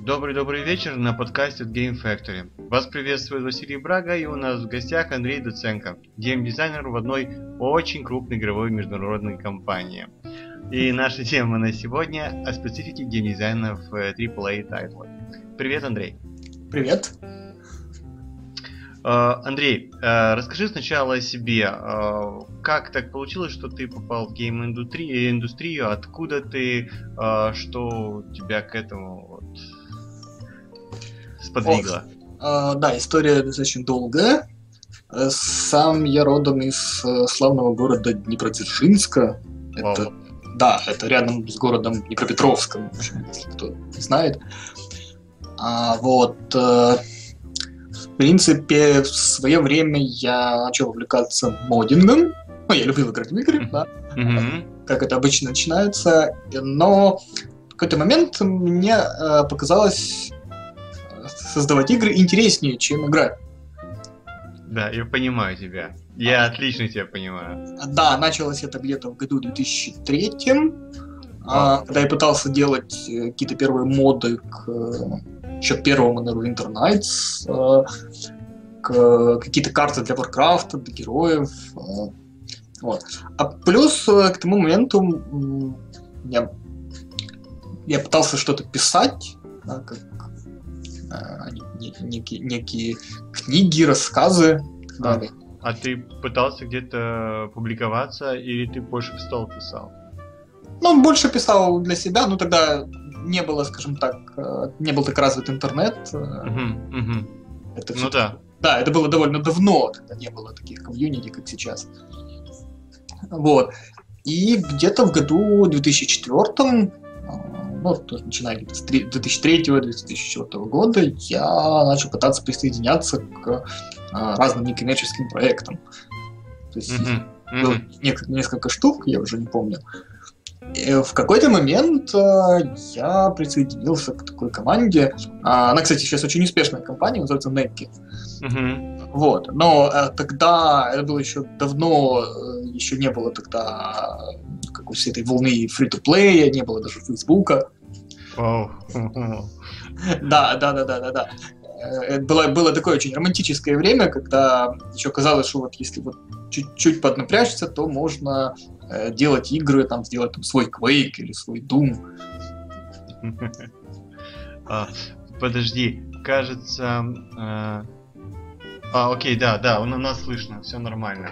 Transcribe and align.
Добрый-добрый 0.00 0.64
вечер 0.64 0.96
на 0.96 1.12
подкасте 1.12 1.64
от 1.64 1.70
Game 1.70 1.94
Factory. 2.02 2.50
Вас 2.70 2.86
приветствует 2.86 3.42
Василий 3.42 3.76
Брага 3.76 4.16
и 4.16 4.24
у 4.24 4.34
нас 4.34 4.62
в 4.62 4.66
гостях 4.66 5.12
Андрей 5.12 5.40
Доценко, 5.40 5.98
геймдизайнер 6.16 6.88
в 6.88 6.96
одной 6.96 7.28
очень 7.58 8.02
крупной 8.02 8.38
игровой 8.38 8.70
международной 8.70 9.36
компании. 9.36 10.06
И 10.72 10.90
наша 10.92 11.22
тема 11.22 11.58
на 11.58 11.70
сегодня 11.74 12.42
о 12.46 12.52
специфике 12.54 13.04
геймдизайна 13.04 13.74
в 13.74 13.92
AAA 13.92 14.64
тайтлах. 14.64 15.08
Привет, 15.58 15.84
Андрей. 15.84 16.16
Привет. 16.70 17.12
Uh, 19.02 19.40
Андрей, 19.44 19.90
uh, 20.02 20.34
расскажи 20.34 20.68
сначала 20.68 21.14
о 21.14 21.20
себе. 21.22 21.62
Uh, 21.62 22.60
как 22.62 22.92
так 22.92 23.10
получилось, 23.10 23.52
что 23.52 23.68
ты 23.68 23.88
попал 23.88 24.28
в 24.28 24.34
гейм-индустрию? 24.34 25.90
Откуда 25.90 26.42
ты? 26.42 26.90
Что 27.54 28.24
тебя 28.34 28.60
к 28.60 28.74
этому 28.74 29.26
вот 29.26 29.44
сподвигло? 31.42 32.04
Вот. 32.38 32.80
Да, 32.80 32.96
история 32.96 33.42
достаточно 33.42 33.84
долгая. 33.84 34.48
Сам 35.30 36.04
я 36.04 36.24
родом 36.24 36.60
из 36.60 37.02
славного 37.26 37.74
города 37.74 38.12
Днепродзержинска. 38.12 39.40
Это, 39.76 40.12
да, 40.56 40.82
это 40.86 41.06
рядом 41.06 41.48
с 41.48 41.56
городом 41.56 42.02
Днепропетровском, 42.02 42.90
если 43.28 43.50
кто 43.50 43.74
знает. 43.92 44.40
А, 45.58 45.96
вот 45.96 46.36
принципе, 48.16 49.02
в 49.02 49.06
свое 49.06 49.60
время 49.60 50.00
я 50.00 50.64
начал 50.64 50.90
увлекаться 50.90 51.56
модингом. 51.68 52.32
Ну, 52.68 52.74
я 52.74 52.84
любил 52.84 53.10
играть 53.10 53.30
в 53.30 53.36
игры, 53.36 53.68
да. 53.70 53.86
Mm-hmm. 54.16 54.86
Как 54.86 55.02
это 55.02 55.16
обычно 55.16 55.50
начинается. 55.50 56.36
Но 56.52 57.18
в 57.68 57.70
какой-то 57.70 57.96
момент 57.96 58.40
мне 58.40 58.94
э, 58.94 59.44
показалось 59.48 60.30
э, 60.30 61.28
создавать 61.28 61.90
игры 61.90 62.12
интереснее, 62.14 62.76
чем 62.76 63.06
играть. 63.06 63.32
Да, 64.66 64.88
я 64.90 65.04
понимаю 65.04 65.56
тебя. 65.56 65.96
Я 66.16 66.44
отлично 66.44 66.86
тебя 66.86 67.06
понимаю. 67.06 67.76
Да, 67.88 68.16
началось 68.18 68.62
это 68.62 68.78
где-то 68.78 69.10
в 69.10 69.16
году 69.16 69.40
2003, 69.40 70.28
wow. 70.28 71.09
А, 71.52 71.78
когда 71.78 72.00
я 72.00 72.06
пытался 72.06 72.48
делать 72.48 73.08
э, 73.08 73.26
какие-то 73.32 73.56
первые 73.56 73.84
моды 73.84 74.36
к 74.36 74.68
еще 75.60 75.76
первому 75.82 76.22
Neverwinter 76.22 76.72
Nights, 76.72 77.46
э, 78.82 79.38
какие-то 79.40 79.70
карты 79.70 80.02
для 80.02 80.14
Warcraft, 80.14 80.78
для 80.78 80.94
героев. 80.94 81.50
Э, 81.76 82.12
вот. 82.80 83.04
А 83.36 83.44
плюс 83.44 84.08
э, 84.08 84.30
к 84.32 84.38
тому 84.38 84.58
моменту 84.58 85.74
я, 86.24 86.50
я 87.86 87.98
пытался 87.98 88.36
что-то 88.36 88.64
писать, 88.64 89.36
да, 89.64 89.80
как 89.80 89.98
некие, 92.02 92.40
некие 92.40 92.96
книги, 93.32 93.82
рассказы 93.82 94.62
а, 95.02 95.20
А 95.60 95.72
ты 95.72 95.96
пытался 95.96 96.64
где-то 96.66 97.50
публиковаться 97.52 98.34
или 98.34 98.72
ты 98.72 98.80
больше 98.80 99.16
в 99.16 99.20
стол 99.20 99.48
писал? 99.48 99.92
Ну, 100.82 101.02
больше 101.02 101.28
писал 101.28 101.80
для 101.80 101.96
себя, 101.96 102.26
ну 102.26 102.36
тогда 102.36 102.86
не 103.24 103.42
было, 103.42 103.64
скажем 103.64 103.96
так, 103.96 104.16
э, 104.36 104.70
не 104.78 104.92
был 104.92 105.04
так 105.04 105.18
развит 105.18 105.50
интернет. 105.50 105.96
Угу, 106.12 106.98
угу. 106.98 107.76
Это 107.76 107.94
ну 107.96 108.10
да. 108.10 108.38
Да, 108.60 108.78
это 108.78 108.90
было 108.90 109.08
довольно 109.08 109.42
давно, 109.42 109.88
когда 109.88 110.14
не 110.14 110.28
было 110.30 110.52
таких 110.52 110.82
комьюнити, 110.82 111.28
как 111.28 111.48
сейчас. 111.48 111.88
Вот. 113.30 113.72
И 114.24 114.56
где-то 114.56 115.06
в 115.06 115.12
году 115.12 115.66
2004 115.66 116.92
ну, 117.82 117.96
начиная 118.10 118.56
где-то 118.56 118.74
с 118.74 118.84
2003-2004 118.84 120.64
года, 120.66 121.00
я 121.00 121.84
начал 121.84 122.10
пытаться 122.10 122.42
присоединяться 122.42 123.18
к 123.18 123.64
разным 124.12 124.64
некоммерческим 124.64 125.28
проектам. 125.30 125.78
То 126.72 126.78
есть 126.78 126.92
mm-hmm. 126.92 127.62
было 127.62 127.74
несколько, 128.02 128.32
несколько 128.32 128.68
штук, 128.68 129.06
я 129.06 129.20
уже 129.20 129.38
не 129.38 129.46
помню. 129.46 129.78
В 130.60 131.14
какой-то 131.14 131.48
момент 131.48 132.14
э, 132.14 132.74
я 132.94 133.30
присоединился 133.30 134.12
к 134.12 134.24
такой 134.24 134.50
команде. 134.50 135.14
А, 135.42 135.70
она, 135.70 135.82
кстати, 135.82 136.00
сейчас 136.00 136.22
очень 136.22 136.42
успешная 136.44 136.82
компания, 136.82 137.20
называется 137.20 137.50
Necky. 137.50 137.88
Mm-hmm. 138.42 139.10
Вот. 139.12 139.52
Но 139.52 139.90
э, 139.92 140.10
тогда, 140.16 140.90
это 140.92 141.02
было 141.02 141.18
еще 141.18 141.44
давно, 141.58 142.22
э, 142.22 142.66
еще 142.68 142.96
не 142.98 143.10
было 143.10 143.32
тогда 143.32 144.18
какой 144.72 144.94
всей 144.94 145.10
этой 145.10 145.24
волны 145.24 145.66
free-to-play, 145.66 146.50
не 146.50 146.62
было 146.62 146.82
даже 146.82 147.00
Фейсбука. 147.00 147.70
Wow. 148.36 148.70
Да, 150.22 150.56
да, 150.56 150.72
да, 150.72 150.84
да, 150.84 151.00
да, 151.00 151.10
да. 151.10 151.30
Это 151.80 152.22
было, 152.22 152.48
было 152.48 152.72
такое 152.72 152.96
очень 152.96 153.14
романтическое 153.14 153.76
время, 153.76 154.08
когда 154.08 154.74
еще 154.94 155.10
казалось, 155.10 155.46
что 155.46 155.60
вот 155.60 155.74
если 155.76 156.00
вот 156.00 156.16
чуть-чуть 156.50 157.00
поднапрячься, 157.00 157.68
то 157.68 157.88
можно 157.88 158.54
э, 158.79 158.79
делать 159.10 159.52
игры, 159.52 159.84
там, 159.84 160.04
сделать 160.04 160.32
там, 160.32 160.42
свой 160.42 160.66
Quake 160.66 161.12
или 161.18 161.32
свой 161.32 161.60
Doom. 161.60 161.96
А, 164.66 164.88
подожди, 165.40 166.02
кажется... 166.24 167.04
Э... 167.36 167.84
А, 168.92 169.12
окей, 169.12 169.36
да, 169.36 169.58
да, 169.58 169.80
у 169.80 169.84
нас 169.84 170.22
слышно, 170.22 170.62
все 170.62 170.78
нормально. 170.78 171.30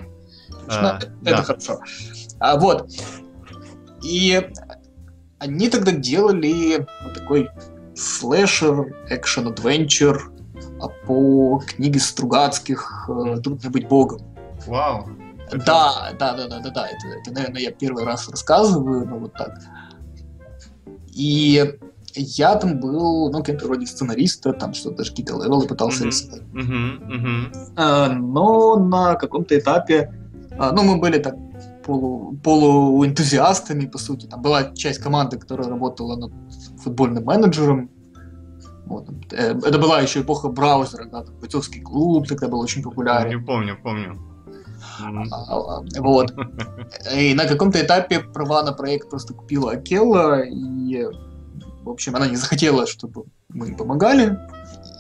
А, 0.69 0.97
это 0.97 1.13
да. 1.23 1.43
хорошо. 1.43 1.81
А, 2.41 2.59
вот. 2.59 2.91
И 4.03 4.51
они 5.39 5.69
тогда 5.69 5.93
делали 5.93 6.87
вот 7.05 7.15
такой 7.15 7.49
слэшер, 7.95 8.95
экшен-адвенчер 9.09 10.33
по 11.07 11.61
книге 11.67 11.99
Стругацких 11.99 13.09
э, 13.09 13.41
«Трудно 13.43 13.71
быть 13.71 13.89
богом». 13.89 14.21
Вау. 14.67 15.09
Да, 15.53 16.13
да, 16.19 16.35
да, 16.35 16.49
да, 16.49 16.61
да, 16.61 16.71
да. 16.71 16.87
Это, 16.87 17.07
это, 17.21 17.33
наверное, 17.33 17.63
я 17.63 17.71
первый 17.71 18.05
раз 18.05 18.29
рассказываю, 18.29 19.07
но 19.07 19.19
вот 19.19 19.33
так. 19.35 19.59
И 21.15 21.79
я 22.15 22.57
там 22.57 22.81
был, 22.81 23.31
ну, 23.31 23.43
кем-то 23.43 23.67
вроде 23.67 23.87
сценариста, 23.87 24.53
там 24.53 24.75
что-то 24.75 24.99
даже 24.99 25.11
какие-то 25.11 25.35
левелы 25.35 25.67
пытался 25.67 26.05
mm-hmm. 26.05 26.07
рисовать. 26.07 26.43
Mm-hmm. 26.53 27.09
Mm-hmm. 27.09 27.73
А, 27.77 28.09
но 28.09 28.77
на 28.77 29.15
каком-то 29.15 29.59
этапе, 29.59 30.13
а, 30.59 30.73
ну, 30.73 30.83
мы 30.83 30.99
были 30.99 31.19
так 31.19 31.35
полу, 31.85 32.37
полуэнтузиастами, 32.43 33.87
по 33.87 33.99
сути. 33.99 34.27
Там 34.27 34.43
была 34.43 34.73
часть 34.75 35.01
команды, 35.01 35.39
которая 35.39 35.69
работала 35.69 36.17
над 36.17 36.33
футбольным 36.83 37.25
менеджером. 37.25 37.91
Вот. 38.87 39.09
Э, 39.33 39.55
это 39.55 39.79
была 39.79 40.01
еще 40.01 40.21
эпоха 40.21 40.49
браузера, 40.49 41.05
да, 41.07 41.23
там, 41.23 41.35
бойцовский 41.41 41.83
клуб 41.83 42.27
тогда 42.27 42.49
был 42.49 42.61
очень 42.61 42.83
популярен. 42.83 43.45
Помню, 43.45 43.77
помню, 43.83 44.19
помню. 44.99 46.03
Вот. 46.03 46.35
И 47.15 47.35
на 47.35 47.47
каком-то 47.47 47.81
этапе 47.81 48.21
права 48.21 48.63
на 48.63 48.73
проект 48.73 49.11
просто 49.11 49.35
купила 49.35 49.73
Акела, 49.73 50.43
и, 50.43 51.05
в 51.83 51.89
общем, 51.89 52.17
она 52.17 52.27
не 52.27 52.37
захотела, 52.37 52.87
чтобы 52.87 53.25
мы 53.49 53.69
им 53.69 53.77
помогали, 53.77 54.39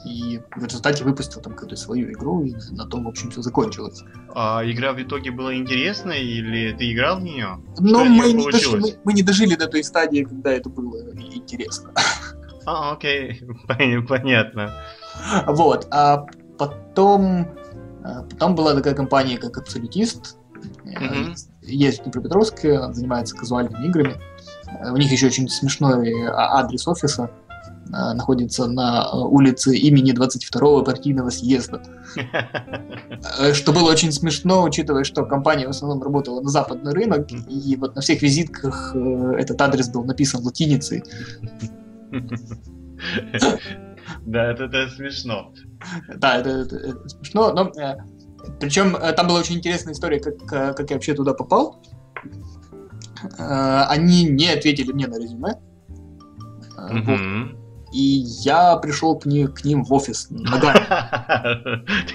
и 0.04 0.40
в 0.56 0.64
результате 0.64 1.04
выпустил 1.04 1.40
там 1.40 1.52
какую-то 1.52 1.76
свою 1.76 2.10
игру, 2.12 2.44
и 2.44 2.54
на 2.70 2.86
том, 2.86 3.04
в 3.04 3.08
общем, 3.08 3.30
все 3.30 3.42
закончилось. 3.42 4.02
А 4.34 4.62
игра 4.64 4.92
в 4.92 5.02
итоге 5.02 5.30
была 5.30 5.54
интересной, 5.54 6.22
или 6.22 6.76
ты 6.76 6.92
играл 6.92 7.18
в 7.18 7.22
нее? 7.22 7.60
Ну, 7.78 8.04
мы 8.04 8.32
не, 8.32 8.50
дожили, 8.50 8.80
мы, 8.80 8.98
мы 9.04 9.12
не 9.12 9.22
дожили 9.22 9.54
до 9.54 9.66
той 9.66 9.84
стадии, 9.84 10.24
когда 10.24 10.52
это 10.52 10.68
было 10.70 10.96
интересно. 11.14 11.92
А, 12.64 12.92
окей, 12.92 13.42
понятно. 14.08 14.72
Вот, 15.46 15.86
а 15.90 16.26
потом 16.58 17.42
а, 17.42 17.67
потом 18.02 18.54
была 18.54 18.74
такая 18.74 18.94
компания, 18.94 19.38
как 19.38 19.58
Абсолютист. 19.58 20.36
Mm-hmm. 20.84 21.36
Есть 21.62 22.00
в 22.00 22.02
Днепропетровске, 22.04 22.92
занимается 22.92 23.36
казуальными 23.36 23.86
играми. 23.86 24.16
У 24.90 24.96
них 24.96 25.10
еще 25.10 25.26
очень 25.26 25.48
смешной 25.48 26.26
а, 26.28 26.58
адрес 26.58 26.86
офиса 26.88 27.30
находится 27.90 28.66
на 28.66 29.10
улице 29.12 29.76
имени 29.76 30.12
22-го 30.12 30.82
партийного 30.82 31.30
съезда. 31.30 31.82
Что 33.54 33.72
было 33.72 33.90
очень 33.90 34.12
смешно, 34.12 34.62
учитывая, 34.62 35.04
что 35.04 35.24
компания 35.24 35.66
в 35.66 35.70
основном 35.70 36.02
работала 36.02 36.40
на 36.40 36.48
западный 36.48 36.92
рынок, 36.92 37.28
и 37.48 37.76
вот 37.76 37.94
на 37.94 38.00
всех 38.00 38.22
визитках 38.22 38.92
э, 38.94 39.34
этот 39.38 39.60
адрес 39.60 39.88
был 39.88 40.04
написан 40.04 40.44
латиницей. 40.44 41.02
Да, 44.24 44.50
это, 44.50 44.64
это 44.64 44.88
смешно. 44.88 45.52
Да, 46.16 46.38
это, 46.38 46.50
это, 46.50 46.76
это 46.76 47.08
смешно, 47.08 47.52
но 47.52 47.70
э, 47.80 47.96
причем 48.60 48.96
э, 48.96 49.12
там 49.12 49.28
была 49.28 49.40
очень 49.40 49.56
интересная 49.56 49.94
история, 49.94 50.20
как, 50.20 50.34
э, 50.52 50.74
как 50.74 50.90
я 50.90 50.96
вообще 50.96 51.14
туда 51.14 51.34
попал. 51.34 51.82
Э, 53.38 53.84
они 53.88 54.24
не 54.24 54.48
ответили 54.48 54.92
мне 54.92 55.06
на 55.06 55.18
резюме. 55.18 55.54
Mm-hmm. 56.76 57.42
вот. 57.44 57.58
И 57.92 58.24
я 58.44 58.76
пришел 58.76 59.18
к, 59.18 59.24
ним, 59.26 59.48
к 59.48 59.64
ним 59.64 59.82
в 59.82 59.92
офис 59.92 60.28
ногами. 60.30 60.84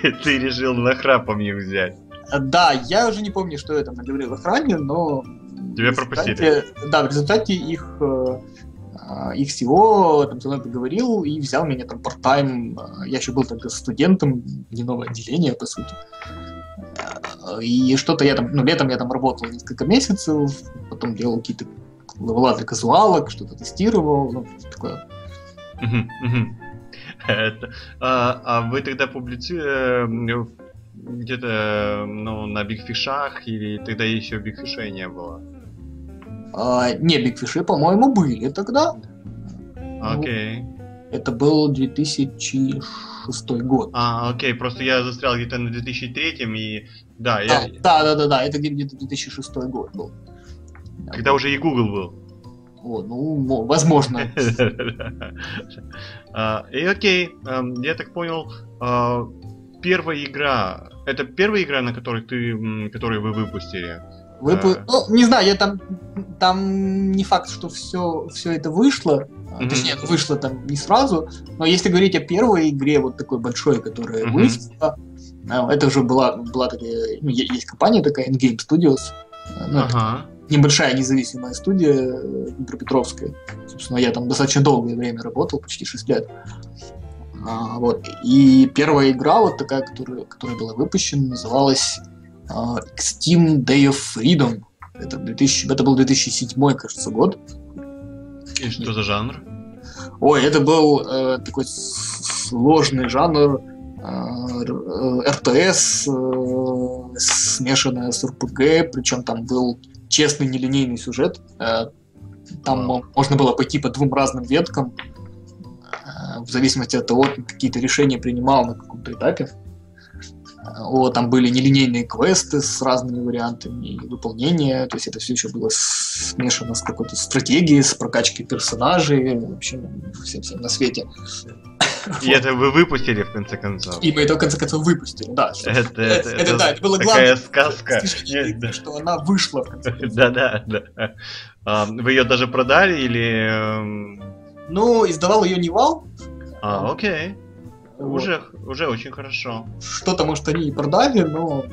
ты, 0.23 0.37
решил 0.37 0.75
нахрапом 0.75 1.39
их 1.39 1.55
взять. 1.55 1.97
Да, 2.39 2.71
я 2.71 3.09
уже 3.09 3.21
не 3.21 3.31
помню, 3.31 3.57
что 3.57 3.77
я 3.77 3.83
там 3.83 3.95
наговорил 3.95 4.33
охране, 4.33 4.77
но... 4.77 5.23
Тебя 5.75 5.91
пропустили. 5.91 6.63
Да, 6.91 7.03
в 7.03 7.07
результате 7.07 7.53
их 7.53 7.99
их 9.35 9.49
всего 9.49 10.25
там 10.25 10.39
со 10.39 10.47
мной 10.47 10.61
поговорил 10.61 11.23
и 11.23 11.39
взял 11.39 11.65
меня 11.65 11.85
там 11.85 11.99
part-time. 11.99 12.77
А, 12.77 13.07
я 13.07 13.17
еще 13.17 13.31
был 13.31 13.43
тогда 13.43 13.69
студентом, 13.69 14.43
не 14.71 14.83
новое 14.83 15.09
отделение, 15.09 15.53
по 15.53 15.65
сути. 15.65 15.93
А, 17.43 17.61
и 17.61 17.95
что-то 17.97 18.25
я 18.25 18.35
там, 18.35 18.51
ну, 18.51 18.63
летом 18.63 18.89
я 18.89 18.97
там 18.97 19.11
работал 19.11 19.49
несколько 19.49 19.85
месяцев, 19.85 20.51
потом 20.89 21.15
делал 21.15 21.37
какие-то 21.37 21.65
левела 22.19 22.55
для 22.55 22.65
казуалок, 22.65 23.31
что-то 23.31 23.55
тестировал, 23.55 24.31
ну, 24.31 24.45
такое. 24.71 25.07
Это, 27.27 27.71
а, 27.99 28.41
а 28.43 28.69
вы 28.69 28.81
тогда 28.81 29.07
публици 29.07 29.57
э, 29.57 30.05
где-то 30.93 32.05
ну, 32.07 32.45
на 32.47 32.63
бигфишах 32.63 33.47
или 33.47 33.77
тогда 33.77 34.03
еще 34.03 34.39
бигфишей 34.39 34.91
не 34.91 35.07
было? 35.07 35.41
А, 36.53 36.93
не, 36.93 37.17
бигфиши, 37.17 37.63
по-моему, 37.63 38.13
были 38.13 38.49
тогда. 38.49 38.93
Окей. 40.01 40.59
Okay. 40.61 40.73
Это 41.11 41.31
был 41.31 41.69
2006 41.69 43.51
год. 43.61 43.91
А, 43.93 44.31
окей, 44.31 44.53
просто 44.55 44.83
я 44.83 45.03
застрял 45.03 45.35
где-то 45.35 45.59
на 45.59 45.69
2003 45.69 46.31
и... 46.57 46.87
Да, 47.19 47.37
а, 47.37 47.41
я... 47.43 47.67
да, 47.79 48.03
да, 48.03 48.15
да, 48.15 48.27
да, 48.27 48.43
это 48.43 48.57
где-то 48.57 48.97
2006 48.97 49.55
год 49.69 49.91
был. 49.93 50.11
Когда 51.11 51.33
уже 51.33 51.53
и 51.53 51.57
Google 51.57 51.91
был. 51.91 52.23
О, 52.83 53.01
ну, 53.01 53.65
возможно. 53.65 54.21
А, 56.35 56.65
и 56.71 56.83
окей, 56.83 57.29
эм, 57.45 57.79
я 57.83 57.93
так 57.93 58.11
понял, 58.11 58.51
а, 58.81 59.23
первая 59.83 60.23
игра, 60.23 60.89
это 61.05 61.25
первая 61.25 61.61
игра, 61.61 61.81
на 61.83 61.93
которой 61.93 62.23
ты, 62.23 62.89
которую 62.89 63.21
вы 63.21 63.33
выпустили? 63.33 64.01
Выпу... 64.43 64.71
А... 64.71 64.83
Ну, 64.87 65.15
не 65.15 65.25
знаю, 65.25 65.47
я 65.47 65.55
там, 65.55 65.79
там 66.39 67.11
не 67.11 67.23
факт, 67.23 67.49
что 67.49 67.69
все, 67.69 68.27
все 68.33 68.51
это 68.51 68.69
вышло. 68.69 69.25
Mm-hmm. 69.25 69.69
Точнее, 69.69 69.95
вышло 70.07 70.35
там 70.35 70.67
не 70.67 70.75
сразу. 70.75 71.29
Но 71.57 71.65
если 71.65 71.89
говорить 71.89 72.15
о 72.15 72.19
первой 72.19 72.69
игре, 72.69 72.99
вот 72.99 73.17
такой 73.17 73.39
большой, 73.39 73.81
которая 73.81 74.25
mm-hmm. 74.25 74.31
вышла, 74.31 74.97
это 75.71 75.87
уже 75.87 76.03
была, 76.03 76.35
была 76.37 76.67
такая, 76.67 77.19
ну, 77.21 77.29
есть 77.29 77.65
компания 77.65 78.01
такая, 78.01 78.29
Endgame 78.29 78.57
Studios. 78.57 78.99
Ну, 79.69 79.79
ага. 79.79 80.25
Небольшая 80.49 80.95
независимая 80.97 81.53
студия 81.53 81.93
э, 81.93 82.51
Днепропетровская. 82.57 83.33
Собственно, 83.67 83.97
я 83.97 84.11
там 84.11 84.27
достаточно 84.27 84.61
долгое 84.61 84.95
время 84.95 85.21
работал, 85.21 85.59
почти 85.59 85.85
6 85.85 86.09
лет. 86.09 86.29
А, 87.47 87.79
вот. 87.79 88.05
И 88.25 88.69
первая 88.75 89.11
игра, 89.11 89.39
вот 89.39 89.57
такая, 89.57 89.81
которая, 89.81 90.25
которая 90.25 90.57
была 90.57 90.73
выпущена, 90.73 91.29
называлась 91.29 91.99
uh, 92.53 92.79
Steam 92.97 93.63
Day 93.63 93.85
of 93.89 93.97
Freedom. 94.15 94.63
Это, 94.93 95.17
2000, 95.17 95.71
это 95.71 95.83
был 95.83 95.95
2007, 95.95 96.73
кажется, 96.75 97.09
год. 97.09 97.39
И 98.59 98.69
что 98.69 98.93
за 98.93 99.03
жанр? 99.03 99.43
Ой, 100.19 100.43
это 100.43 100.59
был 100.59 101.01
э, 101.01 101.39
такой 101.39 101.65
сложный 101.65 103.09
жанр 103.09 103.61
э, 104.01 105.29
РТС, 105.29 106.07
э, 106.07 106.11
смешанная 107.17 108.11
с 108.11 108.23
РПГ, 108.23 108.91
причем 108.93 109.23
там 109.23 109.45
был 109.45 109.79
честный 110.07 110.47
нелинейный 110.47 110.97
сюжет. 110.97 111.41
Э, 111.59 111.87
там 112.63 113.03
можно 113.15 113.35
было 113.35 113.53
пойти 113.53 113.79
по 113.79 113.89
двум 113.89 114.13
разным 114.13 114.43
веткам, 114.43 114.93
э, 115.91 116.39
в 116.41 116.49
зависимости 116.49 116.95
от 116.95 117.07
того, 117.07 117.25
какие-то 117.47 117.79
решения 117.79 118.17
принимал 118.17 118.65
на 118.65 118.75
каком-то 118.75 119.11
этапе. 119.11 119.49
О, 120.65 121.09
там 121.09 121.29
были 121.29 121.49
нелинейные 121.49 122.05
квесты 122.05 122.61
с 122.61 122.81
разными 122.81 123.23
вариантами 123.23 123.99
выполнения, 124.07 124.85
то 124.87 124.95
есть 124.95 125.07
это 125.07 125.19
все 125.19 125.33
еще 125.33 125.49
было 125.49 125.69
смешано 125.69 126.73
с 126.73 126.81
какой-то 126.81 127.15
стратегией, 127.15 127.81
с 127.81 127.93
прокачкой 127.93 128.45
персонажей, 128.45 129.37
вообще 129.39 129.81
всем, 130.23 130.41
всем 130.41 130.61
на 130.61 130.69
свете. 130.69 131.05
И 132.21 132.27
вот. 132.27 132.35
это 132.35 132.53
вы 132.53 132.71
выпустили 132.71 133.23
в 133.23 133.31
конце 133.31 133.57
концов. 133.57 133.97
И 134.01 134.11
мы 134.11 134.21
это 134.21 134.35
в 134.35 134.37
конце 134.37 134.57
концов 134.57 134.85
выпустили, 134.85 135.31
да. 135.31 135.53
Это, 135.65 135.79
это, 135.79 136.01
это, 136.01 136.29
это, 136.29 136.57
да, 136.57 136.71
это 136.71 136.81
было 136.81 136.97
главное. 136.97 137.35
сказка. 137.35 138.01
Нет, 138.25 138.59
да. 138.59 138.73
Что 138.73 138.95
она 138.97 139.17
вышла 139.19 139.63
в 139.63 139.69
конце 139.69 139.91
концов. 139.91 140.13
Да, 140.13 140.29
да, 140.29 140.63
да. 140.67 141.13
А, 141.65 141.85
вы 141.85 142.11
ее 142.11 142.23
даже 142.23 142.47
продали 142.47 143.01
или... 143.01 143.47
Эм, 143.49 144.23
ну, 144.69 145.09
издавал 145.09 145.43
ее 145.43 145.57
Невал. 145.57 146.07
А, 146.61 146.91
окей. 146.91 147.37
Вот. 147.97 148.21
Уже, 148.21 148.41
уже 148.65 148.87
очень 148.87 149.11
хорошо. 149.11 149.67
Что-то, 149.81 150.25
может, 150.25 150.47
они 150.47 150.67
и 150.67 150.71
продали, 150.71 151.21
но... 151.21 151.65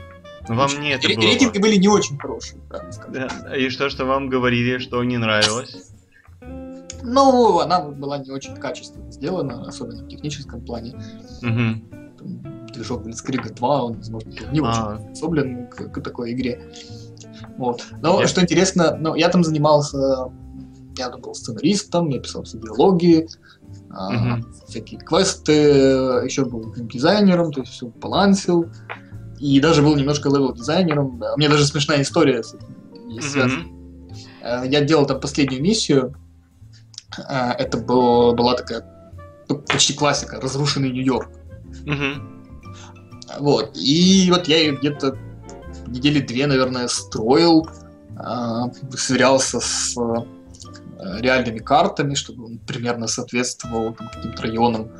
Вам 0.49 0.71
не 0.81 0.93
это 0.93 1.09
было. 1.09 1.21
Рейтинги 1.21 1.59
были 1.59 1.77
не 1.77 1.89
очень 1.89 2.19
хорошие, 2.19 2.61
правда 2.69 2.91
Да. 3.09 3.57
И 3.57 3.69
что, 3.71 3.89
что 3.91 4.05
вам 4.05 4.29
говорили, 4.29 4.79
что 4.79 5.03
не 5.05 5.19
нравилось? 5.19 5.93
Ну, 7.03 7.61
она 7.61 7.81
была 7.81 8.19
не 8.19 8.31
очень 8.31 8.55
качественно 8.57 9.11
сделана, 9.11 9.67
особенно 9.67 10.05
в 10.05 10.09
техническом 10.09 10.61
плане. 10.63 10.95
Угу. 11.43 12.73
Движок 12.75 13.07
Blitzkrieg 13.07 13.55
2, 13.55 13.83
он, 13.83 13.97
возможно, 13.97 14.31
не 14.53 14.61
а. 14.61 14.97
очень 14.97 15.07
способен 15.07 15.67
к, 15.69 15.89
к 15.89 16.03
такой 16.03 16.33
игре. 16.33 16.73
Вот. 17.57 17.85
Но, 18.01 18.21
я... 18.21 18.27
что 18.27 18.43
интересно, 18.43 18.97
ну, 18.99 19.15
я 19.15 19.29
там 19.29 19.45
занимался, 19.45 20.31
я 20.97 21.11
был 21.11 21.35
сценаристом, 21.35 22.09
я 22.09 22.21
писал 22.21 22.43
все 22.45 22.59
диалоги, 22.59 23.29
угу. 23.91 24.45
всякие 24.69 25.01
квесты, 25.01 25.53
еще 25.53 26.45
был 26.45 26.73
дизайнером, 26.77 27.53
то 27.53 27.61
есть 27.61 27.73
все 27.73 27.87
балансил. 27.87 28.71
И 29.39 29.59
даже 29.61 29.83
был 29.83 29.97
немножко 29.97 30.29
левел-дизайнером. 30.29 31.21
У 31.21 31.39
меня 31.39 31.49
даже 31.49 31.67
смешная 31.67 32.03
история 32.03 32.37
есть 32.37 32.55
mm-hmm. 33.37 34.69
Я 34.69 34.81
делал 34.83 35.07
там 35.07 35.19
последнюю 35.19 35.63
миссию. 35.63 36.15
А, 37.27 37.53
это 37.53 37.79
был, 37.79 38.35
была 38.35 38.55
такая 38.55 38.85
ну, 39.49 39.59
почти 39.59 39.95
классика, 39.95 40.41
разрушенный 40.41 40.91
Нью-Йорк. 40.91 41.31
Mm-hmm. 41.87 43.41
Вот. 43.41 43.77
И 43.77 44.31
вот 44.31 44.47
я 44.47 44.59
ее 44.59 44.77
где-то 44.77 45.17
недели 45.87 46.21
две, 46.21 46.47
наверное, 46.47 46.87
строил, 46.89 47.67
сверялся 48.95 49.61
с 49.61 49.97
Э, 49.97 50.40
реальными 51.21 51.59
картами, 51.59 52.15
чтобы 52.15 52.45
он 52.47 52.59
примерно 52.59 53.07
соответствовал 53.07 53.95
там, 53.95 54.09
каким-то 54.09 54.43
районам. 54.43 54.91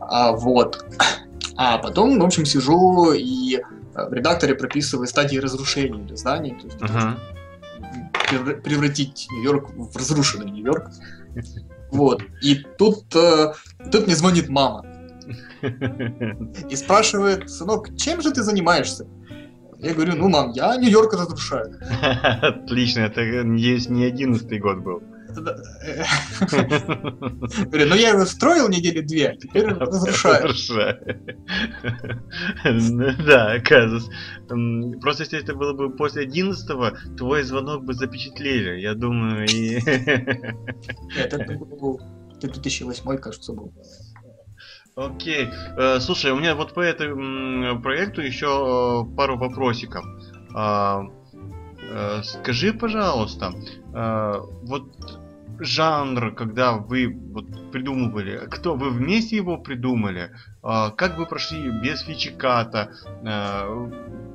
А, 0.00 0.32
вот. 0.32 0.84
А 1.56 1.78
потом, 1.78 2.18
в 2.20 2.24
общем, 2.24 2.44
сижу 2.44 3.12
и 3.12 3.56
э, 3.56 4.08
в 4.08 4.12
редакторе 4.12 4.54
прописываю 4.54 5.06
стадии 5.08 5.38
разрушения 5.38 6.04
для 6.04 6.16
зданий. 6.16 6.54
То 6.54 6.66
есть, 6.66 6.78
uh-huh. 6.78 8.60
превратить 8.62 9.26
Нью-Йорк 9.30 9.70
в 9.74 9.96
разрушенный 9.96 10.50
Нью-Йорк. 10.50 10.90
Вот. 11.90 12.22
И 12.42 12.54
тут, 12.78 13.14
э, 13.16 13.54
тут 13.90 14.06
мне 14.06 14.14
звонит 14.14 14.48
мама. 14.48 14.84
И 16.70 16.76
спрашивает, 16.76 17.50
сынок, 17.50 17.96
чем 17.96 18.22
же 18.22 18.30
ты 18.30 18.42
занимаешься? 18.42 19.06
Я 19.80 19.94
говорю, 19.94 20.16
ну, 20.16 20.28
мам, 20.28 20.50
я 20.52 20.76
Нью-Йорк 20.76 21.12
разрушаю. 21.12 21.78
Отлично, 22.42 23.00
это 23.00 23.22
не 23.44 24.04
одиннадцатый 24.04 24.58
год 24.58 24.78
был. 24.78 25.02
Говорю, 27.66 27.86
ну 27.88 27.94
я 27.94 28.10
его 28.10 28.24
строил 28.24 28.68
недели 28.68 29.00
две, 29.00 29.28
а 29.28 29.36
теперь 29.36 29.66
разрушаю. 29.74 30.52
Да, 33.24 33.52
оказывается. 33.52 34.10
Просто 35.00 35.24
если 35.24 35.40
это 35.40 35.54
было 35.54 35.74
бы 35.74 35.94
после 35.94 36.22
одиннадцатого, 36.22 36.98
твой 37.16 37.42
звонок 37.42 37.84
бы 37.84 37.94
запечатлели, 37.94 38.80
я 38.80 38.94
думаю, 38.94 39.46
и... 39.46 39.78
Это 41.16 41.44
был 41.54 42.00
2008, 42.40 43.18
кажется, 43.18 43.52
был. 43.52 43.72
Окей. 44.98 45.48
Э, 45.76 46.00
слушай, 46.00 46.32
у 46.32 46.36
меня 46.36 46.56
вот 46.56 46.74
по 46.74 46.80
этому 46.80 47.80
проекту 47.80 48.20
еще 48.20 49.06
э, 49.06 49.16
пару 49.16 49.38
вопросиков. 49.38 50.04
А, 50.54 51.04
э, 51.80 52.22
скажи, 52.24 52.72
пожалуйста, 52.72 53.52
вот 53.92 55.20
жанр, 55.60 56.34
когда 56.34 56.72
вы 56.72 57.16
вот 57.32 57.70
придумывали, 57.70 58.48
кто 58.50 58.74
вы 58.74 58.90
вместе 58.90 59.36
его 59.36 59.56
придумали, 59.56 60.30
как 60.62 61.18
вы 61.18 61.26
прошли 61.26 61.70
без 61.70 62.02
фичиката, 62.02 62.92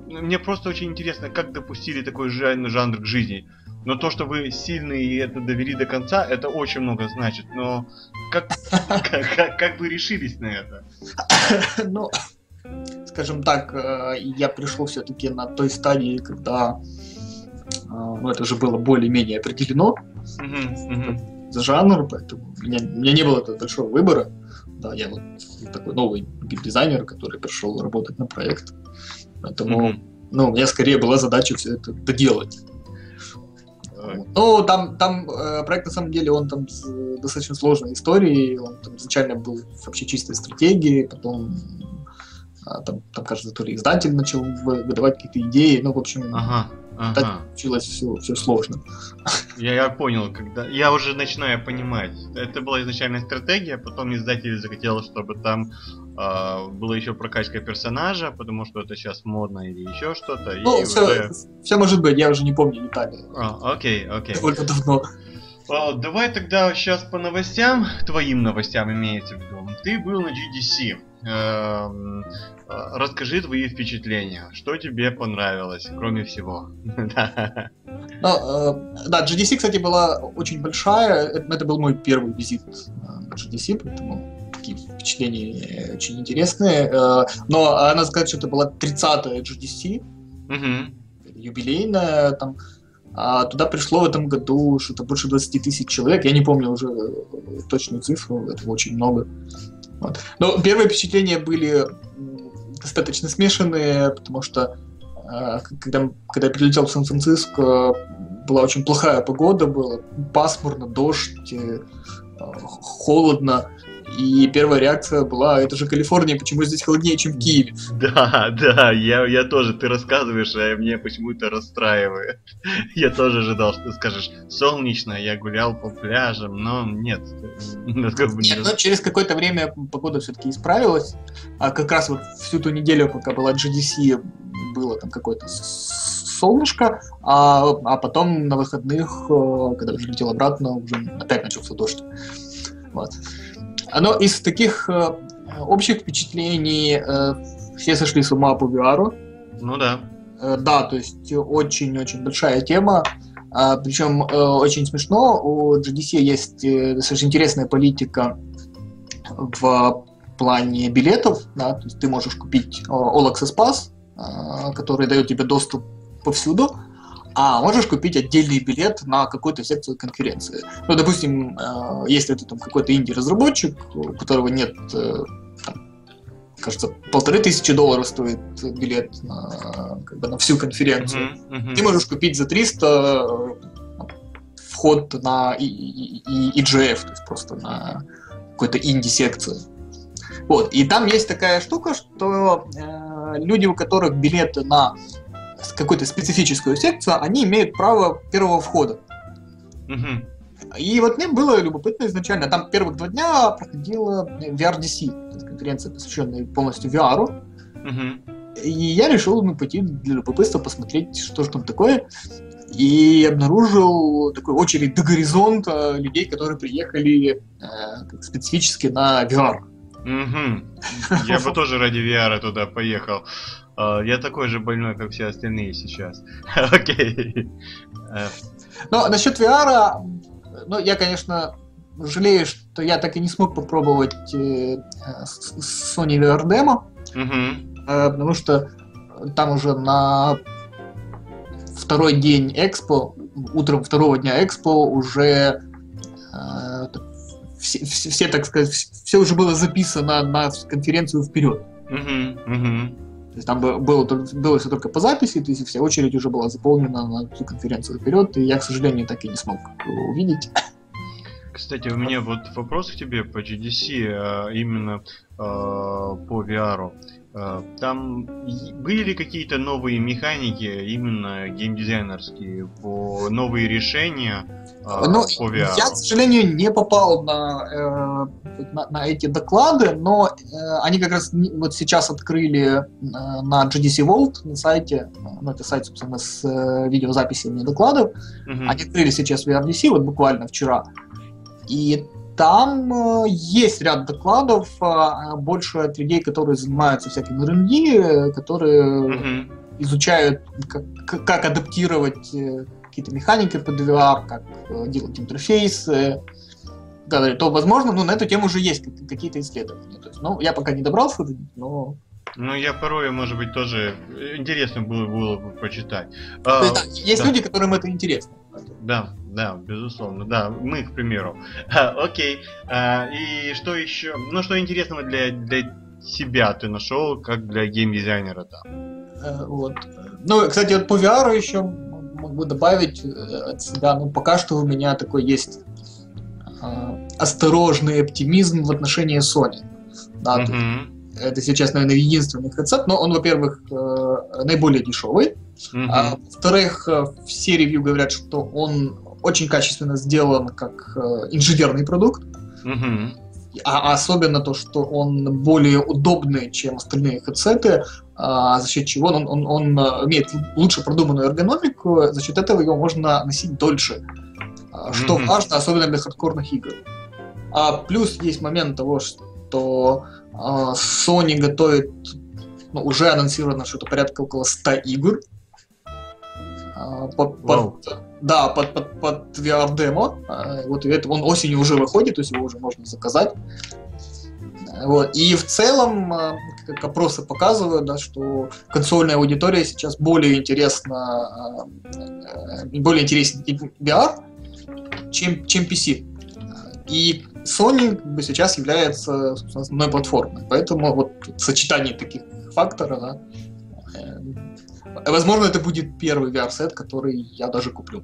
мне 0.08 0.40
просто 0.40 0.70
очень 0.70 0.92
интересно, 0.92 1.30
как 1.30 1.54
допустили 1.54 2.02
такой 2.02 2.30
жанр 2.30 2.98
к 2.98 3.06
жизни. 3.06 3.48
Но 3.86 3.96
то, 3.96 4.10
что 4.10 4.26
вы 4.26 4.50
сильны 4.52 5.04
и 5.04 5.18
это 5.18 5.42
довели 5.42 5.76
до 5.76 5.86
конца, 5.86 6.26
это 6.26 6.50
очень 6.50 6.82
много 6.82 7.08
значит. 7.10 7.46
Но 7.56 7.86
как, 8.32 8.50
как, 8.90 9.58
как 9.58 9.80
вы 9.80 9.90
решились 9.90 10.40
на 10.40 10.48
это? 10.48 10.84
Ну, 11.86 12.10
скажем 13.06 13.44
так, 13.44 13.74
э, 13.74 14.16
я 14.20 14.50
пришел 14.50 14.86
все-таки 14.86 15.30
на 15.30 15.46
той 15.46 15.70
стадии, 15.70 16.18
когда 16.18 16.80
э, 16.80 17.80
ну, 17.90 18.30
это 18.30 18.44
уже 18.44 18.56
было 18.56 18.78
более-менее 18.78 19.40
определено 19.40 19.96
за 21.50 21.62
жанр, 21.62 22.08
поэтому 22.08 22.54
у 22.58 22.66
меня, 22.66 22.80
у 22.82 23.00
меня 23.00 23.14
не 23.14 23.24
было 23.24 23.44
большого 23.44 23.90
выбора. 23.90 24.32
Да, 24.68 24.94
я 24.94 25.10
вот 25.10 25.22
такой 25.72 25.94
новый 25.94 26.28
дизайнер, 26.42 27.06
который 27.06 27.40
пришел 27.40 27.82
работать 27.82 28.18
на 28.18 28.26
проект. 28.26 28.74
Поэтому, 29.42 29.94
ну, 30.32 30.50
у 30.50 30.52
меня 30.52 30.68
скорее 30.68 30.98
была 30.98 31.18
задача 31.18 31.56
все 31.56 31.76
это 31.76 31.94
доделать. 31.94 32.60
Ну, 34.36 34.64
там, 34.64 34.98
там 34.98 35.30
э, 35.30 35.64
проект, 35.64 35.86
на 35.86 35.92
самом 35.92 36.12
деле, 36.12 36.32
он 36.32 36.48
там 36.48 36.68
с 36.68 36.84
достаточно 37.22 37.56
сложной 37.56 37.94
историей. 37.94 38.58
Он 38.58 38.78
там 38.82 38.98
изначально 38.98 39.36
был 39.36 39.60
вообще 39.86 40.06
чистой 40.06 40.36
стратегией, 40.36 41.08
потом 41.08 41.56
а, 42.66 42.82
там, 42.82 43.02
там, 43.14 43.26
кажется, 43.26 43.54
то 43.54 43.64
ли 43.64 43.76
издатель 43.76 44.16
начал 44.16 44.44
выдавать 44.44 45.16
какие-то 45.16 45.50
идеи, 45.50 45.82
ну, 45.82 45.94
в 45.94 46.00
общем, 46.00 46.34
ага, 46.36 46.70
ага. 46.98 47.14
так 47.14 47.42
получилось 47.48 47.84
все, 47.84 48.16
все 48.16 48.36
сложно. 48.36 48.78
Я, 49.58 49.74
я 49.74 49.90
понял, 49.90 50.34
когда 50.34 50.68
я 50.68 50.92
уже 50.92 51.16
начинаю 51.16 51.64
понимать. 51.64 52.12
Это 52.36 52.62
была 52.62 52.82
изначальная 52.82 53.22
стратегия, 53.22 53.78
потом 53.78 54.14
издатель 54.16 54.60
захотел, 54.60 55.02
чтобы 55.04 55.36
там 55.36 55.72
э, 56.18 56.68
была 56.70 56.96
еще 56.96 57.14
прокачка 57.14 57.60
персонажа, 57.60 58.32
потому 58.32 58.66
что 58.66 58.82
это 58.82 58.96
сейчас 58.96 59.26
модно 59.26 59.60
или 59.60 59.82
еще 59.82 60.16
что-то. 60.16 60.56
Ну, 60.62 60.84
все, 60.84 61.04
уже... 61.04 61.32
все 61.64 61.78
может 61.78 62.02
быть, 62.02 62.18
я 62.18 62.30
уже 62.30 62.44
не 62.44 62.54
помню 62.54 62.84
детали. 62.84 63.18
А, 63.36 63.74
окей, 63.74 64.08
окей. 64.08 64.36
Довольно 64.36 64.66
давно. 64.66 65.04
А, 65.70 65.94
давай 65.94 66.32
тогда 66.34 66.74
сейчас 66.74 67.04
по 67.04 67.18
новостям, 67.18 67.86
твоим 68.06 68.44
новостям 68.44 68.92
имеется 68.92 69.36
в 69.36 69.40
виду. 69.40 69.68
Ты 69.84 70.00
был 70.00 70.22
на 70.22 70.28
GDC. 70.30 70.98
Эм, 71.26 72.26
а, 72.63 72.63
расскажи 72.94 73.42
твои 73.42 73.68
впечатления. 73.68 74.50
Что 74.54 74.78
тебе 74.78 75.12
понравилось, 75.12 75.88
кроме 75.98 76.24
всего? 76.24 76.72
Ну, 78.22 78.30
э, 78.30 79.10
да, 79.10 79.26
GDC, 79.26 79.58
кстати, 79.58 79.78
была 79.78 80.18
очень 80.18 80.62
большая. 80.62 81.26
Это 81.26 81.66
был 81.66 81.80
мой 81.80 81.94
первый 81.94 82.34
визит 82.34 82.62
на 83.02 83.28
GDC, 83.36 83.82
поэтому 83.84 84.50
такие 84.54 84.78
впечатления 84.78 85.94
очень 85.94 86.20
интересные. 86.20 86.90
Э, 86.90 87.26
но 87.50 87.72
надо 87.74 88.06
сказать, 88.06 88.30
что 88.30 88.38
это 88.38 88.48
была 88.48 88.72
30-я 88.72 89.42
GDC, 89.42 90.02
юбилейная, 91.36 92.32
там 92.32 92.56
а 93.16 93.46
туда 93.46 93.68
пришло 93.68 94.02
в 94.02 94.06
этом 94.06 94.28
году 94.28 94.80
что-то 94.80 95.04
больше 95.04 95.28
20 95.28 95.62
тысяч 95.62 95.88
человек. 95.88 96.26
Я 96.26 96.32
не 96.32 96.42
помню 96.42 96.72
уже 96.72 96.88
э, 96.88 97.60
точную 97.70 98.02
цифру, 98.02 98.50
это 98.50 98.68
очень 98.70 98.96
много. 98.96 99.28
Вот. 100.00 100.20
Но 100.40 100.60
первые 100.62 100.90
впечатления 100.90 101.38
были 101.38 101.86
достаточно 102.84 103.30
смешанные, 103.30 104.12
потому 104.12 104.42
что 104.42 104.78
э, 105.16 105.60
когда, 105.80 106.10
когда 106.30 106.48
я 106.48 106.54
прилетел 106.54 106.86
в 106.86 106.92
Сан-Франциско, 106.92 107.94
была 108.48 108.62
очень 108.62 108.86
плохая 108.86 109.22
погода, 109.22 109.66
было 109.66 110.02
пасмурно, 110.34 110.88
дождь, 110.88 111.54
холодно. 112.38 113.70
И 114.18 114.48
первая 114.48 114.80
реакция 114.80 115.24
была, 115.24 115.62
это 115.62 115.76
же 115.76 115.88
Калифорния, 115.88 116.38
почему 116.38 116.64
здесь 116.64 116.84
холоднее, 116.84 117.18
чем 117.18 117.34
в 117.34 117.40
Киеве? 117.40 117.74
Да, 117.94 118.50
да, 118.52 118.92
я, 118.92 119.26
я 119.26 119.44
тоже, 119.44 119.74
ты 119.74 119.88
рассказываешь, 119.88 120.54
а 120.56 120.76
мне 120.78 120.98
почему-то 120.98 121.50
расстраивает. 121.50 122.40
Я 122.96 123.10
тоже 123.10 123.40
ожидал, 123.40 123.74
что 123.74 123.84
ты 123.84 123.94
скажешь, 123.94 124.30
солнечно, 124.50 125.14
я 125.14 125.38
гулял 125.38 125.76
по 125.76 125.90
пляжам, 125.90 126.58
но 126.58 126.86
нет. 126.86 127.22
Нет, 127.86 128.60
но 128.64 128.76
через 128.76 129.00
какое-то 129.00 129.36
время 129.36 129.74
погода 129.92 130.20
все-таки 130.20 130.50
исправилась. 130.50 131.16
А 131.60 131.72
как 131.72 131.92
раз 131.92 132.10
вот 132.10 132.22
всю 132.40 132.60
ту 132.60 132.70
неделю, 132.70 133.10
пока 133.10 133.34
была 133.34 133.54
GDC, 133.54 134.22
было 134.76 135.00
там 135.00 135.10
какое-то 135.10 135.48
солнышко, 136.44 137.00
а, 137.22 137.70
а 137.86 137.98
потом 137.98 138.48
на 138.50 138.58
выходных, 138.58 139.28
э, 139.30 139.76
когда 139.80 139.94
уже 139.94 140.08
летел 140.10 140.30
обратно, 140.30 140.76
уже 140.76 140.96
опять 141.22 141.44
начался 141.44 141.74
дождь. 141.74 142.04
Вот. 142.92 143.12
Оно 143.90 144.14
из 144.16 144.42
таких 144.42 144.90
э, 144.90 145.16
общих 145.62 146.00
впечатлений 146.00 146.98
э, 146.98 147.34
все 147.78 147.96
сошли 147.96 148.22
с 148.22 148.34
ума 148.34 148.56
по 148.56 148.66
VR. 148.66 149.14
Ну 149.62 149.78
да. 149.78 150.00
Да, 150.42 150.84
то 150.84 150.98
есть 150.98 151.32
очень-очень 151.32 152.24
большая 152.26 152.60
тема. 152.60 153.04
А, 153.52 153.78
причем 153.78 154.24
очень 154.24 154.86
смешно, 154.86 155.40
у 155.42 155.80
GDC 155.80 156.18
есть 156.18 156.62
достаточно 156.96 157.28
интересная 157.28 157.68
политика 157.68 158.38
в 159.30 160.04
плане 160.38 160.90
билетов. 160.90 161.44
Да, 161.56 161.74
то 161.76 161.84
есть 161.86 162.00
ты 162.00 162.10
можешь 162.10 162.36
купить 162.36 162.84
All 162.90 163.32
Access 163.32 163.56
Pass, 163.56 164.74
который 164.76 165.08
дает 165.08 165.28
тебе 165.28 165.46
доступ 165.46 165.84
повсюду, 166.24 166.78
а 167.36 167.62
можешь 167.62 167.88
купить 167.88 168.16
отдельный 168.16 168.60
билет 168.60 169.04
на 169.06 169.26
какую-то 169.26 169.64
секцию 169.64 169.98
конференции. 169.98 170.64
Ну, 170.88 170.96
допустим, 170.96 171.58
э, 171.58 172.06
если 172.08 172.36
ты 172.36 172.46
там 172.46 172.60
какой-то 172.60 172.96
инди-разработчик, 172.96 173.76
у 173.96 174.14
которого 174.14 174.50
нет, 174.50 174.74
э, 174.94 175.24
там, 175.66 175.92
кажется, 176.60 176.90
полторы 177.12 177.40
тысячи 177.40 177.74
долларов 177.74 178.08
стоит 178.08 178.40
билет 178.78 179.24
на, 179.24 180.00
как 180.06 180.20
бы, 180.20 180.28
на 180.28 180.38
всю 180.38 180.58
конференцию, 180.58 181.34
uh-huh, 181.34 181.50
uh-huh. 181.50 181.76
ты 181.76 181.84
можешь 181.84 182.06
купить 182.06 182.38
за 182.38 182.46
300 182.46 182.88
э, 182.88 183.74
вход 184.70 185.14
на 185.24 185.56
EGF, 185.58 187.02
то 187.02 187.10
есть 187.10 187.26
просто 187.26 187.56
на 187.56 188.04
какой-то 188.52 188.78
инди-секцию. 188.78 189.58
Вот. 190.48 190.74
И 190.74 190.86
там 190.86 191.06
есть 191.06 191.28
такая 191.28 191.62
штука, 191.62 191.94
что 191.94 192.68
э, 192.76 193.38
люди, 193.38 193.66
у 193.66 193.76
которых 193.76 194.16
билеты 194.16 194.64
на 194.64 194.96
какую-то 195.72 196.06
специфическую 196.06 196.76
секцию, 196.76 197.22
они 197.22 197.46
имеют 197.46 197.74
право 197.74 198.22
первого 198.32 198.60
входа. 198.60 199.00
Угу. 199.88 200.78
И 200.78 201.00
вот 201.00 201.18
мне 201.18 201.28
было 201.28 201.62
любопытно 201.62 202.06
изначально. 202.06 202.48
Там 202.48 202.70
первых 202.70 202.96
два 202.96 203.08
дня 203.08 203.52
проходила 203.52 204.28
VRDC, 204.30 205.48
конференция, 205.48 205.94
посвященная 205.94 206.46
полностью 206.46 206.92
VR. 206.92 207.22
Угу. 207.76 208.62
И 208.64 208.70
я 208.70 209.10
решил 209.10 209.42
ну, 209.44 209.56
пойти 209.56 209.82
для 209.82 210.16
любопытства 210.16 210.60
посмотреть, 210.60 211.18
что 211.18 211.44
же 211.44 211.50
там 211.50 211.64
такое. 211.64 212.08
И 212.74 213.28
обнаружил 213.32 214.34
такой 214.34 214.56
очередь 214.56 214.96
до 214.96 215.04
горизонта 215.04 215.92
людей, 215.98 216.26
которые 216.26 216.58
приехали 216.58 217.42
э, 217.62 218.22
специфически 218.22 218.88
на 218.88 219.26
VR. 219.26 219.60
Угу. 220.04 221.28
Я 221.28 221.40
бы 221.40 221.52
тоже 221.54 221.78
ради 221.78 222.00
VR 222.00 222.40
туда 222.40 222.66
поехал. 222.66 223.26
А, 223.76 224.02
я 224.02 224.18
такой 224.18 224.48
же 224.48 224.60
больной, 224.60 224.96
как 224.96 225.12
все 225.12 225.28
остальные 225.28 225.74
сейчас. 225.74 226.24
Окей. 226.56 227.50
Э. 228.12 228.28
Но 228.92 229.08
насчет 229.08 229.40
VR, 229.40 230.02
ну, 230.68 230.80
я, 230.80 230.96
конечно, 230.96 231.56
жалею, 232.00 232.46
что 232.46 232.82
я 232.82 232.98
так 232.98 233.16
и 233.16 233.20
не 233.20 233.28
смог 233.28 233.56
попробовать 233.56 234.16
э, 234.34 234.78
Sony 235.26 236.18
VR 236.18 236.44
Demo, 236.46 236.84
э, 237.16 238.10
потому 238.12 238.34
что 238.34 238.70
там 239.36 239.52
уже 239.52 239.78
на 239.78 240.38
второй 241.78 242.14
день 242.14 242.52
Экспо, 242.56 243.16
утром 243.54 243.84
второго 243.84 244.18
дня 244.18 244.44
Экспо 244.44 244.86
уже 244.86 245.62
все, 247.64 247.86
все, 247.86 248.10
все, 248.10 248.28
так 248.28 248.46
сказать, 248.46 248.72
все 248.72 249.18
уже 249.18 249.36
было 249.36 249.56
записано 249.56 250.24
на 250.24 250.52
конференцию 250.70 251.24
вперед. 251.24 251.64
Угу, 251.90 252.54
угу. 252.54 253.13
То 253.34 253.38
есть 253.38 253.48
там 253.48 253.60
было, 253.60 254.06
было 254.06 254.60
все 254.60 254.70
только 254.70 254.90
по 254.90 255.00
записи, 255.00 255.42
то 255.42 255.50
есть 255.50 255.68
вся 255.68 255.82
очередь 255.82 256.14
уже 256.14 256.30
была 256.30 256.50
заполнена 256.50 257.08
на 257.08 257.28
всю 257.30 257.44
конференцию 257.46 258.00
вперед, 258.00 258.38
и 258.38 258.44
я, 258.44 258.60
к 258.60 258.64
сожалению, 258.64 259.08
так 259.08 259.26
и 259.26 259.28
не 259.28 259.36
смог 259.36 259.58
его 259.88 260.12
увидеть. 260.12 260.52
Кстати, 261.52 261.90
у 261.90 261.98
меня 261.98 262.22
вот 262.22 262.56
вопрос 262.56 262.92
к 262.92 262.96
тебе 262.96 263.24
по 263.24 263.40
GDC, 263.40 264.06
а 264.08 264.50
именно 264.50 265.04
а, 265.40 266.16
по 266.16 266.44
VR. 266.44 266.92
А, 267.36 267.64
там 267.80 268.26
были 268.26 269.04
ли 269.04 269.14
какие-то 269.16 269.58
новые 269.58 270.00
механики, 270.00 270.66
именно 270.66 271.50
геймдизайнерские, 271.50 272.68
по 272.68 273.28
новые 273.30 273.68
решения 273.68 274.46
а, 274.86 275.08
ну, 275.08 275.24
по 275.38 275.52
VR? 275.52 275.70
Я, 275.76 275.86
к 275.86 275.96
сожалению, 275.96 276.56
не 276.56 276.72
попал 276.72 277.24
на, 277.24 277.68
э, 277.74 278.64
на, 278.74 278.88
на 278.88 279.08
эти 279.08 279.26
доклады, 279.26 279.96
но 279.96 280.28
э, 280.28 280.56
они 280.84 281.00
как 281.00 281.12
раз 281.12 281.32
вот 281.34 281.74
сейчас 281.74 282.12
открыли 282.12 282.68
э, 282.68 282.82
на 283.02 283.66
GDC 283.66 284.06
World 284.06 284.48
на 284.48 284.56
сайте, 284.56 285.10
ну, 285.20 285.50
это 285.50 285.64
сайт, 285.64 285.88
собственно, 285.88 286.20
с 286.20 286.44
видеозаписями 286.88 287.64
докладов. 287.64 288.12
Угу. 288.46 288.70
Они 288.70 288.84
открыли 288.84 289.10
сейчас 289.10 289.48
VRDC, 289.48 289.90
вот 289.90 290.04
буквально 290.04 290.46
вчера. 290.46 290.84
И 291.68 292.06
там 292.36 292.92
э, 292.94 293.26
есть 293.30 293.82
ряд 293.82 294.06
докладов, 294.06 294.70
э, 294.82 295.36
больше 295.38 295.80
от 295.80 295.98
людей, 295.98 296.22
которые 296.22 296.56
занимаются 296.56 297.10
всяким 297.10 297.42
R&D, 297.42 298.34
которые 298.34 298.84
mm-hmm. 298.84 299.52
изучают, 299.80 300.42
как, 300.68 300.84
как 301.26 301.46
адаптировать 301.46 302.34
э, 302.34 302.66
какие-то 302.84 303.14
механики 303.14 303.58
под 303.58 303.80
VR, 303.80 304.28
как 304.28 304.44
делать 304.90 305.20
интерфейсы. 305.20 306.22
Да, 307.08 307.36
то, 307.36 307.52
возможно, 307.52 307.92
ну, 307.92 308.04
на 308.04 308.14
эту 308.14 308.26
тему 308.26 308.46
уже 308.46 308.60
есть 308.60 308.84
какие-то 309.08 309.40
исследования. 309.40 310.00
То 310.00 310.10
есть, 310.10 310.22
ну, 310.22 310.40
я 310.40 310.54
пока 310.54 310.72
не 310.72 310.82
добрался, 310.82 311.26
но 311.56 311.98
ну, 312.36 312.56
я 312.56 312.74
порой, 312.74 313.12
может 313.12 313.38
быть, 313.38 313.54
тоже 313.54 313.96
интересно 314.38 314.82
было, 314.82 315.06
было 315.06 315.38
бы 315.38 315.52
почитать. 315.52 316.08
Да, 316.40 316.64
есть 316.94 317.22
да. 317.22 317.28
люди, 317.28 317.42
которым 317.42 317.74
это 317.74 317.90
интересно. 317.90 318.34
Да, 318.82 319.14
да, 319.26 319.56
безусловно, 319.56 320.26
да, 320.26 320.50
мы, 320.50 320.84
к 320.84 320.94
примеру. 320.94 321.38
Окей, 321.70 322.40
а, 322.68 323.08
и 323.08 323.54
что 323.54 323.76
еще, 323.76 324.16
ну, 324.32 324.44
что 324.44 324.60
интересного 324.60 325.04
для, 325.04 325.32
для 325.32 325.76
себя 326.02 326.54
ты 326.54 326.68
нашел, 326.68 327.22
как 327.22 327.48
для 327.48 327.66
геймдизайнера 327.66 328.44
там? 328.44 328.62
Э, 329.24 329.46
вот. 329.46 329.74
Ну, 330.28 330.48
кстати, 330.48 330.74
вот 330.74 330.88
по 330.88 330.98
VR 330.98 331.36
еще 331.36 331.62
могу 331.62 332.46
добавить 332.46 333.04
э, 333.04 333.10
от 333.52 333.62
себя, 333.62 333.98
ну, 333.98 334.10
пока 334.10 334.38
что 334.38 334.58
у 334.58 334.66
меня 334.66 334.96
такой 334.96 335.24
есть 335.24 335.62
э, 336.62 337.08
осторожный 337.18 338.02
оптимизм 338.02 338.64
в 338.64 338.72
отношении 338.72 339.20
Sony. 339.20 339.66
Да, 340.22 340.44
mm-hmm. 340.44 340.93
Это 341.20 341.42
сейчас, 341.42 341.74
наверное, 341.74 341.96
единственный 341.96 342.50
рецепт, 342.56 342.88
но 342.88 342.98
он, 342.98 343.14
во-первых, 343.14 343.62
э, 343.70 344.44
наиболее 344.46 344.84
дешевый, 344.84 345.36
mm-hmm. 345.74 345.88
а 345.90 346.18
во-вторых, 346.18 346.88
э, 346.88 347.06
все 347.28 347.58
ревью 347.58 347.84
говорят, 347.84 348.12
что 348.12 348.42
он 348.42 349.00
очень 349.22 349.48
качественно 349.48 349.96
сделан 349.96 350.50
как 350.50 350.94
э, 350.96 351.00
инженерный 351.32 351.86
продукт. 351.86 352.24
Mm-hmm. 352.66 353.18
А 353.64 353.94
особенно 353.94 354.40
то, 354.40 354.56
что 354.56 354.84
он 354.84 355.44
более 355.44 355.80
удобный, 355.80 356.50
чем 356.50 356.78
остальные 356.78 357.22
хедсеты, 357.22 357.84
а, 358.16 358.60
за 358.60 358.68
счет 358.68 358.88
чего 358.88 359.10
он, 359.10 359.28
он, 359.28 359.46
он 359.46 359.78
имеет 360.06 360.32
лучше 360.56 360.84
продуманную 360.84 361.28
эргономику, 361.28 362.08
за 362.12 362.20
счет 362.20 362.40
этого 362.40 362.62
его 362.62 362.76
можно 362.76 363.24
носить 363.24 363.56
дольше. 363.60 364.04
Mm-hmm. 364.74 364.94
Что 364.94 365.18
важно, 365.18 365.58
особенно 365.58 365.86
для 365.86 366.00
хардкорных 366.00 366.52
игр. 366.52 366.72
А 367.52 367.74
плюс 367.74 368.20
есть 368.24 368.42
момент 368.42 368.76
того, 368.76 369.00
что 369.00 370.06
а, 370.06 370.23
Sony 370.34 371.38
готовит, 371.38 371.92
ну, 372.72 372.84
уже 372.84 373.12
анонсировано 373.12 373.66
что-то 373.66 373.86
порядка 373.86 374.22
около 374.22 374.44
100 374.44 374.72
игр. 374.86 375.20
А, 376.76 377.08
под, 377.08 377.40
wow. 377.42 377.82
под, 377.84 378.00
да, 378.22 378.50
под, 378.50 378.74
под, 378.74 379.00
под 379.00 379.38
VR-демо. 379.38 380.20
А, 380.28 380.68
вот 380.68 380.86
это, 380.86 381.08
он 381.10 381.22
осенью 381.24 381.60
уже 381.60 381.76
выходит, 381.76 382.16
то 382.16 382.22
есть 382.22 382.32
его 382.32 382.46
уже 382.46 382.58
можно 382.60 382.86
заказать. 382.86 383.34
Вот. 384.86 385.16
И 385.16 385.36
в 385.36 385.46
целом, 385.46 386.12
как 386.66 386.84
опросы 386.84 387.22
показывают, 387.22 387.86
да, 387.86 387.98
что 387.98 388.50
консольная 388.70 389.16
аудитория 389.16 389.64
сейчас 389.64 389.98
более 389.98 390.40
интересна, 390.40 391.68
более 392.74 393.04
интересен 393.04 393.44
VR, 393.80 394.20
чем, 395.12 395.46
чем 395.46 395.66
PC. 395.66 396.06
И 396.88 397.24
Sony 397.44 397.96
как 397.96 398.16
бы, 398.16 398.22
сейчас 398.22 398.58
является 398.58 399.34
основной 399.34 399.90
платформой. 399.90 400.44
Поэтому 400.50 400.94
вот 400.94 401.12
сочетание 401.38 401.94
таких 401.94 402.22
факторов, 402.54 403.00
да, 403.02 403.22
э, 404.00 405.12
возможно, 405.12 405.46
это 405.46 405.60
будет 405.60 405.98
первый 406.00 406.32
VR-сет, 406.32 406.74
который 406.74 407.16
я 407.16 407.48
даже 407.48 407.72
куплю. 407.72 408.04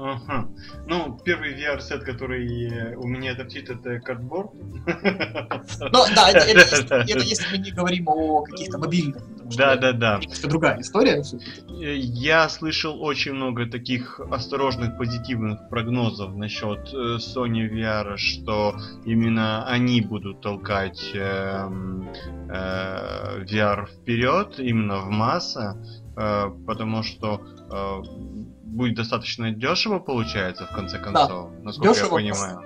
Ага. 0.00 0.48
Ну, 0.86 1.18
первый 1.24 1.54
VR-сет, 1.54 2.04
который 2.04 2.94
у 2.96 3.06
меня 3.06 3.34
торчит, 3.34 3.68
это 3.68 3.98
картборд. 4.00 4.52
Ну, 4.54 6.04
да, 6.14 6.30
это, 6.30 6.38
это, 6.38 6.76
это, 6.76 6.94
это 6.96 7.24
если 7.24 7.56
мы 7.56 7.58
не 7.64 7.72
говорим 7.72 8.08
о 8.08 8.42
каких-то 8.42 8.78
мобильных. 8.78 9.22
Да, 9.56 9.76
да, 9.76 9.92
да. 9.92 10.20
Это 10.22 10.48
другая 10.48 10.80
история. 10.80 11.22
Э, 11.22 11.96
я 11.96 12.48
слышал 12.48 13.00
очень 13.02 13.32
много 13.32 13.66
таких 13.66 14.20
осторожных, 14.30 14.96
позитивных 14.98 15.68
прогнозов 15.68 16.34
насчет 16.34 16.92
э, 16.92 17.16
Sony 17.18 17.70
VR, 17.70 18.16
что 18.16 18.76
именно 19.04 19.66
они 19.66 20.00
будут 20.00 20.40
толкать 20.40 21.10
э, 21.14 21.68
э, 22.48 23.44
VR 23.44 23.86
вперед, 23.86 24.58
именно 24.58 25.00
в 25.00 25.10
массы, 25.10 25.74
потому 26.66 27.04
что 27.04 27.40
будет 28.64 28.96
достаточно 28.96 29.52
дешево, 29.52 30.00
получается, 30.00 30.66
в 30.66 30.74
конце 30.74 30.98
концов, 30.98 31.50
да. 31.52 31.62
насколько 31.62 31.94
дешево, 31.94 32.18
я 32.18 32.32
понимаю. 32.32 32.62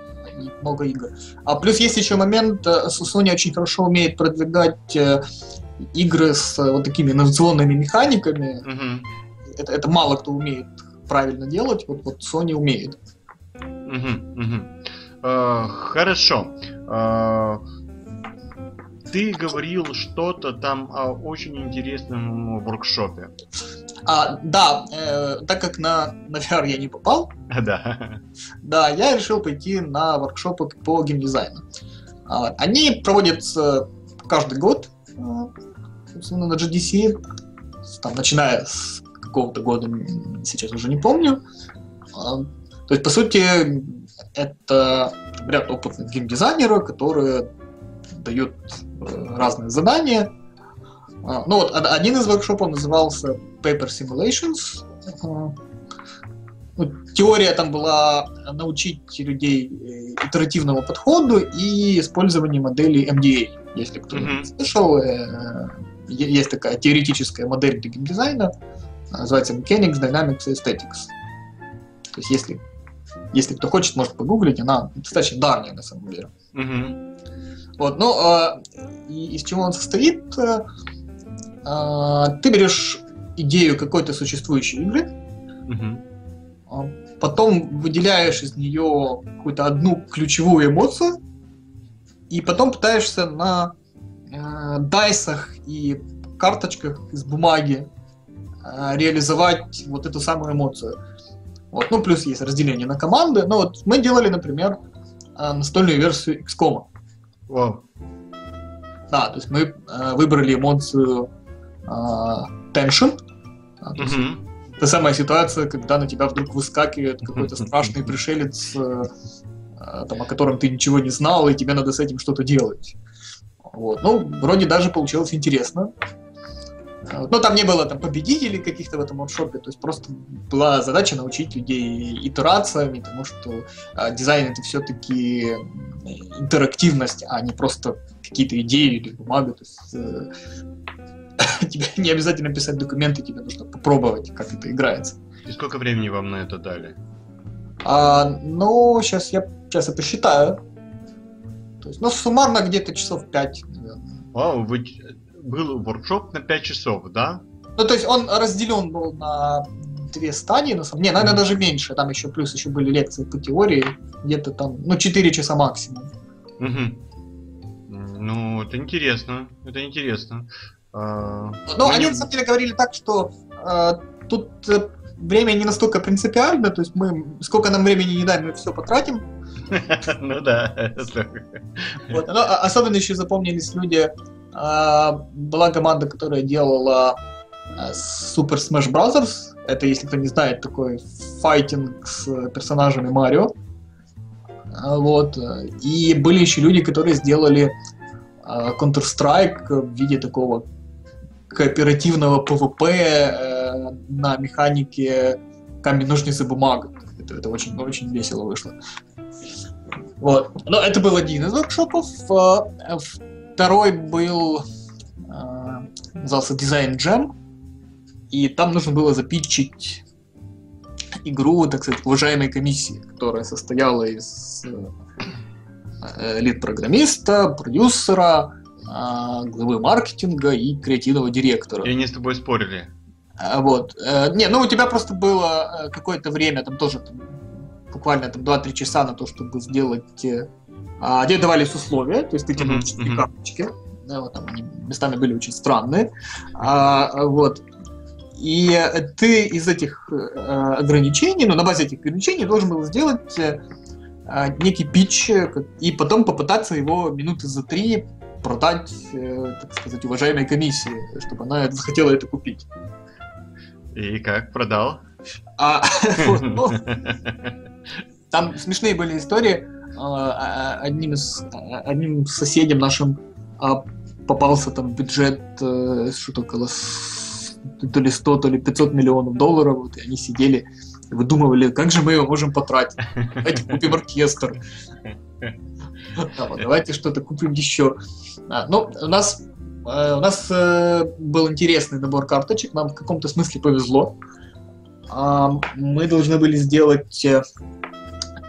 Много 0.61 0.85
игр. 0.85 1.09
А 1.45 1.55
плюс 1.57 1.79
есть 1.79 1.97
еще 1.97 2.15
момент, 2.15 2.65
Sony 2.65 3.31
очень 3.31 3.53
хорошо 3.53 3.83
умеет 3.83 4.17
продвигать 4.17 4.97
игры 5.93 6.33
с 6.33 6.57
э, 6.59 6.71
вот 6.71 6.83
такими 6.83 7.11
инновационными 7.11 7.73
механиками. 7.73 8.59
Угу. 8.59 9.07
Это, 9.59 9.73
это 9.73 9.89
мало 9.89 10.15
кто 10.15 10.31
умеет 10.31 10.67
правильно 11.07 11.47
делать, 11.47 11.85
вот, 11.87 12.03
вот 12.03 12.21
Sony 12.21 12.53
умеет. 12.53 12.97
Угу, 13.55 14.41
угу. 14.41 14.67
Uh, 15.21 15.67
хорошо. 15.69 16.47
Uh, 16.87 17.59
ты 19.13 19.31
говорил 19.31 19.93
что-то 19.93 20.53
там 20.53 20.91
о 20.91 21.13
очень 21.13 21.55
интересном 21.55 22.63
воркшопе. 22.63 23.29
А, 24.05 24.39
да, 24.43 24.85
э, 24.91 25.37
так 25.47 25.61
как 25.61 25.77
на, 25.77 26.13
на 26.27 26.37
VR 26.37 26.67
я 26.67 26.77
не 26.77 26.87
попал, 26.87 27.31
да. 27.61 28.19
да, 28.61 28.89
я 28.89 29.15
решил 29.15 29.39
пойти 29.39 29.79
на 29.79 30.17
воркшопы 30.17 30.67
по 30.67 31.03
геймдизайну. 31.03 31.61
А, 32.25 32.55
они 32.57 33.01
проводятся 33.03 33.87
каждый 34.27 34.57
год, 34.57 34.89
собственно, 36.11 36.47
на 36.47 36.53
GDC, 36.53 37.23
там, 38.01 38.15
начиная 38.15 38.65
с 38.65 39.01
какого-то 39.21 39.61
года, 39.61 39.89
сейчас 40.43 40.71
уже 40.71 40.89
не 40.89 40.97
помню. 40.97 41.43
А, 42.15 42.37
то 42.37 42.93
есть, 42.93 43.03
по 43.03 43.09
сути, 43.09 43.43
это 44.35 45.13
ряд 45.47 45.69
опытных 45.69 46.11
геймдизайнеров, 46.11 46.85
которые 46.85 47.49
дают 48.23 48.53
э, 49.01 49.35
разные 49.35 49.69
задания, 49.69 50.31
а, 51.23 51.43
ну 51.47 51.57
вот 51.57 51.73
один 51.73 52.17
из 52.17 52.27
воркшопов 52.27 52.69
назывался 52.69 53.37
Paper 53.61 53.87
Simulations. 53.87 54.83
Ну, 56.75 57.05
теория 57.13 57.53
там 57.53 57.71
была 57.71 58.25
научить 58.51 59.19
людей 59.19 59.67
э, 59.67 60.27
итеративному 60.27 60.81
подходу 60.81 61.37
и 61.37 61.99
использованию 61.99 62.63
модели 62.63 63.09
MDA. 63.11 63.62
Если 63.75 63.99
кто 63.99 64.17
mm-hmm. 64.17 64.45
слышал, 64.45 64.97
э, 64.97 65.69
есть 66.07 66.49
такая 66.51 66.77
теоретическая 66.77 67.47
модель 67.47 67.79
для 67.79 67.91
геймдизайна, 67.91 68.51
называется 69.11 69.53
Mechanics, 69.53 70.01
Dynamics 70.01 70.43
и 70.47 70.51
Aesthetics. 70.51 71.07
То 72.11 72.17
есть 72.17 72.29
если, 72.29 72.61
если 73.33 73.55
кто 73.55 73.69
хочет, 73.69 73.95
может 73.95 74.13
погуглить, 74.13 74.59
она 74.59 74.91
достаточно 74.95 75.39
давняя 75.39 75.73
на 75.73 75.81
самом 75.81 76.09
деле. 76.09 76.29
Mm-hmm. 76.53 77.77
Вот, 77.77 77.97
ну, 77.97 78.13
э, 78.13 78.63
и 79.09 79.35
из 79.35 79.43
чего 79.43 79.63
он 79.63 79.73
состоит? 79.73 80.23
А, 81.65 82.27
ты 82.41 82.51
берешь 82.51 82.99
идею 83.37 83.77
какой-то 83.77 84.13
существующей 84.13 84.83
игры, 84.83 85.11
угу. 85.63 86.91
потом 87.19 87.79
выделяешь 87.79 88.43
из 88.43 88.55
нее 88.55 89.21
какую-то 89.37 89.65
одну 89.65 90.03
ключевую 90.11 90.71
эмоцию, 90.71 91.17
и 92.33 92.41
потом 92.41 92.71
пытаешься 92.71 93.29
на 93.29 93.73
э, 94.31 94.79
дайсах 94.79 95.49
и 95.67 96.01
карточках 96.39 96.99
из 97.11 97.23
бумаги 97.23 97.87
э, 98.65 98.97
реализовать 98.97 99.83
вот 99.87 100.07
эту 100.07 100.19
самую 100.19 100.53
эмоцию. 100.53 100.97
Вот. 101.69 101.91
Ну, 101.91 102.01
плюс 102.01 102.25
есть 102.25 102.41
разделение 102.41 102.87
на 102.87 102.95
команды. 102.95 103.45
Ну, 103.45 103.57
вот 103.57 103.85
мы 103.85 103.99
делали, 103.99 104.29
например, 104.29 104.79
э, 105.37 105.53
настольную 105.53 105.99
версию 105.99 106.43
XCOM. 106.43 106.85
Wow. 107.49 107.81
Да, 109.11 109.27
то 109.27 109.35
есть 109.35 109.51
мы 109.51 109.59
э, 109.59 110.13
выбрали 110.15 110.55
эмоцию 110.55 111.29
tension. 111.85 113.19
А, 113.81 113.93
mm-hmm. 113.93 114.79
Та 114.79 114.87
самая 114.87 115.13
ситуация, 115.13 115.67
когда 115.67 115.97
на 115.97 116.07
тебя 116.07 116.27
вдруг 116.27 116.55
выскакивает 116.55 117.19
какой-то 117.19 117.55
страшный 117.67 118.03
пришелец, 118.03 118.75
э, 118.75 118.79
э, 118.79 119.03
там, 120.07 120.21
о 120.21 120.25
котором 120.25 120.57
ты 120.57 120.69
ничего 120.69 120.99
не 120.99 121.09
знал, 121.09 121.47
и 121.49 121.55
тебе 121.55 121.73
надо 121.73 121.91
с 121.91 121.99
этим 121.99 122.19
что-то 122.19 122.43
делать. 122.43 122.95
Вот. 123.73 124.03
Ну, 124.03 124.19
вроде 124.41 124.65
даже 124.65 124.89
получилось 124.89 125.33
интересно. 125.33 125.91
Э, 127.11 127.27
но 127.29 127.39
там 127.39 127.55
не 127.55 127.63
было 127.63 127.85
там 127.85 127.99
победителей 127.99 128.59
каких-то 128.59 128.97
в 128.97 129.01
этом 129.01 129.17
воркшопе, 129.17 129.59
то 129.59 129.69
есть 129.69 129.79
просто 129.79 130.11
была 130.51 130.81
задача 130.81 131.15
научить 131.15 131.55
людей 131.55 132.27
итерациям, 132.27 133.01
потому 133.01 133.25
что 133.25 133.65
а, 133.93 134.11
дизайн 134.11 134.51
это 134.51 134.61
все-таки 134.61 135.55
интерактивность, 136.39 137.25
а 137.27 137.41
не 137.41 137.51
просто 137.51 137.97
какие-то 138.21 138.59
идеи 138.61 138.95
или 138.95 139.11
бумага. 139.11 139.53
То 139.53 139.61
есть, 139.61 139.91
тебе 141.71 141.85
не 141.97 142.11
обязательно 142.11 142.53
писать 142.53 142.77
документы, 142.77 143.21
тебе 143.21 143.41
нужно 143.41 143.65
попробовать, 143.65 144.33
как 144.33 144.53
это 144.53 144.69
играется. 144.71 145.15
И 145.47 145.51
сколько 145.51 145.77
времени 145.77 146.09
вам 146.09 146.31
на 146.31 146.37
это 146.37 146.57
дали? 146.57 146.95
А, 147.85 148.25
ну, 148.41 149.01
сейчас 149.01 149.33
я, 149.33 149.41
сейчас 149.73 149.87
я 149.87 149.93
посчитаю. 149.93 150.55
То 151.81 151.89
есть, 151.89 152.01
ну, 152.01 152.09
суммарно 152.09 152.59
где-то 152.59 152.93
часов 152.95 153.29
5, 153.29 153.63
наверное. 153.67 154.23
Вау, 154.33 154.65
вы... 154.65 154.85
был 155.41 155.79
воркшоп 155.83 156.33
на 156.33 156.39
5 156.39 156.63
часов, 156.63 157.11
да? 157.11 157.41
Ну, 157.77 157.85
то 157.85 157.93
есть 157.93 158.07
он 158.07 158.29
разделен 158.29 158.91
был 158.91 159.13
на 159.13 159.63
две 160.13 160.31
стадии, 160.31 160.73
на 160.73 160.83
самом 160.83 161.03
Не, 161.03 161.11
наверное, 161.11 161.35
даже 161.35 161.57
меньше. 161.57 161.95
Там 161.95 162.09
еще 162.09 162.29
плюс 162.29 162.53
еще 162.53 162.69
были 162.69 162.91
лекции 162.91 163.25
по 163.25 163.39
теории. 163.39 163.83
Где-то 164.23 164.51
там, 164.51 164.77
ну, 164.85 164.95
4 164.95 165.31
часа 165.31 165.55
максимум. 165.55 166.03
Угу. 166.59 168.19
Ну, 168.19 168.61
это 168.61 168.77
интересно. 168.77 169.47
Это 169.65 169.83
интересно. 169.83 170.47
А, 170.93 171.51
ну, 171.77 171.89
они 171.89 172.07
на 172.07 172.13
самом 172.13 172.31
деле 172.31 172.45
говорили 172.45 172.73
так, 172.73 172.93
что 172.93 173.31
э, 173.65 173.93
тут 174.29 174.69
э, 174.69 174.89
время 175.17 175.53
не 175.53 175.65
настолько 175.65 175.99
принципиально, 175.99 176.69
то 176.69 176.81
есть 176.81 176.95
мы 176.95 177.25
сколько 177.41 177.69
нам 177.69 177.83
времени 177.83 178.17
не 178.17 178.23
дай, 178.23 178.41
мы 178.41 178.53
все 178.53 178.73
потратим. 178.73 179.21
Ну 180.19 180.41
да. 180.41 180.93
Вот. 182.09 182.27
Но 182.27 182.39
а, 182.39 182.57
особенно 182.57 182.95
еще 182.95 183.15
запомнились 183.15 183.73
люди. 183.75 184.09
Э, 184.55 185.11
была 185.33 185.71
команда, 185.71 186.07
которая 186.07 186.41
делала 186.41 187.15
Super 187.91 188.57
Smash 188.57 188.91
Bros. 188.91 189.25
Это, 189.67 189.85
если 189.85 190.07
кто 190.07 190.17
не 190.17 190.27
знает, 190.27 190.61
такой 190.61 190.99
файтинг 191.41 192.05
с 192.05 192.25
персонажами 192.49 193.09
Марио. 193.09 193.51
А, 194.75 194.97
вот. 194.97 195.37
И 195.81 196.13
были 196.13 196.39
еще 196.39 196.61
люди, 196.61 196.81
которые 196.81 197.15
сделали 197.15 197.71
а, 198.43 198.71
Counter-Strike 198.79 199.67
в 199.69 199.93
виде 199.93 200.17
такого 200.17 200.65
кооперативного 201.47 202.43
PvP 202.43 202.87
э, 202.87 203.91
на 204.09 204.37
механике 204.37 205.39
камень, 205.81 206.07
ножницы, 206.07 206.43
бумага. 206.45 206.89
Это, 207.19 207.35
это 207.35 207.49
очень, 207.49 207.77
очень 207.77 208.11
весело 208.11 208.43
вышло. 208.43 208.73
Вот. 210.23 210.63
Но 210.65 210.79
это 210.79 211.01
был 211.01 211.17
один 211.17 211.45
из 211.45 211.51
воркшопов. 211.51 212.05
А, 212.29 212.97
второй 213.53 213.91
был 213.91 214.63
назывался 216.13 216.53
Design 216.53 216.95
Jam. 216.95 217.35
И 218.29 218.47
там 218.47 218.71
нужно 218.71 218.93
было 218.93 219.13
запитчить 219.13 220.03
игру, 221.25 221.67
так 221.67 221.83
сказать, 221.83 222.05
уважаемой 222.05 222.49
комиссии, 222.49 222.99
которая 222.99 223.43
состояла 223.43 224.03
из 224.03 224.65
э, 224.65 226.39
лид-программиста, 226.39 227.49
продюсера, 227.49 228.53
э, 228.81 229.49
главы 229.49 229.79
маркетинга 229.79 230.51
и 230.51 230.75
креативного 230.75 231.29
директора. 231.29 231.83
И 231.85 231.91
они 231.91 232.07
с 232.07 232.11
тобой 232.11 232.35
спорили. 232.35 232.87
А, 233.37 233.61
вот. 233.61 233.95
Э, 234.03 234.33
не, 234.33 234.47
ну 234.47 234.61
у 234.61 234.67
тебя 234.67 234.87
просто 234.87 235.13
было 235.13 235.89
какое-то 235.93 236.31
время, 236.31 236.63
там 236.63 236.77
тоже 236.77 236.99
там, 236.99 237.21
буквально 237.93 238.29
там 238.29 238.43
2-3 238.43 238.73
часа 238.73 239.03
на 239.03 239.13
то, 239.13 239.25
чтобы 239.25 239.59
сделать... 239.59 240.25
А, 241.01 241.25
тебе 241.25 241.37
давались 241.37 241.75
условия, 241.75 242.23
то 242.23 242.35
есть 242.35 242.45
ты 242.45 242.55
4 242.55 242.69
mm-hmm. 242.77 243.15
карточки. 243.15 243.69
Да, 244.07 244.21
вот 244.21 244.33
там 244.33 244.45
они 244.47 244.63
местами 244.87 245.15
были 245.15 245.33
очень 245.33 245.51
странные. 245.51 246.11
А, 246.53 247.25
вот. 247.25 247.61
И 248.37 248.77
ты 249.15 249.45
из 249.47 249.67
этих 249.67 250.09
э, 250.11 250.15
ограничений, 250.15 251.45
ну, 251.45 251.55
на 251.55 251.63
базе 251.63 251.83
этих 251.83 251.99
ограничений 251.99 252.45
должен 252.45 252.69
был 252.69 252.83
сделать 252.83 253.39
э, 253.39 253.59
некий 254.59 254.83
питч 254.83 255.29
и 255.79 255.91
потом 255.91 256.25
попытаться 256.25 256.75
его 256.75 257.09
минуты 257.09 257.47
за 257.47 257.63
три 257.63 258.05
продать, 258.43 258.93
э, 259.13 259.55
так 259.61 259.73
сказать, 259.73 260.03
уважаемой 260.03 260.45
комиссии, 260.45 261.19
чтобы 261.25 261.45
она 261.45 261.71
захотела 261.71 262.11
это 262.11 262.27
купить. 262.27 262.65
И 263.95 264.19
как 264.19 264.51
продал? 264.51 264.99
А, 265.57 265.83
ну, 266.41 266.69
там 268.33 268.57
смешные 268.57 268.95
были 268.95 269.19
истории. 269.19 269.67
А, 269.95 270.31
а, 270.31 270.79
одним 270.81 271.13
из 271.13 271.45
одним 271.85 272.25
соседям 272.25 272.79
нашим 272.79 273.19
а, 273.59 273.83
попался 274.27 274.71
там 274.71 274.95
бюджет 274.95 275.39
что-то 275.55 276.41
около 276.41 276.67
то 277.93 277.99
ли 277.99 278.09
100, 278.09 278.37
то 278.37 278.47
ли 278.49 278.59
500 278.59 278.91
миллионов 278.93 279.37
долларов, 279.37 279.77
вот, 279.77 279.97
и 279.97 280.01
они 280.01 280.17
сидели 280.17 280.65
и 281.11 281.13
выдумывали, 281.13 281.69
как 281.69 281.91
же 281.91 282.01
мы 282.01 282.13
его 282.13 282.25
можем 282.25 282.51
потратить. 282.51 282.97
Давайте 283.35 283.63
купим 283.63 283.93
оркестр. 283.93 284.59
А, 286.15 286.57
давайте 286.57 286.93
что-то 286.93 287.21
купим 287.21 287.53
еще. 287.53 287.95
А, 288.47 288.67
ну, 288.67 288.91
у 289.01 289.07
нас, 289.07 289.41
э, 289.41 290.15
у 290.15 290.19
нас 290.19 290.47
э, 290.51 291.05
был 291.17 291.49
интересный 291.49 291.99
набор 291.99 292.27
карточек, 292.27 292.75
нам 292.75 292.89
в 292.89 292.93
каком-то 292.93 293.27
смысле 293.27 293.61
повезло. 293.61 294.17
Э, 295.11 295.49
мы 295.75 296.07
должны 296.07 296.37
были 296.37 296.55
сделать 296.55 297.25
э, 297.25 297.41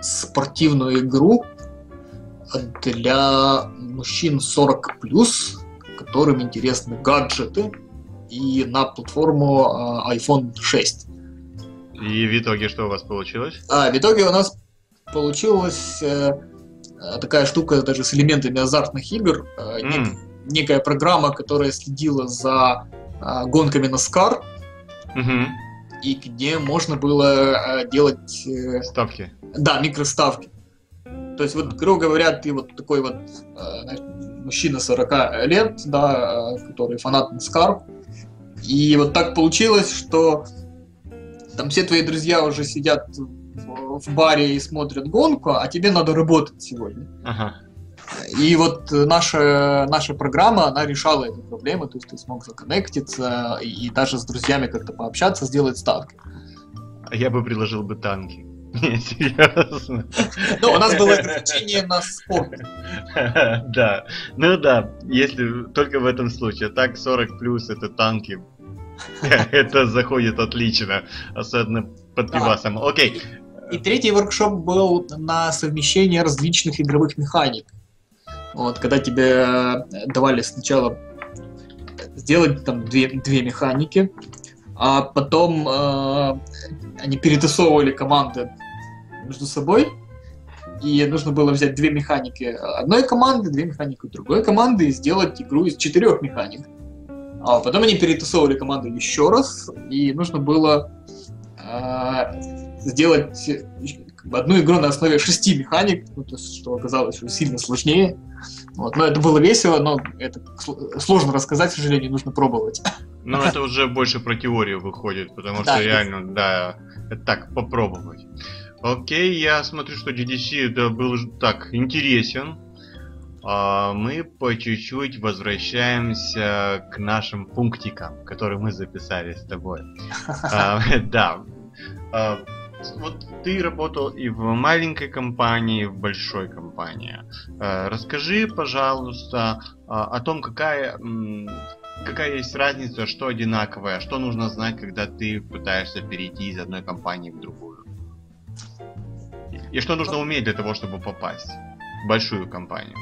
спортивную 0.05 1.01
игру 1.01 1.45
для 2.83 3.65
мужчин 3.79 4.41
40 4.41 5.01
плюс, 5.01 5.61
которым 5.99 6.43
интересны 6.43 6.99
гаджеты, 7.03 7.73
и 8.31 8.65
на 8.65 8.85
платформу 8.85 10.05
э, 10.09 10.17
iPhone 10.17 10.55
6. 10.61 11.07
И 11.95 12.27
в 12.27 12.43
итоге 12.43 12.69
что 12.69 12.87
у 12.87 12.89
вас 12.89 13.03
получилось? 13.03 13.61
А, 13.69 13.91
в 13.91 13.97
итоге 13.97 14.25
у 14.25 14.33
нас 14.33 14.57
получилась 15.13 16.03
э, 16.03 16.33
такая 17.21 17.47
штука 17.47 17.83
даже 17.83 18.03
с 18.03 18.15
элементами 18.15 18.61
азартных 18.61 19.11
игр. 19.13 19.47
Э, 19.57 19.81
mm. 19.81 19.87
нек, 19.87 20.19
некая 20.47 20.81
программа, 20.81 21.33
которая 21.33 21.71
следила 21.71 22.27
за 22.27 22.89
э, 23.21 23.47
гонками 23.47 23.87
на 23.87 23.99
Скар. 23.99 24.43
Mm-hmm. 25.15 25.47
И 26.05 26.15
где 26.15 26.59
можно 26.59 26.97
было 26.97 27.81
э, 27.83 27.91
делать... 27.91 28.47
Э, 28.47 28.83
Ставки. 28.83 29.33
Да, 29.57 29.81
микроставки. 29.81 30.51
То 31.05 31.43
есть, 31.43 31.55
вот, 31.55 31.73
грубо 31.73 32.03
говоря, 32.03 32.33
ты 32.33 32.53
вот 32.53 32.77
такой 32.77 33.01
вот 33.01 33.17
э, 33.17 34.45
мужчина 34.45 34.81
40 34.81 35.47
лет, 35.47 35.81
да, 35.87 36.57
который 36.69 36.99
фанат 36.99 37.33
NASCAR, 37.33 37.83
и 38.63 38.97
вот 38.97 39.13
так 39.15 39.35
получилось, 39.35 39.93
что 39.93 40.45
там 41.57 41.71
все 41.71 41.85
твои 41.85 42.03
друзья 42.03 42.45
уже 42.45 42.65
сидят 42.65 43.09
в, 43.17 43.99
в 43.99 44.15
баре 44.15 44.55
и 44.55 44.61
смотрят 44.61 45.09
гонку, 45.09 45.55
а 45.55 45.67
тебе 45.69 45.91
надо 45.91 46.15
работать 46.15 46.63
сегодня. 46.63 47.09
Ага. 47.25 47.55
И 48.39 48.57
вот 48.57 48.91
наша, 48.91 49.87
наша 49.89 50.15
программа, 50.15 50.67
она 50.67 50.87
решала 50.87 51.25
эту 51.25 51.43
проблему, 51.43 51.87
то 51.87 51.97
есть 51.99 52.09
ты 52.09 52.19
смог 52.19 52.45
законнектиться 52.45 53.59
и, 53.63 53.91
даже 53.91 54.19
с 54.19 54.25
друзьями 54.25 54.67
как-то 54.67 54.93
пообщаться, 54.93 55.47
сделать 55.47 55.79
ставки. 55.79 56.17
А 57.07 57.15
я 57.15 57.31
бы 57.31 57.45
предложил 57.45 57.83
бы 57.83 57.97
танки. 57.97 58.47
Серьезно. 58.75 60.05
Ну, 60.61 60.73
у 60.73 60.79
нас 60.79 60.97
было 60.97 61.15
ограничение 61.15 61.83
на 61.87 62.03
спорт. 62.03 62.51
Да, 63.75 64.05
ну 64.37 64.57
да, 64.57 64.91
если 65.05 65.65
только 65.73 66.01
в 66.01 66.07
этом 66.07 66.29
случае. 66.31 66.71
Так 66.71 66.97
40 66.97 67.39
плюс 67.39 67.71
это 67.71 67.89
танки, 67.89 68.41
Это 69.53 69.87
заходит 69.87 70.39
отлично, 70.39 71.05
особенно 71.35 71.83
под 72.15 72.31
пивасом. 72.31 72.79
Окей. 72.79 73.23
И 73.73 73.79
третий 73.79 74.11
воркшоп 74.11 74.53
был 74.53 75.07
на 75.17 75.51
совмещение 75.53 76.23
различных 76.23 76.81
игровых 76.81 77.17
механик. 77.17 77.67
Вот, 78.55 78.79
когда 78.79 78.99
тебе 78.99 79.85
давали 80.07 80.43
сначала 80.43 80.99
сделать 82.15 82.65
там 82.65 82.85
две, 82.85 83.09
две 83.09 83.43
механики, 83.43 84.13
а 84.77 85.03
потом 85.03 85.69
э, 85.69 86.39
они 87.01 87.17
перетасовывали 87.17 87.93
команды 87.93 88.51
между 89.25 89.47
собой, 89.47 89.89
и 90.83 91.05
нужно 91.07 91.33
было 91.33 91.53
взять 91.53 91.75
две 91.75 91.91
механики 91.91 92.45
одной 92.45 93.07
команды, 93.07 93.51
две 93.51 93.67
механики 93.67 94.07
другой 94.07 94.45
команды 94.45 94.89
и 94.89 94.93
сделать 94.93 95.41
игру 95.41 95.65
из 95.65 95.77
четырех 95.77 96.23
механик. 96.23 96.67
А 97.47 97.61
потом 97.61 97.83
они 97.83 97.97
перетасовывали 97.97 98.59
команду 98.59 98.89
еще 98.89 99.31
раз, 99.31 99.71
и 99.91 100.13
нужно 100.13 100.39
было 100.39 100.91
э, 101.59 102.41
сделать 102.81 103.49
одну 104.33 104.59
игру 104.59 104.81
на 104.81 104.89
основе 104.89 105.19
шести 105.19 105.59
механик, 105.59 106.07
ну, 106.17 106.25
то 106.25 106.37
есть, 106.37 106.61
что 106.61 106.75
оказалось 106.75 107.21
сильно 107.29 107.59
сложнее. 107.59 108.19
Вот. 108.77 108.97
Но 108.97 109.07
это 109.07 109.21
было 109.21 109.39
весело, 109.39 109.79
но 109.81 109.99
это 110.19 110.41
сложно 110.99 111.33
рассказать, 111.33 111.73
к 111.73 111.75
сожалению, 111.75 112.11
нужно 112.11 112.33
пробовать. 112.33 112.83
Ну, 113.25 113.41
это 113.41 113.63
уже 113.63 113.87
больше 113.87 114.21
про 114.21 114.37
теорию 114.37 114.81
выходит, 114.81 115.35
потому 115.35 115.63
что 115.63 115.81
реально, 115.81 116.35
да, 116.35 116.77
это 117.11 117.25
так, 117.25 117.55
попробовать. 117.55 118.27
Окей, 118.83 119.41
я 119.41 119.65
смотрю, 119.65 119.97
что 119.97 120.11
GDC 120.11 120.69
да, 120.69 120.91
был 120.91 121.17
так 121.39 121.73
интересен. 121.73 122.59
А, 123.43 123.93
мы 123.95 124.25
по 124.25 124.55
чуть-чуть 124.55 125.21
возвращаемся 125.21 126.87
к 126.93 126.99
нашим 126.99 127.47
пунктикам, 127.47 128.25
которые 128.25 128.59
мы 128.59 128.73
записали 128.73 129.33
с 129.33 129.45
тобой. 129.47 129.81
А, 130.43 130.81
да. 131.05 131.43
А, 132.85 132.99
вот 132.99 133.27
ты 133.45 133.63
работал 133.63 134.09
и 134.09 134.29
в 134.29 134.41
маленькой 134.41 135.09
компании, 135.09 135.83
и 135.83 135.87
в 135.87 135.97
большой 135.97 136.49
компании. 136.49 137.21
Расскажи, 137.59 138.47
пожалуйста, 138.47 139.61
о 139.87 140.21
том, 140.21 140.43
какая, 140.43 140.99
какая 142.05 142.37
есть 142.37 142.55
разница, 142.55 143.07
что 143.07 143.29
одинаковое, 143.29 144.01
что 144.01 144.19
нужно 144.19 144.49
знать, 144.49 144.81
когда 144.81 145.07
ты 145.07 145.41
пытаешься 145.41 146.03
перейти 146.03 146.51
из 146.51 146.59
одной 146.59 146.83
компании 146.83 147.31
в 147.31 147.41
другую. 147.41 147.85
И 149.73 149.81
что 149.81 149.97
нужно 149.97 150.19
уметь 150.19 150.45
для 150.45 150.53
того, 150.53 150.75
чтобы 150.75 151.01
попасть 151.01 151.51
в 152.05 152.09
большую 152.09 152.49
компанию. 152.49 152.97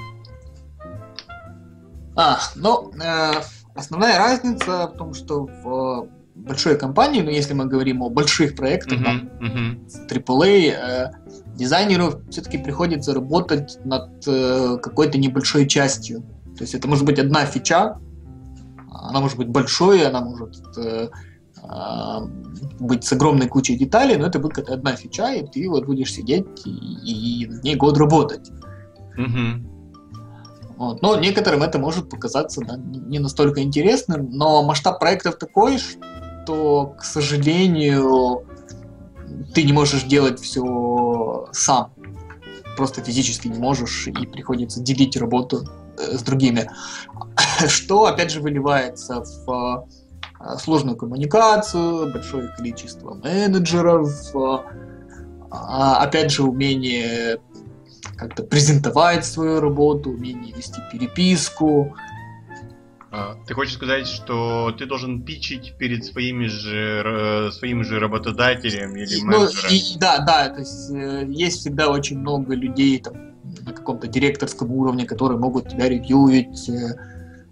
А, 2.17 2.39
ну, 2.57 2.91
э, 2.93 3.33
основная 3.75 4.19
разница 4.19 4.87
в 4.87 4.97
том, 4.97 5.15
что 5.15 5.47
в 5.47 6.09
большой 6.43 6.77
компании, 6.77 7.23
ну, 7.23 7.31
если 7.31 7.55
мы 7.55 7.67
говорим 7.67 8.03
о 8.03 8.11
больших 8.11 8.57
проектах, 8.57 9.01
uh-huh, 9.01 9.41
uh-huh. 9.41 10.09
AAA, 10.09 10.73
э, 10.73 11.11
дизайнеру 11.55 12.23
все-таки 12.31 12.59
приходится 12.59 13.15
работать 13.15 13.79
над 13.85 14.27
э, 14.27 14.79
какой-то 14.83 15.19
небольшой 15.19 15.67
частью. 15.69 16.23
То 16.57 16.63
есть 16.63 16.75
это 16.75 16.89
может 16.89 17.05
быть 17.05 17.19
одна 17.19 17.47
фича, 17.47 17.99
она 18.91 19.21
может 19.21 19.37
быть 19.39 19.49
большой, 19.49 20.07
она 20.07 20.21
может 20.21 20.65
э, 20.77 21.09
э, 21.63 22.19
быть 22.81 23.05
с 23.05 23.13
огромной 23.13 23.49
кучей 23.49 23.77
деталей, 23.77 24.17
но 24.17 24.27
это 24.27 24.39
будет 24.39 24.69
одна 24.69 24.97
фича, 24.97 25.33
и 25.33 25.47
ты 25.47 25.69
вот 25.69 25.87
будешь 25.87 26.13
сидеть 26.13 26.47
и, 26.67 27.43
и 27.43 27.47
над 27.47 27.63
ней 27.65 27.77
год 27.77 27.99
работать. 27.99 28.51
Uh-huh. 29.17 29.73
Вот. 30.77 31.01
Но 31.01 31.17
некоторым 31.17 31.63
это 31.63 31.79
может 31.79 32.11
показаться 32.11 32.61
да, 32.67 32.77
не 32.77 33.21
настолько 33.21 33.63
интересным, 33.63 34.31
но 34.31 34.65
масштаб 34.65 34.99
проектов 34.99 35.37
такой, 35.37 35.79
то, 36.47 36.95
к 36.99 37.05
сожалению, 37.05 38.45
ты 39.55 39.65
не 39.65 39.73
можешь 39.73 40.05
делать 40.05 40.41
все 40.41 41.49
сам. 41.53 41.93
Просто 42.77 43.03
физически 43.03 43.49
не 43.49 43.59
можешь, 43.59 44.07
и 44.07 44.27
приходится 44.27 44.81
делить 44.81 45.17
работу 45.17 45.65
э, 45.99 46.17
с 46.17 46.23
другими. 46.23 46.71
Что, 47.69 48.07
опять 48.07 48.31
же, 48.31 48.41
выливается 48.41 49.23
в 49.23 49.87
э, 50.41 50.59
сложную 50.59 50.97
коммуникацию, 50.97 52.11
большое 52.13 52.49
количество 52.57 53.15
менеджеров, 53.15 54.11
э, 54.35 54.59
а, 55.51 55.99
опять 55.99 56.31
же, 56.31 56.45
умение 56.45 57.39
как-то 58.17 58.43
презентовать 58.43 59.27
свою 59.27 59.61
работу, 59.61 60.11
умение 60.11 60.55
вести 60.55 60.81
переписку. 60.91 61.95
А, 63.15 63.37
ты 63.47 63.53
хочешь 63.53 63.75
сказать, 63.75 64.07
что 64.07 64.75
ты 64.77 64.87
должен 64.87 65.23
пичить 65.23 65.75
перед 65.77 66.03
своими 66.03 66.47
же, 66.47 67.51
своим 67.53 67.85
же 67.85 68.01
работодателем 68.01 68.97
или 68.97 69.21
менеджером? 69.21 69.71
Ну, 69.71 69.77
и, 69.77 69.99
да, 69.99 70.19
да, 70.21 70.49
то 70.49 70.61
есть 70.61 70.91
э, 70.91 71.27
есть 71.29 71.61
всегда 71.61 71.91
очень 71.91 72.19
много 72.19 72.55
людей 72.55 72.99
там, 73.01 73.15
на 73.67 73.75
каком-то 73.75 74.07
директорском 74.07 74.73
уровне, 74.73 75.05
которые 75.05 75.39
могут 75.39 75.69
тебя 75.69 75.91
ревьюить. 75.91 76.71
Э, 76.71 76.97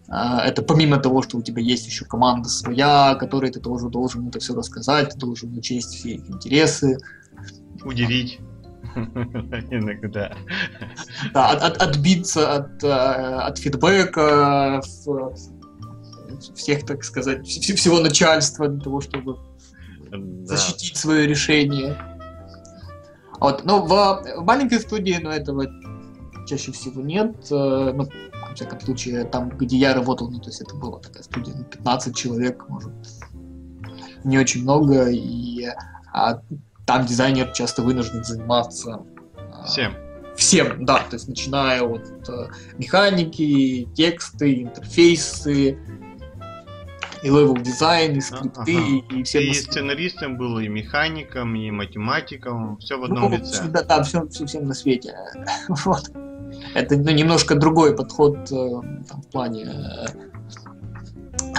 а, 0.08 0.42
это 0.46 0.62
помимо 0.62 0.96
того, 0.96 1.20
что 1.20 1.36
у 1.36 1.42
тебя 1.42 1.60
есть 1.60 1.86
еще 1.86 2.06
команда 2.06 2.48
своя, 2.48 3.14
которой 3.16 3.50
ты 3.50 3.60
тоже 3.60 3.90
должен 3.90 4.28
это 4.28 4.38
все 4.38 4.54
рассказать, 4.54 5.10
ты 5.10 5.18
должен 5.18 5.56
учесть 5.58 5.94
все 5.94 6.14
их 6.14 6.30
интересы. 6.30 6.96
Удивить. 7.84 8.40
Иногда. 9.70 10.36
Да, 11.32 11.50
от, 11.50 11.62
от, 11.62 11.82
отбиться 11.82 12.54
от, 12.54 12.82
э, 12.82 12.88
от 12.88 13.58
фидбэка, 13.58 14.80
всех, 16.54 16.86
так 16.86 17.04
сказать, 17.04 17.46
всего 17.46 18.00
начальства 18.00 18.68
для 18.68 18.80
того, 18.80 19.00
чтобы 19.00 19.36
да. 20.10 20.46
защитить 20.46 20.96
свое 20.96 21.26
решение. 21.26 21.96
Вот, 23.38 23.64
но 23.64 23.84
в, 23.84 23.88
в 23.88 24.44
маленькой 24.44 24.80
студии, 24.80 25.18
но 25.20 25.30
ну, 25.30 25.36
этого 25.36 25.66
чаще 26.46 26.72
всего 26.72 27.00
нет. 27.00 27.36
Э, 27.50 27.92
ну, 27.94 28.04
в 28.04 28.54
всяком 28.54 28.80
случае, 28.80 29.24
там, 29.24 29.50
где 29.50 29.76
я 29.76 29.94
работал, 29.94 30.30
ну, 30.30 30.40
то 30.40 30.48
есть 30.48 30.60
это 30.60 30.74
была 30.74 30.98
такая 30.98 31.22
студия, 31.22 31.54
ну, 31.56 31.64
15 31.64 32.16
человек, 32.16 32.68
может, 32.68 32.92
не 34.24 34.38
очень 34.38 34.62
много, 34.62 35.08
и 35.08 35.66
а, 36.12 36.40
там 36.90 37.06
дизайнер 37.06 37.52
часто 37.52 37.82
вынужден 37.82 38.24
заниматься 38.24 39.06
а, 39.52 39.64
всем. 39.64 39.94
Всем, 40.36 40.84
да, 40.84 40.98
то 41.08 41.14
есть 41.14 41.28
начиная 41.28 41.82
от 41.82 42.28
э, 42.28 42.48
механики, 42.78 43.88
тексты, 43.94 44.62
интерфейсы, 44.62 45.78
и 47.22 47.26
левел 47.26 47.56
дизайн, 47.56 48.16
и 48.16 48.20
скрипты, 48.20 48.76
ага. 48.76 49.16
и 49.18 49.22
все. 49.22 49.40
И 49.40 49.52
сценаристом 49.52 50.36
был, 50.36 50.58
и 50.58 50.66
механиком, 50.66 51.54
и 51.54 51.70
математиком, 51.70 52.76
все 52.78 52.98
в 52.98 53.04
одном 53.04 53.30
ну, 53.30 53.38
лице. 53.38 53.68
Да, 53.68 53.84
да, 53.84 54.02
все, 54.02 54.26
все 54.26 54.46
всем 54.46 54.66
на 54.66 54.74
свете. 54.74 55.14
вот. 55.68 56.10
Это 56.74 56.96
ну, 56.96 57.12
немножко 57.12 57.54
другой 57.54 57.94
подход 57.94 58.50
э, 58.50 58.68
там, 59.08 59.22
в 59.22 59.28
плане 59.28 59.62
э, 59.64 60.06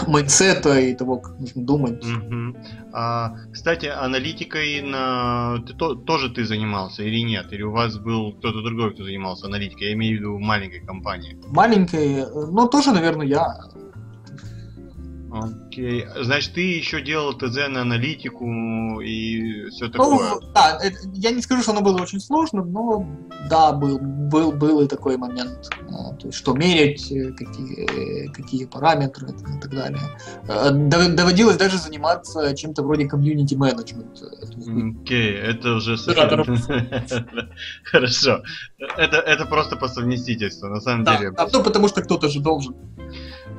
майндсета 0.07 0.79
и 0.79 0.93
того, 0.95 1.17
как 1.17 1.39
нужно 1.39 1.63
думать. 1.63 2.05
Угу. 2.05 2.57
А, 2.93 3.35
кстати, 3.51 3.85
аналитикой 3.85 4.81
на 4.81 5.63
ты, 5.65 5.73
то, 5.73 5.95
тоже 5.95 6.29
ты 6.29 6.45
занимался 6.45 7.03
или 7.03 7.21
нет? 7.21 7.51
Или 7.53 7.63
у 7.63 7.71
вас 7.71 7.97
был 7.97 8.33
кто-то 8.33 8.61
другой, 8.61 8.93
кто 8.93 9.03
занимался 9.03 9.47
аналитикой? 9.47 9.87
Я 9.87 9.93
имею 9.93 10.17
в 10.17 10.19
виду 10.19 10.39
маленькой 10.39 10.81
компании. 10.81 11.37
Маленькой, 11.47 12.25
ну 12.51 12.67
тоже, 12.67 12.91
наверное, 12.91 13.25
я. 13.25 13.59
Окей. 15.31 16.05
Значит, 16.21 16.53
ты 16.55 16.61
еще 16.61 17.01
делал 17.01 17.33
ТЗ 17.33 17.69
на 17.69 17.81
аналитику 17.81 18.99
и 18.99 19.69
все 19.69 19.85
ну, 19.85 19.91
такое. 19.91 20.29
Ну, 20.29 20.41
да, 20.53 20.81
я 21.13 21.31
не 21.31 21.41
скажу, 21.41 21.61
что 21.61 21.71
оно 21.71 21.81
было 21.81 22.01
очень 22.01 22.19
сложным, 22.19 22.71
но 22.71 23.07
да, 23.49 23.71
был, 23.71 23.99
был, 23.99 24.51
был 24.51 24.81
и 24.81 24.87
такой 24.87 25.17
момент. 25.17 25.69
А, 25.89 26.13
то 26.13 26.27
есть, 26.27 26.37
что 26.37 26.53
мерять, 26.53 27.11
э, 27.11 27.31
какие, 27.31 28.31
какие 28.31 28.65
параметры 28.65 29.29
и 29.29 29.59
так 29.61 29.71
далее. 29.71 30.01
А, 30.47 30.71
доводилось 30.71 31.57
даже 31.57 31.77
заниматься 31.77 32.55
чем-то 32.55 32.83
вроде 32.83 33.07
комьюнити 33.07 33.55
менеджмент. 33.55 34.21
Окей, 35.01 35.33
это 35.33 35.75
уже 35.75 35.97
Хорошо. 37.83 38.43
Это, 38.77 39.17
это 39.17 39.45
просто 39.45 39.75
по 39.75 39.87
совместительству, 39.87 40.67
на 40.67 40.81
самом 40.81 41.03
да, 41.03 41.17
деле. 41.17 41.33
А, 41.37 41.47
ну, 41.51 41.63
потому 41.63 41.87
что 41.87 42.01
кто-то 42.01 42.29
же 42.29 42.39
должен. 42.39 42.75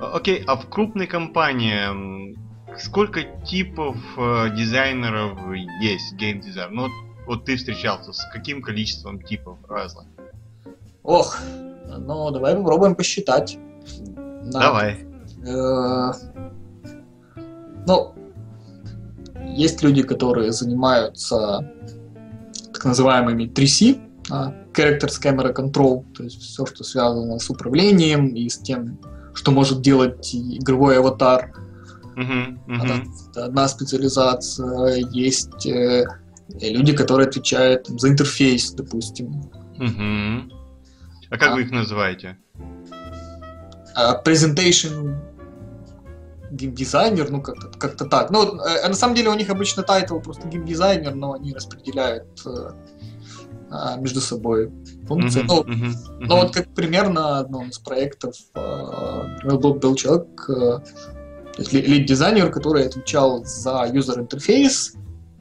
Окей, 0.01 0.43
а 0.47 0.57
в 0.57 0.69
крупной 0.69 1.07
компании 1.07 2.35
сколько 2.79 3.23
типов 3.45 3.97
э, 4.17 4.51
дизайнеров 4.57 5.39
есть, 5.81 6.15
геймдизайнер? 6.15 6.71
Ну, 6.73 6.89
вот 7.27 7.45
ты 7.45 7.57
встречался 7.57 8.13
с 8.13 8.25
каким 8.33 8.63
количеством 8.63 9.21
типов 9.23 9.59
разных? 9.69 10.07
Ох, 11.03 11.39
ну 11.99 12.31
давай 12.31 12.55
попробуем 12.55 12.95
посчитать. 12.95 13.59
Давай. 14.45 15.07
Э, 15.47 16.13
ну, 17.87 18.15
есть 19.45 19.83
люди, 19.83 20.03
которые 20.03 20.53
занимаются 20.53 21.71
так 22.73 22.85
называемыми 22.85 23.45
3C, 23.45 24.01
а, 24.31 24.55
Characters 24.73 25.21
Camera 25.23 25.55
Control, 25.55 26.05
то 26.17 26.23
есть 26.23 26.41
все, 26.41 26.65
что 26.67 26.85
связано 26.85 27.39
с 27.39 27.51
управлением 27.51 28.29
и 28.29 28.49
с 28.49 28.59
тем, 28.59 28.99
что 29.35 29.51
может 29.51 29.83
делать 29.83 30.35
игровой 30.35 30.99
аватар. 30.99 31.53
Uh-huh, 32.17 32.59
uh-huh. 32.67 33.05
Это 33.31 33.47
одна 33.47 33.69
специализация. 33.69 34.97
Есть 35.13 35.67
э, 35.67 36.05
люди, 36.49 36.93
которые 36.93 37.29
отвечают 37.29 37.85
там, 37.85 37.99
за 37.99 38.09
интерфейс, 38.09 38.73
допустим. 38.73 39.51
Uh-huh. 39.79 40.51
А 41.31 41.39
как 41.39 41.53
а, 41.53 41.55
вы 41.55 41.63
их 41.63 41.71
называете? 41.71 42.37
Э, 43.97 44.23
presentation 44.25 45.17
геймдизайнер, 46.53 47.31
ну 47.31 47.41
как-то 47.41 47.69
как 47.79 48.11
так. 48.11 48.31
Ну, 48.31 48.59
э, 48.61 48.89
на 48.89 48.95
самом 48.95 49.15
деле 49.15 49.31
у 49.31 49.35
них 49.35 49.51
обычно 49.51 49.83
title 49.83 50.19
просто 50.21 50.49
геймдизайнер, 50.49 51.15
но 51.15 51.33
они 51.33 51.55
распределяют 51.55 52.27
э, 52.45 52.71
а, 53.71 53.97
между 53.97 54.21
собой 54.21 54.71
функции. 55.07 55.43
Uh-huh, 55.43 55.47
ну, 55.49 55.63
uh-huh, 55.63 55.89
uh-huh. 55.89 56.17
но 56.21 56.37
вот 56.37 56.55
как 56.55 56.69
пример 56.75 57.09
на 57.09 57.39
одном 57.39 57.71
из 57.71 57.79
проектов 57.79 58.37
э, 58.55 59.47
был, 59.49 59.75
был 59.75 59.95
человек, 59.95 60.29
э, 60.49 60.81
лид-дизайнер, 61.59 62.51
который 62.51 62.87
отвечал 62.87 63.45
за 63.45 63.91
user 63.93 64.24
interface 64.24 64.95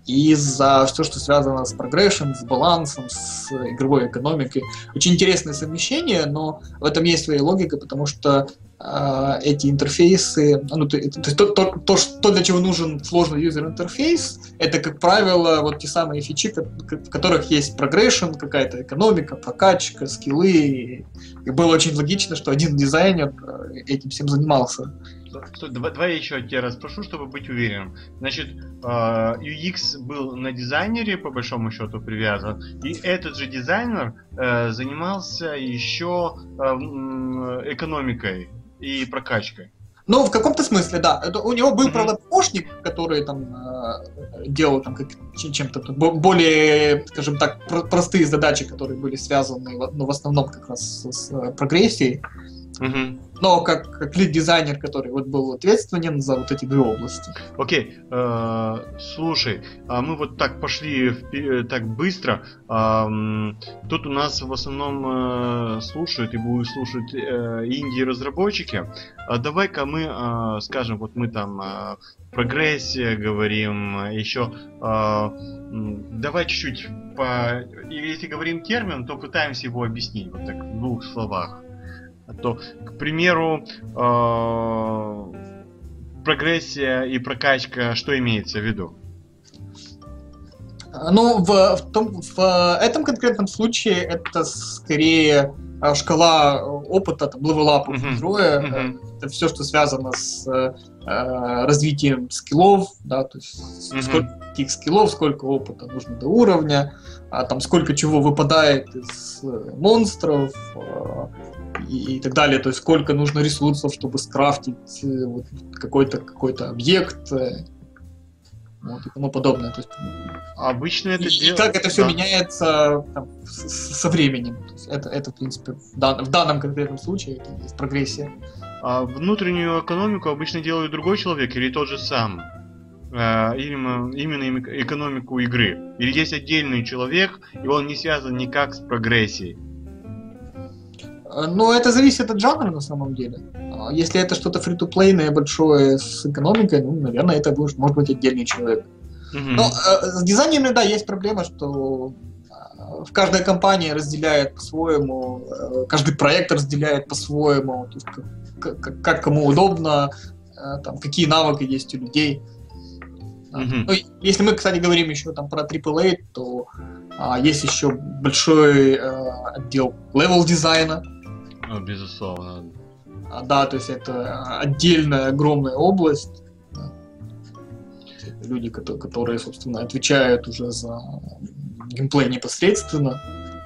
и 0.06 0.34
за 0.34 0.86
все, 0.88 1.04
что 1.04 1.20
связано 1.20 1.64
с 1.66 1.74
прогрессией, 1.74 2.34
с 2.34 2.44
балансом, 2.44 3.06
с 3.10 3.52
игровой 3.52 4.08
экономикой. 4.08 4.64
Очень 4.96 5.14
интересное 5.14 5.54
совмещение, 5.54 6.26
но 6.26 6.62
в 6.80 6.86
этом 6.86 7.04
есть 7.04 7.26
своя 7.26 7.44
логика, 7.44 7.78
потому 7.78 8.06
что 8.06 8.48
э, 8.80 9.40
эти 9.44 9.68
интерфейсы, 9.68 10.62
ну, 10.70 10.88
то, 10.88 10.98
то, 11.00 11.36
то, 11.36 11.46
то, 11.46 11.80
то, 11.86 11.98
что 11.98 12.32
для 12.32 12.44
чего 12.44 12.60
нужен 12.60 13.04
сложный 13.04 13.42
юзер-интерфейс, 13.42 14.40
это, 14.58 14.80
как 14.80 15.00
правило, 15.00 15.62
вот 15.62 15.80
те 15.80 15.88
самые 15.88 16.22
фичи, 16.22 16.54
в 16.54 17.10
которых 17.10 17.52
есть 17.52 17.78
прогрессион, 17.78 18.34
какая-то 18.36 18.82
экономика, 18.82 19.36
прокачка, 19.36 20.08
скиллы. 20.08 21.06
И 21.46 21.50
было 21.52 21.74
очень 21.74 21.96
логично, 21.96 22.36
что 22.36 22.52
один 22.52 22.76
дизайнер 22.76 23.34
э, 23.48 23.82
этим 23.86 24.10
всем 24.10 24.28
занимался. 24.28 24.92
Давай, 25.32 25.91
давай 25.91 26.15
еще 26.17 26.41
тебя 26.41 26.62
расспрошу, 26.62 27.04
чтобы 27.04 27.26
быть 27.26 27.50
уверенным. 27.50 27.96
Значит, 28.20 28.48
а, 28.84 29.36
UX 29.38 30.00
был 30.00 30.36
на 30.36 30.52
дизайнере, 30.52 31.17
по 31.17 31.32
большому 31.32 31.72
счету, 31.72 32.02
привязан, 32.02 32.62
и 32.84 32.94
этот 33.04 33.36
же 33.36 33.48
дизайнер 33.48 34.13
э, 34.38 34.72
занимался 34.72 35.54
еще 35.56 36.36
э, 36.38 36.63
экономикой 37.72 38.50
и 38.80 39.06
прокачкой. 39.06 39.72
Ну, 40.08 40.26
в 40.26 40.32
каком-то 40.32 40.63
смысле, 40.63 41.00
да. 41.00 41.22
Это, 41.24 41.39
у 41.39 41.54
него 41.54 41.74
был, 41.74 41.88
mm-hmm. 41.88 41.91
правда, 41.91 42.15
помощник, 42.15 42.82
который 42.82 43.24
там 43.24 43.44
э, 43.56 44.48
делал 44.48 44.82
там 44.82 44.96
как, 44.96 45.08
чем-то 45.36 45.80
более, 45.94 47.06
скажем 47.08 47.38
так, 47.38 47.65
про- 47.67 47.84
простые 47.84 48.26
задачи, 48.26 48.65
которые 48.65 49.00
были 49.00 49.15
связаны, 49.15 49.78
ну, 49.94 50.06
в 50.06 50.10
основном 50.10 50.50
как 50.50 50.67
раз 50.70 50.82
с, 50.82 51.12
с 51.12 51.52
прогрессией. 51.54 52.22
Угу. 52.82 53.20
Но 53.41 53.62
как, 53.62 53.91
как 53.91 54.17
лид-дизайнер, 54.17 54.80
который 54.80 55.12
вот 55.12 55.28
был 55.28 55.54
ответственен 55.54 56.20
за 56.20 56.38
вот 56.38 56.52
эти 56.52 56.65
две 56.65 56.80
области. 56.80 57.32
Окей, 57.58 57.98
э, 58.10 58.78
слушай, 59.00 59.62
а 59.88 60.02
мы 60.02 60.15
вот 60.15 60.38
так 60.38 60.60
пошли 60.60 61.12
так 61.70 61.88
быстро. 61.88 62.44
Э, 62.67 63.06
тут 63.88 64.08
у 64.08 64.10
нас 64.10 64.41
в 64.41 64.52
основном 64.52 65.78
э, 65.78 65.82
слушают 65.82 66.34
и 66.34 66.38
будут 66.38 66.67
слушать 66.67 67.13
э, 67.13 67.17
инди-разработчики. 67.65 68.89
А 69.28 69.38
давай-ка 69.38 69.86
мы 69.86 70.08
э, 70.10 70.62
скажем, 70.62 70.98
вот 70.98 71.15
мы 71.15 71.28
там 71.28 71.62
э, 71.62 71.98
прогрессия 72.32 73.15
говорим, 73.15 74.10
еще 74.10 74.52
э, 74.82 75.30
давай 76.20 76.48
чуть-чуть 76.48 76.88
по... 77.15 77.63
Если 77.91 78.26
говорим 78.26 78.63
термин, 78.63 79.06
то 79.06 79.17
пытаемся 79.17 79.67
его 79.67 79.84
объяснить 79.84 80.32
вот 80.32 80.46
так 80.48 80.56
в 80.56 80.80
двух 80.80 81.04
словах 81.04 81.62
то, 82.34 82.60
к 82.86 82.98
примеру, 82.98 83.65
э, 83.82 85.26
прогрессия 86.24 87.04
и 87.04 87.20
прокачка, 87.20 87.96
что 87.96 88.17
имеется 88.17 88.60
в 88.60 88.63
виду? 88.63 88.96
Ну, 91.12 91.44
в, 91.44 91.48
в, 91.48 91.91
том, 91.91 92.22
в 92.22 92.78
этом 92.82 93.06
конкретном 93.06 93.48
случае 93.48 93.96
это 93.96 94.44
скорее 94.44 95.54
а, 95.80 95.96
шкала 95.96 96.63
опыта, 96.63 97.28
там, 97.28 97.41
левелапа 97.41 97.91
uh-huh. 97.91 98.20
uh-huh. 98.20 99.00
это 99.17 99.30
все, 99.30 99.48
что 99.48 99.63
связано 99.63 100.12
с 100.12 100.46
э, 100.48 100.74
развитием 101.06 102.30
скиллов, 102.30 102.89
да, 103.06 103.24
то 103.24 103.38
есть 103.38 103.94
uh-huh. 103.94 104.02
сколько 104.02 104.41
каких 104.52 104.70
скиллов, 104.70 105.10
сколько 105.10 105.46
опыта 105.46 105.88
нужно 105.88 106.17
до 106.17 106.28
уровня, 106.28 106.94
а, 107.32 107.46
там 107.46 107.62
сколько 107.62 107.96
чего 107.96 108.22
выпадает 108.22 108.94
из 108.94 109.39
э, 109.44 109.72
монстров 109.78 110.52
э, 110.76 111.28
и, 111.88 112.17
и 112.17 112.20
так 112.20 112.34
далее, 112.34 112.60
то 112.60 112.70
есть 112.70 112.80
сколько 112.80 113.13
нужно 113.13 113.39
ресурсов, 113.39 113.94
чтобы 113.94 114.17
скрафтить 114.17 115.04
э, 115.04 115.26
вот, 115.26 115.46
какой-то 115.74 116.20
какой-то 116.20 116.70
объект, 116.70 117.32
э, 117.32 117.65
вот, 118.82 119.06
и 119.06 119.10
тому 119.13 119.30
подобное. 119.30 119.72
То 119.72 119.82
есть, 119.82 119.89
Обычно 120.58 121.10
это 121.10 121.24
и, 121.24 121.30
дел... 121.30 121.54
и 121.54 121.58
как 121.58 121.76
это 121.76 121.89
все 121.89 122.04
да. 122.04 122.10
меняется 122.10 123.06
там, 123.13 123.30
с, 123.46 123.96
со 124.00 124.10
временем. 124.10 124.56
То 124.67 124.74
есть 124.74 124.88
это, 124.88 125.10
это, 125.10 125.32
в 125.32 125.36
принципе, 125.36 125.74
в, 125.74 125.98
дан, 125.98 126.24
в 126.24 126.30
данном 126.30 126.60
конкретном 126.60 126.98
случае 126.98 127.38
это 127.38 127.52
есть 127.62 127.78
прогрессия. 127.78 128.32
А 128.82 129.04
внутреннюю 129.04 129.84
экономику 129.84 130.30
обычно 130.30 130.62
делает 130.62 130.91
другой 130.91 131.17
человек 131.17 131.56
или 131.56 131.72
тот 131.72 131.88
же 131.88 131.98
сам? 132.00 132.41
А, 133.13 133.54
именно, 133.56 134.12
именно 134.15 134.60
экономику 134.82 135.39
игры? 135.39 135.96
Или 136.00 136.12
есть 136.17 136.34
отдельный 136.34 136.84
человек, 136.84 137.39
и 137.54 137.67
он 137.67 137.88
не 137.88 137.96
связан 137.96 138.36
никак 138.38 138.74
с 138.74 138.80
прогрессией? 138.80 139.58
Ну, 141.34 141.72
это 141.72 141.91
зависит 141.91 142.30
от 142.32 142.39
жанра 142.39 142.72
на 142.72 142.82
самом 142.82 143.15
деле. 143.15 143.39
А, 143.54 143.91
если 143.91 144.22
это 144.22 144.36
что-то 144.36 144.60
фри-то-плейное 144.60 145.32
большое 145.32 145.98
с 145.98 146.26
экономикой, 146.26 146.82
ну, 146.82 146.91
наверное, 146.91 147.36
это 147.36 147.52
будет, 147.52 147.78
может 147.78 147.96
быть 147.96 148.10
отдельный 148.10 148.46
человек. 148.46 148.86
Mm-hmm. 149.34 149.56
Но 149.56 149.63
э, 149.63 150.06
с 150.08 150.24
дизайнерами, 150.24 150.74
да, 150.74 150.82
есть 150.82 151.06
проблема, 151.06 151.44
что 151.44 152.13
в 153.06 153.12
каждая 153.13 153.44
компания 153.44 153.94
разделяет 153.94 154.56
по-своему, 154.56 155.48
э, 155.50 155.86
каждый 155.88 156.15
проект 156.15 156.52
разделяет 156.52 157.08
по-своему, 157.08 157.88
то 157.88 157.94
есть 157.94 158.06
как, 158.60 158.80
как, 158.80 159.02
как 159.02 159.24
кому 159.24 159.46
удобно, 159.46 160.10
э, 160.58 160.82
там, 160.84 160.98
какие 160.98 161.28
навыки 161.28 161.63
есть 161.63 161.96
у 161.96 162.00
людей. 162.00 162.41
Mm-hmm. 163.54 163.84
Ну, 163.88 163.94
если 164.22 164.44
мы, 164.44 164.54
кстати, 164.54 164.80
говорим 164.80 165.10
еще 165.10 165.34
там 165.34 165.50
про 165.50 165.63
AAA, 165.63 166.20
то 166.34 166.67
а, 167.17 167.38
есть 167.38 167.63
еще 167.63 167.91
большой 167.91 168.96
а, 168.96 169.50
отдел 169.56 169.94
левел 170.13 170.46
дизайна, 170.46 171.04
ну, 171.71 171.86
безусловно. 171.86 172.65
А, 173.31 173.43
да, 173.43 173.65
то 173.65 173.77
есть 173.77 173.89
это 173.89 174.60
отдельная 174.60 175.27
огромная 175.27 175.73
область. 175.73 176.43
Люди, 178.43 178.69
которые, 178.69 179.39
собственно, 179.39 179.81
отвечают 179.81 180.47
уже 180.47 180.71
за 180.71 180.99
геймплей 181.88 182.29
непосредственно. 182.29 183.21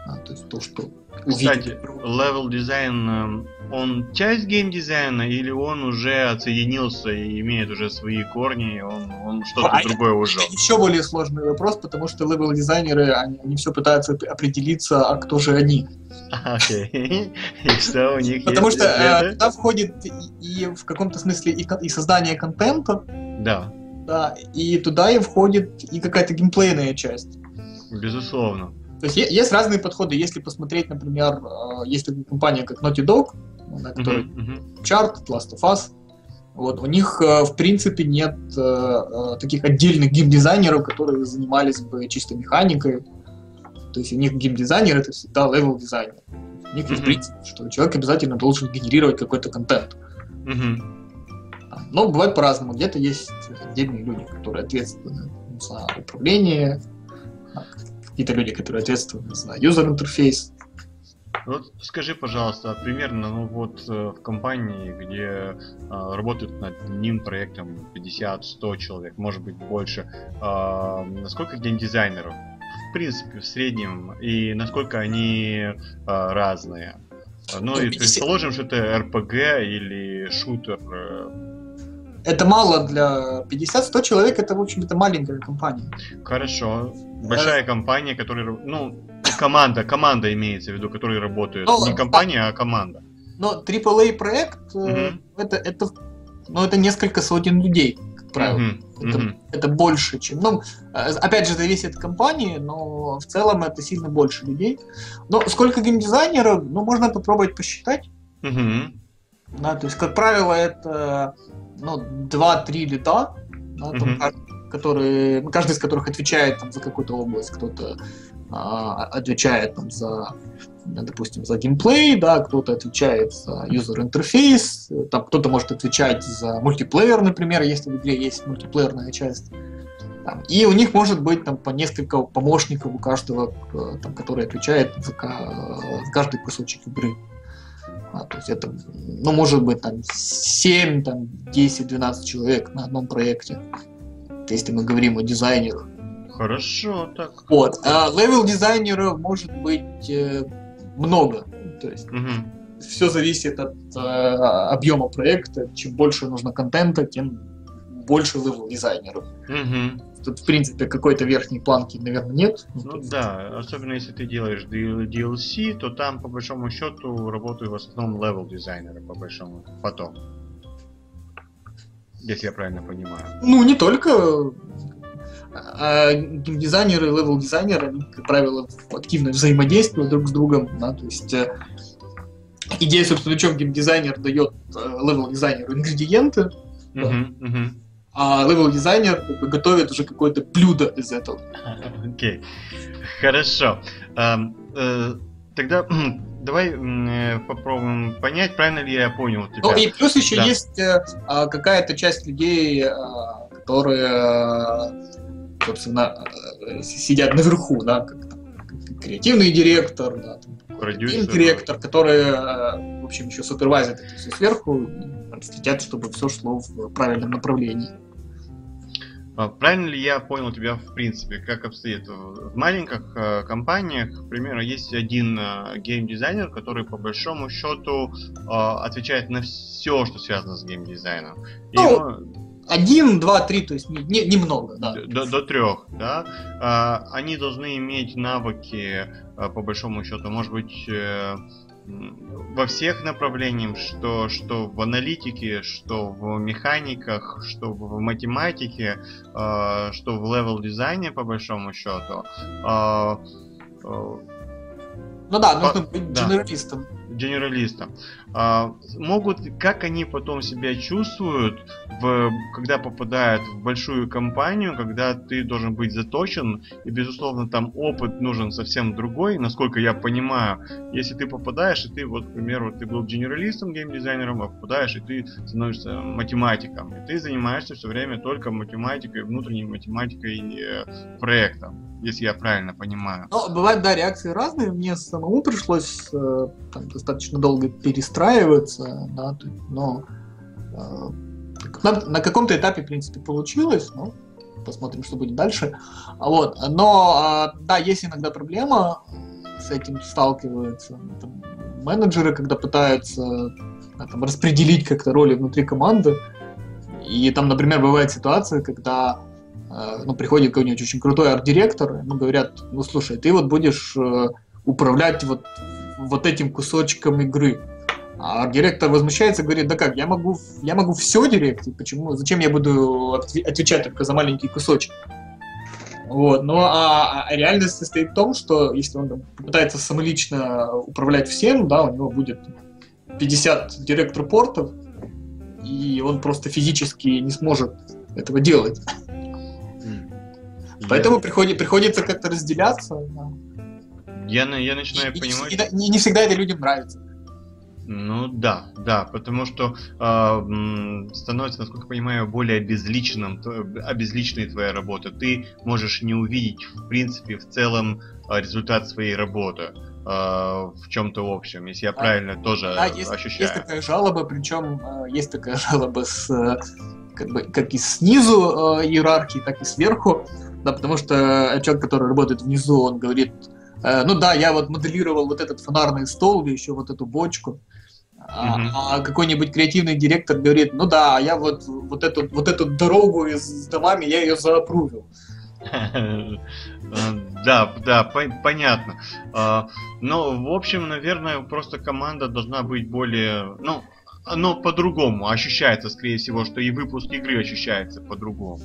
А, 0.05 0.17
то 0.17 0.33
есть 0.33 0.47
то, 0.49 0.59
что 0.59 0.83
Кстати, 1.25 1.77
левел 2.03 2.49
дизайн, 2.49 3.09
эм, 3.09 3.47
он 3.71 4.11
часть 4.13 4.45
геймдизайна 4.45 5.23
или 5.23 5.49
он 5.49 5.83
уже 5.83 6.29
отсоединился 6.29 7.09
и 7.09 7.39
имеет 7.41 7.69
уже 7.69 7.89
свои 7.89 8.23
корни, 8.33 8.81
он, 8.81 9.11
он 9.25 9.43
что-то 9.45 9.69
а 9.69 9.83
другое 9.83 10.11
это, 10.11 10.17
уже? 10.17 10.39
Это 10.39 10.51
еще 10.51 10.77
более 10.77 11.03
сложный 11.03 11.43
вопрос, 11.43 11.77
потому 11.77 12.07
что 12.07 12.25
левел 12.25 12.53
дизайнеры, 12.53 13.11
они, 13.11 13.39
они 13.43 13.55
все 13.55 13.71
пытаются 13.71 14.17
определиться, 14.29 15.05
а 15.05 15.17
кто 15.17 15.39
же 15.39 15.55
они. 15.55 15.87
Окей. 16.43 17.31
И 17.63 17.69
что 17.79 18.15
у 18.15 18.19
них 18.19 18.45
Потому 18.45 18.71
что 18.71 18.85
э, 18.85 19.33
туда 19.33 19.51
входит 19.51 19.95
и 20.41 20.65
в 20.65 20.85
каком-то 20.85 21.19
смысле 21.19 21.53
и 21.53 21.89
создание 21.89 22.35
контента. 22.35 23.03
Да. 23.39 23.71
Да, 24.05 24.35
и 24.53 24.77
туда 24.77 25.09
и 25.09 25.17
входит 25.17 25.83
и 25.91 25.99
какая-то 25.99 26.35
геймплейная 26.35 26.93
часть. 26.93 27.39
Безусловно. 27.91 28.71
То 28.99 29.07
есть 29.07 29.17
есть 29.17 29.51
разные 29.51 29.79
подходы. 29.79 30.15
Если 30.15 30.39
посмотреть, 30.39 30.89
например, 30.89 31.41
э, 31.43 31.87
есть 31.87 32.05
такая 32.05 32.23
компания, 32.23 32.63
как 32.63 32.81
Naughty 32.81 33.05
Dog, 33.05 33.35
на 33.67 33.91
которой 33.91 34.23
угу, 34.23 34.37
угу. 34.37 34.83
Uncharted, 34.83 35.15
Last 35.27 35.53
of 35.53 35.61
Us, 35.63 35.91
вот, 36.53 36.79
у 36.79 36.85
них, 36.85 37.21
э, 37.21 37.43
в 37.43 37.55
принципе, 37.55 38.05
нет 38.05 38.35
таких 39.39 39.63
отдельных 39.63 40.11
геймдизайнеров, 40.11 40.83
которые 40.83 41.25
занимались 41.25 41.81
бы 41.81 42.07
чисто 42.07 42.35
механикой, 42.35 43.03
то 43.95 44.01
есть 44.01 44.11
у 44.11 44.17
них 44.17 44.33
геймдизайнер 44.33 44.97
это 44.97 45.13
всегда 45.13 45.47
левел 45.47 45.77
дизайнер. 45.77 46.15
У 46.27 46.75
них 46.75 46.89
есть 46.89 47.01
mm-hmm. 47.01 47.05
принцип, 47.05 47.33
что 47.45 47.69
человек 47.69 47.95
обязательно 47.95 48.35
должен 48.35 48.69
генерировать 48.69 49.17
какой-то 49.17 49.49
контент. 49.49 49.95
Mm-hmm. 50.43 51.91
Но 51.91 52.09
бывает 52.09 52.35
по-разному. 52.35 52.73
Где-то 52.73 52.99
есть 52.99 53.31
отдельные 53.63 54.03
люди, 54.03 54.25
которые 54.25 54.65
ответственны 54.65 55.31
за 55.61 55.87
управление, 55.97 56.81
какие-то 58.15 58.33
люди, 58.33 58.53
которые 58.53 58.81
ответственны 58.81 59.35
за 59.35 59.57
user 59.57 59.87
интерфейс. 59.87 60.53
Вот 61.45 61.73
скажи, 61.81 62.15
пожалуйста, 62.15 62.75
примерно, 62.83 63.29
ну 63.29 63.45
вот 63.45 63.83
э, 63.89 63.91
в 63.91 64.21
компании, 64.21 64.93
где 64.93 65.21
э, 65.21 65.55
работают 65.89 66.59
над 66.61 66.81
одним 66.81 67.19
проектом 67.19 67.87
50-100 67.93 68.77
человек, 68.77 69.17
может 69.17 69.43
быть 69.43 69.55
больше, 69.55 70.09
э, 70.41 71.03
насколько 71.21 71.57
геймдизайнеров 71.57 72.33
принципе, 72.95 73.39
в 73.41 73.45
среднем, 73.45 74.13
и 74.21 74.53
насколько 74.53 74.99
они 74.99 75.57
э, 75.57 75.75
разные. 76.07 76.95
Ну 77.59 77.77
и 77.77 77.89
предположим, 77.89 78.53
что 78.53 78.61
это 78.61 78.77
RPG 78.77 79.65
или 79.65 80.29
шутер. 80.31 80.79
Это 82.25 82.45
мало 82.45 82.87
для 82.87 83.43
50-100 83.49 84.01
человек, 84.01 84.39
это, 84.39 84.55
в 84.55 84.61
общем, 84.61 84.83
это 84.83 84.95
маленькая 84.95 85.39
компания. 85.39 85.89
Хорошо. 86.23 86.93
Большая 87.23 87.61
э... 87.61 87.65
компания, 87.65 88.15
которая, 88.15 88.45
ну, 88.45 88.95
команда, 89.37 89.83
команда 89.83 90.33
имеется 90.33 90.71
в 90.71 90.75
виду, 90.75 90.89
которые 90.89 91.19
работают. 91.19 91.67
Но, 91.67 91.79
ну, 91.79 91.85
Не 91.87 91.95
компания, 91.95 92.41
а, 92.41 92.49
а 92.49 92.53
команда. 92.53 93.03
Но 93.37 93.63
AAA 93.65 94.13
проект, 94.13 94.75
угу. 94.75 94.89
это, 95.37 95.57
это, 95.57 95.89
ну, 96.47 96.63
это 96.63 96.77
несколько 96.77 97.21
сотен 97.21 97.61
людей 97.61 97.97
правило. 98.35 98.59
Mm-hmm. 98.59 99.09
Это, 99.09 99.17
mm-hmm. 99.17 99.35
это 99.53 99.67
больше, 99.67 100.19
чем... 100.19 100.39
Ну, 100.41 100.61
э, 100.93 101.11
опять 101.21 101.47
же, 101.47 101.55
зависит 101.55 101.95
от 101.95 102.01
компании, 102.01 102.57
но 102.57 103.17
в 103.19 103.25
целом 103.25 103.63
это 103.63 103.81
сильно 103.81 104.09
больше 104.09 104.45
людей. 104.45 104.77
Но 105.29 105.41
сколько 105.47 105.81
геймдизайнеров, 105.81 106.63
ну, 106.63 106.83
можно 106.83 107.09
попробовать 107.09 107.55
посчитать. 107.55 108.09
Mm-hmm. 108.41 108.99
Да, 109.59 109.75
то 109.75 109.87
есть, 109.87 109.97
как 109.97 110.13
правило, 110.15 110.53
это 110.53 111.35
ну, 111.85 112.01
2-3 112.27 112.71
лита, 112.85 113.35
да, 113.77 113.91
там, 113.91 114.17
mm-hmm. 114.17 114.69
которые, 114.69 115.41
каждый 115.49 115.71
из 115.71 115.79
которых 115.79 116.07
отвечает 116.07 116.59
там, 116.59 116.71
за 116.71 116.79
какую-то 116.79 117.15
область. 117.15 117.51
Кто-то 117.51 117.97
а, 118.51 119.05
отвечает 119.05 119.75
там, 119.75 119.91
за 119.91 120.33
допустим, 120.85 121.45
за 121.45 121.57
геймплей, 121.57 122.15
да, 122.15 122.39
кто-то 122.39 122.73
отвечает 122.73 123.33
за 123.33 123.65
user 123.69 124.01
интерфейс, 124.01 124.89
там 125.09 125.25
кто-то 125.25 125.49
может 125.49 125.71
отвечать 125.71 126.23
за 126.23 126.59
мультиплеер, 126.59 127.21
например, 127.21 127.63
если 127.63 127.89
в 127.89 127.97
игре 127.97 128.15
есть 128.15 128.45
мультиплеерная 128.45 129.11
часть. 129.11 129.51
Там, 130.25 130.41
и 130.47 130.65
у 130.65 130.73
них 130.73 130.93
может 130.93 131.21
быть 131.21 131.43
там 131.43 131.57
по 131.57 131.69
несколько 131.69 132.21
помощников 132.21 132.93
у 132.93 132.97
каждого, 132.97 133.53
э, 133.73 133.97
там, 134.01 134.13
который 134.15 134.45
отвечает 134.45 134.93
за, 134.95 135.11
за 135.11 136.11
каждый 136.11 136.39
кусочек 136.39 136.81
игры. 136.87 137.15
А, 138.15 138.23
то 138.23 138.37
есть 138.37 138.49
это, 138.49 138.73
ну, 138.93 139.33
может 139.33 139.61
быть, 139.61 139.81
там 139.81 140.01
7, 140.03 141.03
там, 141.03 141.27
10, 141.51 141.87
12 141.87 142.25
человек 142.25 142.73
на 142.73 142.85
одном 142.85 143.07
проекте. 143.07 143.59
Если 144.49 144.71
мы 144.71 144.85
говорим 144.85 145.17
о 145.17 145.23
дизайнерах. 145.23 145.85
Хорошо, 146.31 147.09
так. 147.15 147.49
Вот. 147.49 147.75
А 147.83 148.09
левел 148.09 148.45
дизайнеров 148.45 149.19
может 149.19 149.51
быть 149.61 150.09
э, 150.09 150.43
много. 150.95 151.45
То 151.81 151.89
есть 151.89 152.07
угу. 152.07 152.29
все 152.79 153.09
зависит 153.09 153.59
от 153.59 153.75
э, 153.95 153.99
объема 153.99 155.09
проекта. 155.09 155.69
Чем 155.75 155.95
больше 155.95 156.27
нужно 156.27 156.53
контента, 156.53 157.05
тем 157.05 157.39
больше 158.07 158.37
левел 158.37 158.69
дизайнеров. 158.69 159.25
Угу. 159.49 160.14
Тут, 160.25 160.39
в 160.39 160.45
принципе, 160.45 160.87
какой-то 160.87 161.23
верхней 161.23 161.59
планки, 161.59 161.97
наверное, 161.97 162.35
нет. 162.35 162.67
Ну 162.73 162.97
есть... 162.97 163.11
да, 163.11 163.59
особенно 163.59 163.93
если 163.93 164.11
ты 164.11 164.25
делаешь 164.25 164.65
DLC, 164.65 165.77
то 165.77 165.91
там, 165.91 166.19
по 166.19 166.27
большому 166.27 166.71
счету, 166.71 167.29
работают 167.29 167.71
в 167.71 167.75
основном 167.75 168.19
левел 168.19 168.47
дизайнеры, 168.47 169.01
по 169.01 169.13
большому, 169.13 169.63
потом. 169.83 170.15
Если 172.15 172.47
я 172.47 172.51
правильно 172.51 172.81
понимаю. 172.81 173.23
Ну, 173.43 173.63
не 173.63 173.75
только 173.75 174.51
а 175.53 176.13
геймдизайнеры, 176.13 177.05
левел-дизайнеры, 177.05 177.87
они, 177.87 178.01
как 178.01 178.27
правило, 178.27 178.67
активно 178.91 179.29
взаимодействуют 179.29 180.09
друг 180.09 180.27
с 180.27 180.31
другом, 180.31 180.77
да, 180.79 180.93
то 180.93 181.05
есть 181.05 181.33
э, 181.33 181.55
идея, 182.79 183.05
собственно, 183.05 183.35
в 183.35 183.39
чем 183.39 183.55
геймдизайнер 183.55 184.19
дает 184.19 184.53
э, 184.75 184.79
левел-дизайнеру 184.79 185.73
ингредиенты, 185.73 186.41
uh-huh, 186.41 186.51
да, 186.95 187.01
uh-huh. 187.01 187.69
А 188.15 188.45
левел-дизайнер 188.47 189.23
готовит 189.41 189.91
уже 189.91 190.05
какое-то 190.05 190.43
блюдо 190.43 190.85
из 190.85 191.11
этого. 191.11 191.41
Окей, 192.05 192.37
окей. 192.37 192.43
хорошо. 193.19 193.79
Эм, 194.15 194.55
э, 194.73 195.21
тогда 195.55 195.85
давай 196.45 196.69
э, 196.69 197.39
попробуем 197.39 198.15
понять, 198.21 198.55
правильно 198.55 198.79
ли 198.79 198.93
я 198.93 199.09
понял 199.09 199.47
тебя. 199.47 199.61
Ну 199.63 199.75
и 199.75 199.87
плюс 199.87 200.15
еще 200.15 200.37
да. 200.37 200.43
есть 200.43 200.79
э, 200.79 201.03
а, 201.27 201.47
какая-то 201.47 201.97
часть 201.97 202.27
людей, 202.27 202.83
э, 202.83 202.93
которые, 203.51 205.11
собственно, 205.65 206.23
э, 206.67 206.81
сидят 206.83 207.33
наверху, 207.33 207.83
да, 207.83 208.01
как, 208.01 208.17
креативный 209.01 209.51
директор, 209.51 210.15
да, 210.15 210.39
продюсер, 210.77 211.31
директор, 211.31 211.79
который, 211.79 212.19
э, 212.19 213.01
в 213.01 213.05
общем, 213.05 213.27
еще 213.27 213.43
супервайзит 213.43 213.99
это 213.99 214.15
все 214.15 214.29
сверху, 214.31 214.87
следят, 215.41 215.81
чтобы 215.81 216.11
все 216.11 216.29
шло 216.29 216.59
в 216.59 216.89
правильном 216.93 217.31
направлении. 217.31 217.89
А 219.37 219.49
правильно 219.49 219.87
ли 219.87 220.01
я 220.01 220.19
понял 220.19 220.51
тебя 220.51 220.75
в 220.75 220.93
принципе, 220.93 221.39
как 221.39 221.65
обстоит? 221.65 222.07
В 222.07 222.55
маленьких 222.55 223.15
э, 223.15 223.43
компаниях, 223.43 224.09
к 224.09 224.29
примеру, 224.29 224.61
есть 224.61 224.93
один 224.93 225.37
э, 225.37 225.77
геймдизайнер, 225.79 226.49
который 226.49 226.85
по 226.85 226.97
большому 226.97 227.49
счету 227.49 228.13
э, 228.13 228.49
отвечает 228.49 229.29
на 229.29 229.41
все, 229.41 230.05
что 230.05 230.19
связано 230.19 230.55
с 230.55 230.63
геймдизайном. 230.63 231.43
Ну, 231.73 231.91
его... 231.91 232.19
один, 232.69 233.19
два, 233.19 233.41
три, 233.41 233.61
то 233.61 233.73
есть 233.73 233.89
не, 233.89 234.03
не, 234.03 234.25
немного, 234.25 234.77
да. 234.77 234.93
До, 234.93 235.25
до 235.25 235.41
трех, 235.41 235.87
да. 235.89 236.25
Э, 236.61 237.13
они 237.13 237.35
должны 237.35 237.75
иметь 237.77 238.15
навыки, 238.15 239.05
по 239.35 239.61
большому 239.61 240.05
счету, 240.05 240.29
может 240.29 240.53
быть, 240.53 240.87
во 241.87 242.65
всех 242.67 243.03
направлениях, 243.03 243.77
что, 243.77 244.29
что 244.29 244.67
в 244.67 244.81
аналитике, 244.81 245.61
что 245.61 246.09
в 246.09 246.39
механиках, 246.39 247.43
что 247.47 247.73
в 247.73 247.99
математике, 247.99 248.99
э, 249.33 249.91
что 249.91 250.19
в 250.19 250.25
левел 250.35 250.59
дизайне 250.59 251.11
по 251.11 251.23
большому 251.23 251.73
счету. 251.73 252.23
Э, 252.63 253.17
э, 253.83 254.17
ну 255.31 255.39
да, 255.39 255.59
нужно 255.59 255.81
быть 255.81 256.13
да. 256.13 256.25
генералистом 256.25 256.85
генералистам, 257.15 257.91
а, 257.91 258.24
могут, 258.97 259.39
как 259.59 259.83
они 259.85 260.03
потом 260.03 260.41
себя 260.41 260.75
чувствуют, 260.75 261.59
в, 262.01 262.31
когда 262.53 262.77
попадают 262.77 263.41
в 263.47 263.63
большую 263.63 264.09
компанию, 264.09 264.75
когда 264.75 265.13
ты 265.13 265.43
должен 265.43 265.73
быть 265.73 265.93
заточен, 265.93 266.63
и, 266.83 266.89
безусловно, 266.89 267.49
там 267.49 267.71
опыт 267.75 268.19
нужен 268.19 268.51
совсем 268.51 268.95
другой, 268.95 269.37
насколько 269.37 269.79
я 269.79 269.93
понимаю. 269.93 270.59
Если 270.91 271.13
ты 271.13 271.27
попадаешь, 271.27 271.85
и 271.85 271.93
ты, 271.93 272.05
вот, 272.05 272.25
к 272.25 272.33
примеру, 272.33 272.73
ты 272.77 272.85
был 272.85 273.03
генералистом, 273.03 273.73
геймдизайнером, 273.73 274.41
а 274.41 274.47
попадаешь, 274.47 274.95
и 274.97 274.99
ты 274.99 275.25
становишься 275.47 276.01
математиком, 276.01 276.93
и 276.93 277.07
ты 277.07 277.19
занимаешься 277.19 277.75
все 277.75 277.87
время 277.87 278.19
только 278.19 278.51
математикой, 278.51 279.23
внутренней 279.23 279.63
математикой 279.63 280.35
и 280.35 280.61
э, 280.61 281.17
проектом 281.19 281.95
если 282.05 282.25
я 282.25 282.33
правильно 282.33 282.73
понимаю. 282.73 283.27
Ну, 283.31 283.53
бывают, 283.53 283.81
да, 283.81 283.95
реакции 283.95 284.29
разные. 284.29 284.71
Мне 284.71 284.95
самому 284.95 285.41
пришлось 285.41 286.07
э, 286.13 286.47
там, 286.71 286.87
достаточно 286.89 287.39
долго 287.39 287.69
перестраиваться, 288.25 289.09
да, 289.11 289.37
но 289.69 290.03
э, 290.73 291.09
на, 291.83 291.91
на 292.05 292.19
каком-то 292.19 292.55
этапе, 292.55 292.83
в 292.83 292.85
принципе, 292.85 293.19
получилось, 293.19 293.91
но 293.95 294.13
посмотрим, 294.65 295.03
что 295.03 295.15
будет 295.15 295.35
дальше. 295.35 295.77
Вот. 296.19 296.57
Но, 296.69 297.51
э, 297.55 297.57
да, 297.61 297.77
есть 297.77 298.05
иногда 298.05 298.31
проблема, 298.31 299.03
с 299.59 299.71
этим 299.71 300.01
сталкиваются 300.01 300.99
там, 301.21 301.41
менеджеры, 301.83 302.35
когда 302.35 302.55
пытаются 302.55 303.51
там, 303.97 304.23
распределить 304.23 304.85
как-то 304.85 305.13
роли 305.13 305.35
внутри 305.35 305.63
команды. 305.63 306.15
И 307.07 307.29
там, 307.31 307.47
например, 307.47 307.81
бывает 307.81 308.11
ситуация, 308.11 308.61
когда 308.61 309.19
Э, 309.75 310.03
ну, 310.05 310.15
приходит 310.15 310.49
какой-нибудь 310.49 310.81
очень 310.81 310.99
крутой 310.99 311.33
арт-директор, 311.33 311.95
ему 311.95 312.15
говорят, 312.15 312.61
ну, 312.71 312.81
слушай, 312.83 313.17
ты 313.17 313.33
вот 313.33 313.45
будешь 313.45 313.95
э, 313.97 314.27
управлять 314.63 315.23
вот, 315.23 315.45
вот 315.99 316.25
этим 316.25 316.51
кусочком 316.51 317.19
игры. 317.21 317.59
А 318.27 318.41
арт-директор 318.41 318.89
возмущается, 318.89 319.43
говорит, 319.43 319.67
да 319.67 319.75
как, 319.75 319.95
я 319.95 320.07
могу, 320.07 320.39
я 320.63 320.73
могу 320.73 320.93
все 320.93 321.27
директить, 321.27 321.77
почему, 321.77 322.15
зачем 322.15 322.39
я 322.39 322.49
буду 322.49 323.13
отвечать 323.13 323.83
только 323.83 324.03
за 324.03 324.15
маленький 324.15 324.47
кусочек? 324.47 324.91
Вот. 326.07 326.41
Но 326.41 326.61
а, 326.61 327.27
а 327.29 327.35
реальность 327.35 327.77
состоит 327.77 328.09
в 328.09 328.13
том, 328.15 328.33
что 328.33 328.73
если 328.73 328.97
он 328.97 329.09
там, 329.09 329.21
попытается 329.37 329.77
самолично 329.77 330.73
управлять 330.73 331.29
всем, 331.29 331.67
да, 331.67 331.83
у 331.83 331.93
него 331.93 332.09
будет 332.09 332.39
50 333.19 333.83
директор-портов, 333.83 334.71
и 335.63 336.01
он 336.03 336.19
просто 336.19 336.49
физически 336.49 337.07
не 337.07 337.29
сможет 337.29 337.75
этого 338.15 338.39
делать. 338.39 338.81
Поэтому 340.89 341.19
приходит, 341.19 341.59
приходится 341.59 342.01
как-то 342.01 342.31
разделяться. 342.31 342.95
Да. 343.07 343.31
Я, 344.27 344.45
я 344.57 344.73
начинаю 344.73 345.13
и, 345.13 345.19
понимать... 345.19 345.53
И, 345.53 345.55
и 345.57 345.89
не 345.91 345.99
всегда 345.99 346.21
это 346.21 346.33
людям 346.33 346.59
нравится. 346.59 347.05
Ну 347.87 348.27
да, 348.27 348.65
да, 348.77 349.05
потому 349.05 349.45
что 349.45 349.75
э, 349.99 351.13
становится, 351.13 351.59
насколько 351.59 351.83
я 351.83 351.87
понимаю, 351.87 352.27
более 352.27 352.57
обезличенным, 352.57 353.41
обезличенной 353.83 354.49
твоя 354.49 354.73
работа. 354.73 355.11
Ты 355.11 355.47
можешь 355.65 356.01
не 356.01 356.13
увидеть, 356.13 356.65
в 356.75 356.87
принципе, 356.87 357.37
в 357.37 357.47
целом 357.47 358.01
э, 358.29 358.39
результат 358.39 358.89
своей 358.89 359.15
работы 359.15 359.63
э, 359.73 360.05
в 360.05 360.87
чем-то 360.89 361.31
общем, 361.31 361.65
если 361.67 361.85
я 361.85 361.91
а, 361.91 361.93
правильно 361.93 362.35
тоже 362.41 362.73
да, 362.75 362.87
есть, 362.87 363.11
ощущаю. 363.11 363.41
Есть 363.41 363.53
такая 363.53 363.81
жалоба, 363.81 364.23
причем 364.23 364.79
э, 364.79 365.09
есть 365.11 365.31
такая 365.31 365.57
жалоба 365.57 366.05
с 366.05 366.27
как 367.15 367.29
бы 367.29 367.43
как 367.43 367.73
и 367.73 367.77
снизу 367.77 368.79
э, 368.79 368.87
иерархии, 368.87 369.39
так 369.39 369.61
и 369.61 369.65
сверху 369.65 370.25
да, 370.65 370.73
потому 370.73 370.97
что 370.97 371.61
человек, 371.63 371.83
который 371.83 372.07
работает 372.07 372.41
внизу, 372.41 372.81
он 372.81 372.97
говорит, 372.97 373.31
э, 373.83 374.03
ну 374.03 374.15
да, 374.15 374.33
я 374.33 374.51
вот 374.51 374.69
моделировал 374.69 375.27
вот 375.27 375.39
этот 375.39 375.61
фонарный 375.61 376.07
стол 376.07 376.43
или 376.43 376.53
еще 376.53 376.73
вот 376.73 376.89
эту 376.89 377.05
бочку, 377.05 377.61
а, 378.27 378.59
mm-hmm. 378.59 378.69
а 378.73 378.99
какой-нибудь 378.99 379.51
креативный 379.53 379.95
директор 379.95 380.37
говорит, 380.37 380.73
ну 380.73 380.85
да, 380.85 381.19
я 381.19 381.35
вот, 381.37 381.63
вот, 381.67 382.03
эту, 382.03 382.27
вот 382.29 382.47
эту 382.47 382.65
дорогу 382.65 383.27
с 383.27 383.67
домами, 383.67 384.05
я 384.05 384.21
ее 384.21 384.35
заапрувил. 384.35 385.05
Да, 387.45 387.73
да, 387.85 388.03
понятно. 388.03 389.01
А, 389.33 389.67
но, 390.01 390.41
в 390.41 390.53
общем, 390.53 390.87
наверное, 390.87 391.41
просто 391.41 391.77
команда 391.77 392.27
должна 392.27 392.63
быть 392.63 392.89
более, 392.89 393.55
ну, 393.59 393.83
оно 394.25 394.55
по-другому 394.55 395.27
ощущается, 395.27 395.89
скорее 395.89 396.17
всего, 396.17 396.45
что 396.45 396.59
и 396.59 396.71
выпуск 396.71 397.11
игры 397.11 397.39
ощущается 397.39 398.01
по-другому. 398.01 398.59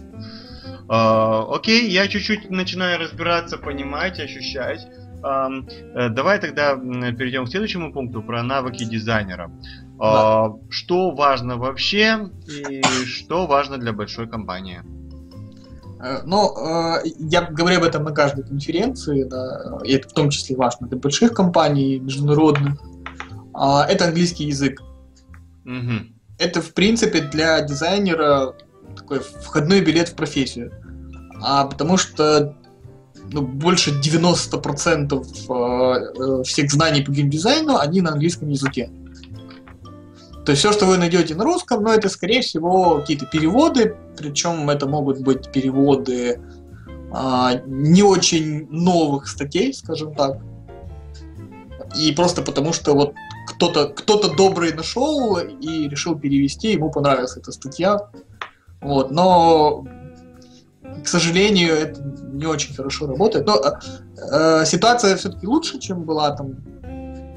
Uh, 0.89 1.55
окей, 1.55 1.89
я 1.89 2.09
чуть-чуть 2.09 2.51
начинаю 2.51 2.99
разбираться, 2.99 3.59
понимать, 3.59 4.19
ощущать. 4.19 4.89
Uh, 5.23 6.09
давай 6.09 6.39
тогда 6.41 6.77
перейдем 6.77 7.45
к 7.45 7.51
следующему 7.51 7.93
пункту 7.93 8.23
про 8.23 8.43
навыки 8.43 8.85
дизайнера. 8.85 9.51
Uh, 9.99 9.99
да. 9.99 10.53
Что 10.71 11.11
важно 11.11 11.57
вообще 11.57 12.31
и 12.47 12.83
что 13.05 13.47
важно 13.47 13.79
для 13.79 13.93
большой 13.93 14.29
компании? 14.29 14.83
Э, 16.03 16.23
ну, 16.25 16.55
э, 16.57 17.03
я 17.19 17.43
говорю 17.43 17.79
об 17.79 17.85
этом 17.85 18.05
на 18.05 18.13
каждой 18.13 18.45
конференции, 18.45 19.25
да, 19.25 19.79
и 19.85 19.93
это 19.93 20.09
в 20.09 20.13
том 20.13 20.31
числе 20.31 20.57
важно 20.57 20.89
для 20.89 20.97
больших 20.99 21.35
компаний, 21.35 21.99
международных. 21.99 22.81
А, 23.53 23.87
это 23.87 24.07
английский 24.07 24.45
язык. 24.45 24.81
Угу. 25.67 26.07
Это, 26.39 26.63
в 26.63 26.73
принципе, 26.73 27.21
для 27.21 27.61
дизайнера 27.61 28.55
такой 28.97 29.21
входной 29.21 29.83
билет 29.83 30.09
в 30.09 30.15
профессию. 30.15 30.73
А 31.43 31.67
потому 31.67 31.99
что 31.99 32.57
ну, 33.33 33.43
больше 33.43 33.91
90% 33.91 35.15
э, 35.15 36.41
э, 36.41 36.43
всех 36.45 36.71
знаний 36.71 37.03
по 37.03 37.13
геймдизайну, 37.13 37.77
они 37.77 38.01
на 38.01 38.13
английском 38.13 38.49
языке. 38.49 38.91
То 40.45 40.53
есть 40.53 40.61
все, 40.61 40.73
что 40.73 40.87
вы 40.87 40.97
найдете 40.97 41.35
на 41.35 41.45
русском, 41.45 41.83
но 41.83 41.91
ну, 41.91 41.95
это, 41.95 42.09
скорее 42.09 42.41
всего, 42.41 42.99
какие-то 42.99 43.27
переводы, 43.27 43.97
причем 44.17 44.69
это 44.71 44.89
могут 44.89 45.21
быть 45.21 45.53
переводы 45.53 46.41
а, 47.13 47.61
не 47.67 48.03
очень 48.03 48.67
новых 48.71 49.29
статей, 49.29 49.75
скажем 49.75 50.15
так. 50.15 50.39
И 51.99 52.13
просто 52.13 52.43
потому, 52.43 52.73
что 52.73 52.95
вот 52.95 53.15
кто-то 53.49 53.89
кто 53.89 54.17
добрый 54.35 54.73
нашел 54.73 55.39
и 55.39 55.89
решил 55.89 56.19
перевести, 56.19 56.73
ему 56.73 56.91
понравилась 56.91 57.37
эта 57.37 57.53
статья. 57.53 58.11
Вот, 58.81 59.11
но 59.11 59.85
к 61.03 61.09
сожалению, 61.09 61.75
это 61.75 62.01
не 62.33 62.47
очень 62.47 62.75
хорошо 62.75 63.07
работает. 63.07 63.47
Но 63.47 63.61
э, 63.61 64.65
ситуация 64.67 65.17
все-таки 65.17 65.47
лучше, 65.47 65.79
чем 65.79 66.05
была 66.05 66.37
там 66.37 66.57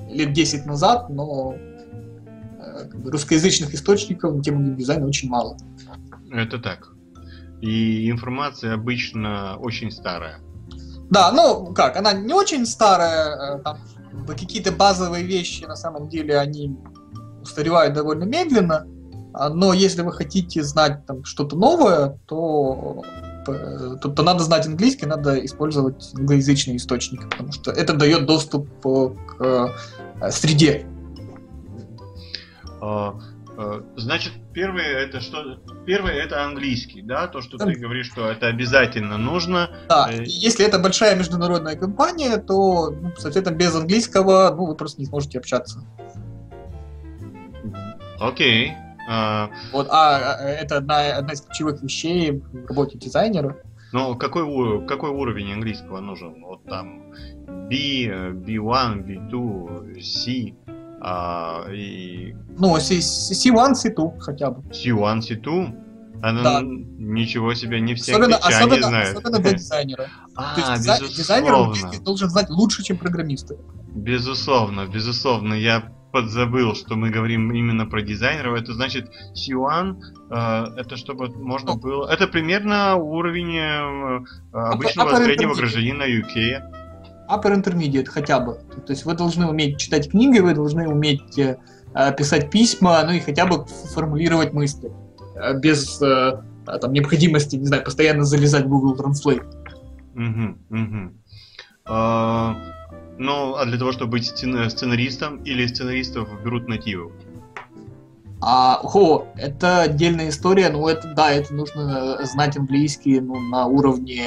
лет 0.09 0.33
10 0.33 0.65
назад, 0.65 1.09
но 1.09 1.55
э, 1.55 2.87
как 2.89 3.01
бы 3.01 3.11
русскоязычных 3.11 3.73
источников 3.73 4.35
на 4.35 4.43
тему 4.43 4.75
дизайна 4.75 5.07
очень 5.07 5.29
мало. 5.29 5.57
Это 6.31 6.59
так. 6.59 6.89
И 7.61 8.09
информация 8.09 8.73
обычно 8.73 9.57
очень 9.57 9.91
старая. 9.91 10.39
Да, 11.09 11.31
ну 11.31 11.73
как, 11.73 11.97
она 11.97 12.13
не 12.13 12.33
очень 12.33 12.65
старая, 12.65 13.57
э, 13.57 13.59
там 13.63 13.77
какие-то 14.27 14.71
базовые 14.71 15.23
вещи 15.23 15.65
на 15.65 15.75
самом 15.75 16.09
деле 16.09 16.37
они 16.37 16.75
устаревают 17.41 17.93
довольно 17.93 18.23
медленно, 18.23 18.87
а, 19.33 19.49
но 19.49 19.73
если 19.73 20.01
вы 20.01 20.11
хотите 20.11 20.63
знать 20.63 21.05
там 21.05 21.23
что-то 21.23 21.55
новое, 21.55 22.19
то 22.25 23.03
то, 23.45 24.09
то 24.09 24.23
надо 24.23 24.43
знать 24.43 24.65
английский, 24.65 25.05
надо 25.05 25.43
использовать 25.45 26.11
англоязычные 26.15 26.77
источники, 26.77 27.23
потому 27.29 27.51
что 27.51 27.71
это 27.71 27.93
дает 27.93 28.25
доступ 28.25 28.67
к 28.81 29.75
среде. 30.31 30.85
А, 32.81 33.15
а, 33.57 33.83
значит, 33.95 34.33
первое 34.53 35.05
это 35.05 35.21
что? 35.21 35.57
Первое 35.85 36.13
это 36.13 36.43
английский, 36.43 37.01
да? 37.01 37.27
То, 37.27 37.41
что 37.41 37.57
ты 37.57 37.73
говоришь, 37.73 38.07
что 38.07 38.27
это 38.27 38.47
обязательно 38.47 39.17
нужно. 39.17 39.69
Да. 39.87 40.09
Э, 40.11 40.23
если 40.25 40.65
это 40.65 40.79
большая 40.79 41.15
международная 41.15 41.75
компания, 41.75 42.37
то, 42.37 42.89
ну, 42.89 43.11
соответственно, 43.17 43.55
без 43.55 43.75
английского, 43.75 44.53
ну, 44.55 44.65
вы 44.65 44.75
просто 44.75 44.99
не 44.99 45.05
сможете 45.05 45.37
общаться. 45.37 45.83
Окей. 48.19 48.73
А... 49.09 49.49
Вот, 49.71 49.87
а, 49.89 50.35
а 50.39 50.43
это 50.43 50.77
одна, 50.77 51.17
одна 51.17 51.33
из 51.33 51.41
ключевых 51.41 51.81
вещей 51.81 52.31
в 52.31 52.65
работе 52.67 52.97
дизайнера. 52.97 53.57
Ну, 53.91 54.15
какой, 54.15 54.87
какой 54.87 55.11
уровень 55.11 55.53
английского 55.53 55.99
нужен? 55.99 56.41
Вот 56.43 56.63
там 56.65 57.11
B, 57.45 58.07
B1, 58.33 59.05
B2, 59.05 60.01
C. 60.01 60.55
А, 60.99 61.65
и... 61.71 62.33
Ну, 62.57 62.75
C1, 62.77 63.73
C2 63.73 64.19
хотя 64.19 64.51
бы. 64.51 64.67
C1, 64.69 65.19
C2? 65.19 65.83
Она 66.23 66.41
да. 66.41 66.61
ничего 66.63 67.53
себе, 67.53 67.81
не 67.81 67.95
все 67.95 68.13
особенно, 68.13 68.37
особенно, 68.37 68.87
знают. 68.87 69.17
Особенно 69.17 69.39
для 69.39 69.53
дизайнера. 69.53 70.07
А, 70.35 70.55
То 70.55 70.61
есть 70.61 70.87
безусловно. 70.87 71.15
дизайнер 71.15 72.01
должен 72.01 72.29
знать 72.29 72.49
лучше, 72.49 72.81
чем 72.81 72.97
программисты. 72.97 73.57
Безусловно, 73.93 74.87
безусловно. 74.87 75.53
Я 75.53 75.91
подзабыл, 76.13 76.75
что 76.75 76.95
мы 76.95 77.09
говорим 77.09 77.51
именно 77.51 77.85
про 77.85 78.01
дизайнеров. 78.01 78.61
Это 78.61 78.73
значит 78.73 79.09
C1, 79.33 79.97
э, 80.29 80.79
это 80.79 80.95
чтобы 80.95 81.27
можно 81.29 81.75
было... 81.75 82.07
Это 82.09 82.27
примерно 82.27 82.95
уровень 82.95 83.57
э, 83.57 84.23
обычного 84.53 85.15
среднего 85.15 85.53
гражданина 85.55 86.03
UK 86.03 86.61
upper 87.29 87.53
intermediate 87.53 88.07
хотя 88.07 88.39
бы. 88.39 88.53
То 88.85 88.93
есть 88.93 89.05
вы 89.05 89.13
должны 89.15 89.47
уметь 89.47 89.79
читать 89.79 90.09
книги, 90.11 90.39
вы 90.39 90.53
должны 90.53 90.87
уметь 90.87 91.37
э, 91.37 91.57
писать 92.17 92.49
письма, 92.51 93.03
ну 93.05 93.11
и 93.11 93.19
хотя 93.19 93.45
бы 93.45 93.65
формулировать 93.65 94.53
мысли. 94.53 94.91
Э, 95.35 95.57
без 95.57 96.01
э, 96.01 96.41
там, 96.65 96.93
необходимости, 96.93 97.55
не 97.55 97.65
знаю, 97.65 97.83
постоянно 97.83 98.23
залезать 98.23 98.65
в 98.65 98.69
Google 98.69 98.95
Translate. 98.95 99.45
Угу, 100.15 100.57
угу. 100.69 101.11
Ну, 103.17 103.55
а 103.55 103.65
для 103.65 103.77
того, 103.77 103.91
чтобы 103.91 104.13
быть 104.13 104.25
сценаристом 104.25 105.43
или 105.43 105.67
сценаристов 105.67 106.29
берут 106.43 106.67
нативов? 106.67 107.11
А, 108.41 108.81
о, 108.83 109.27
это 109.35 109.81
отдельная 109.83 110.29
история, 110.29 110.69
ну 110.69 110.87
это 110.87 111.13
да, 111.15 111.31
это 111.31 111.53
нужно 111.53 112.19
знать 112.25 112.57
английский 112.57 113.21
ну, 113.21 113.39
на 113.39 113.67
уровне 113.67 114.25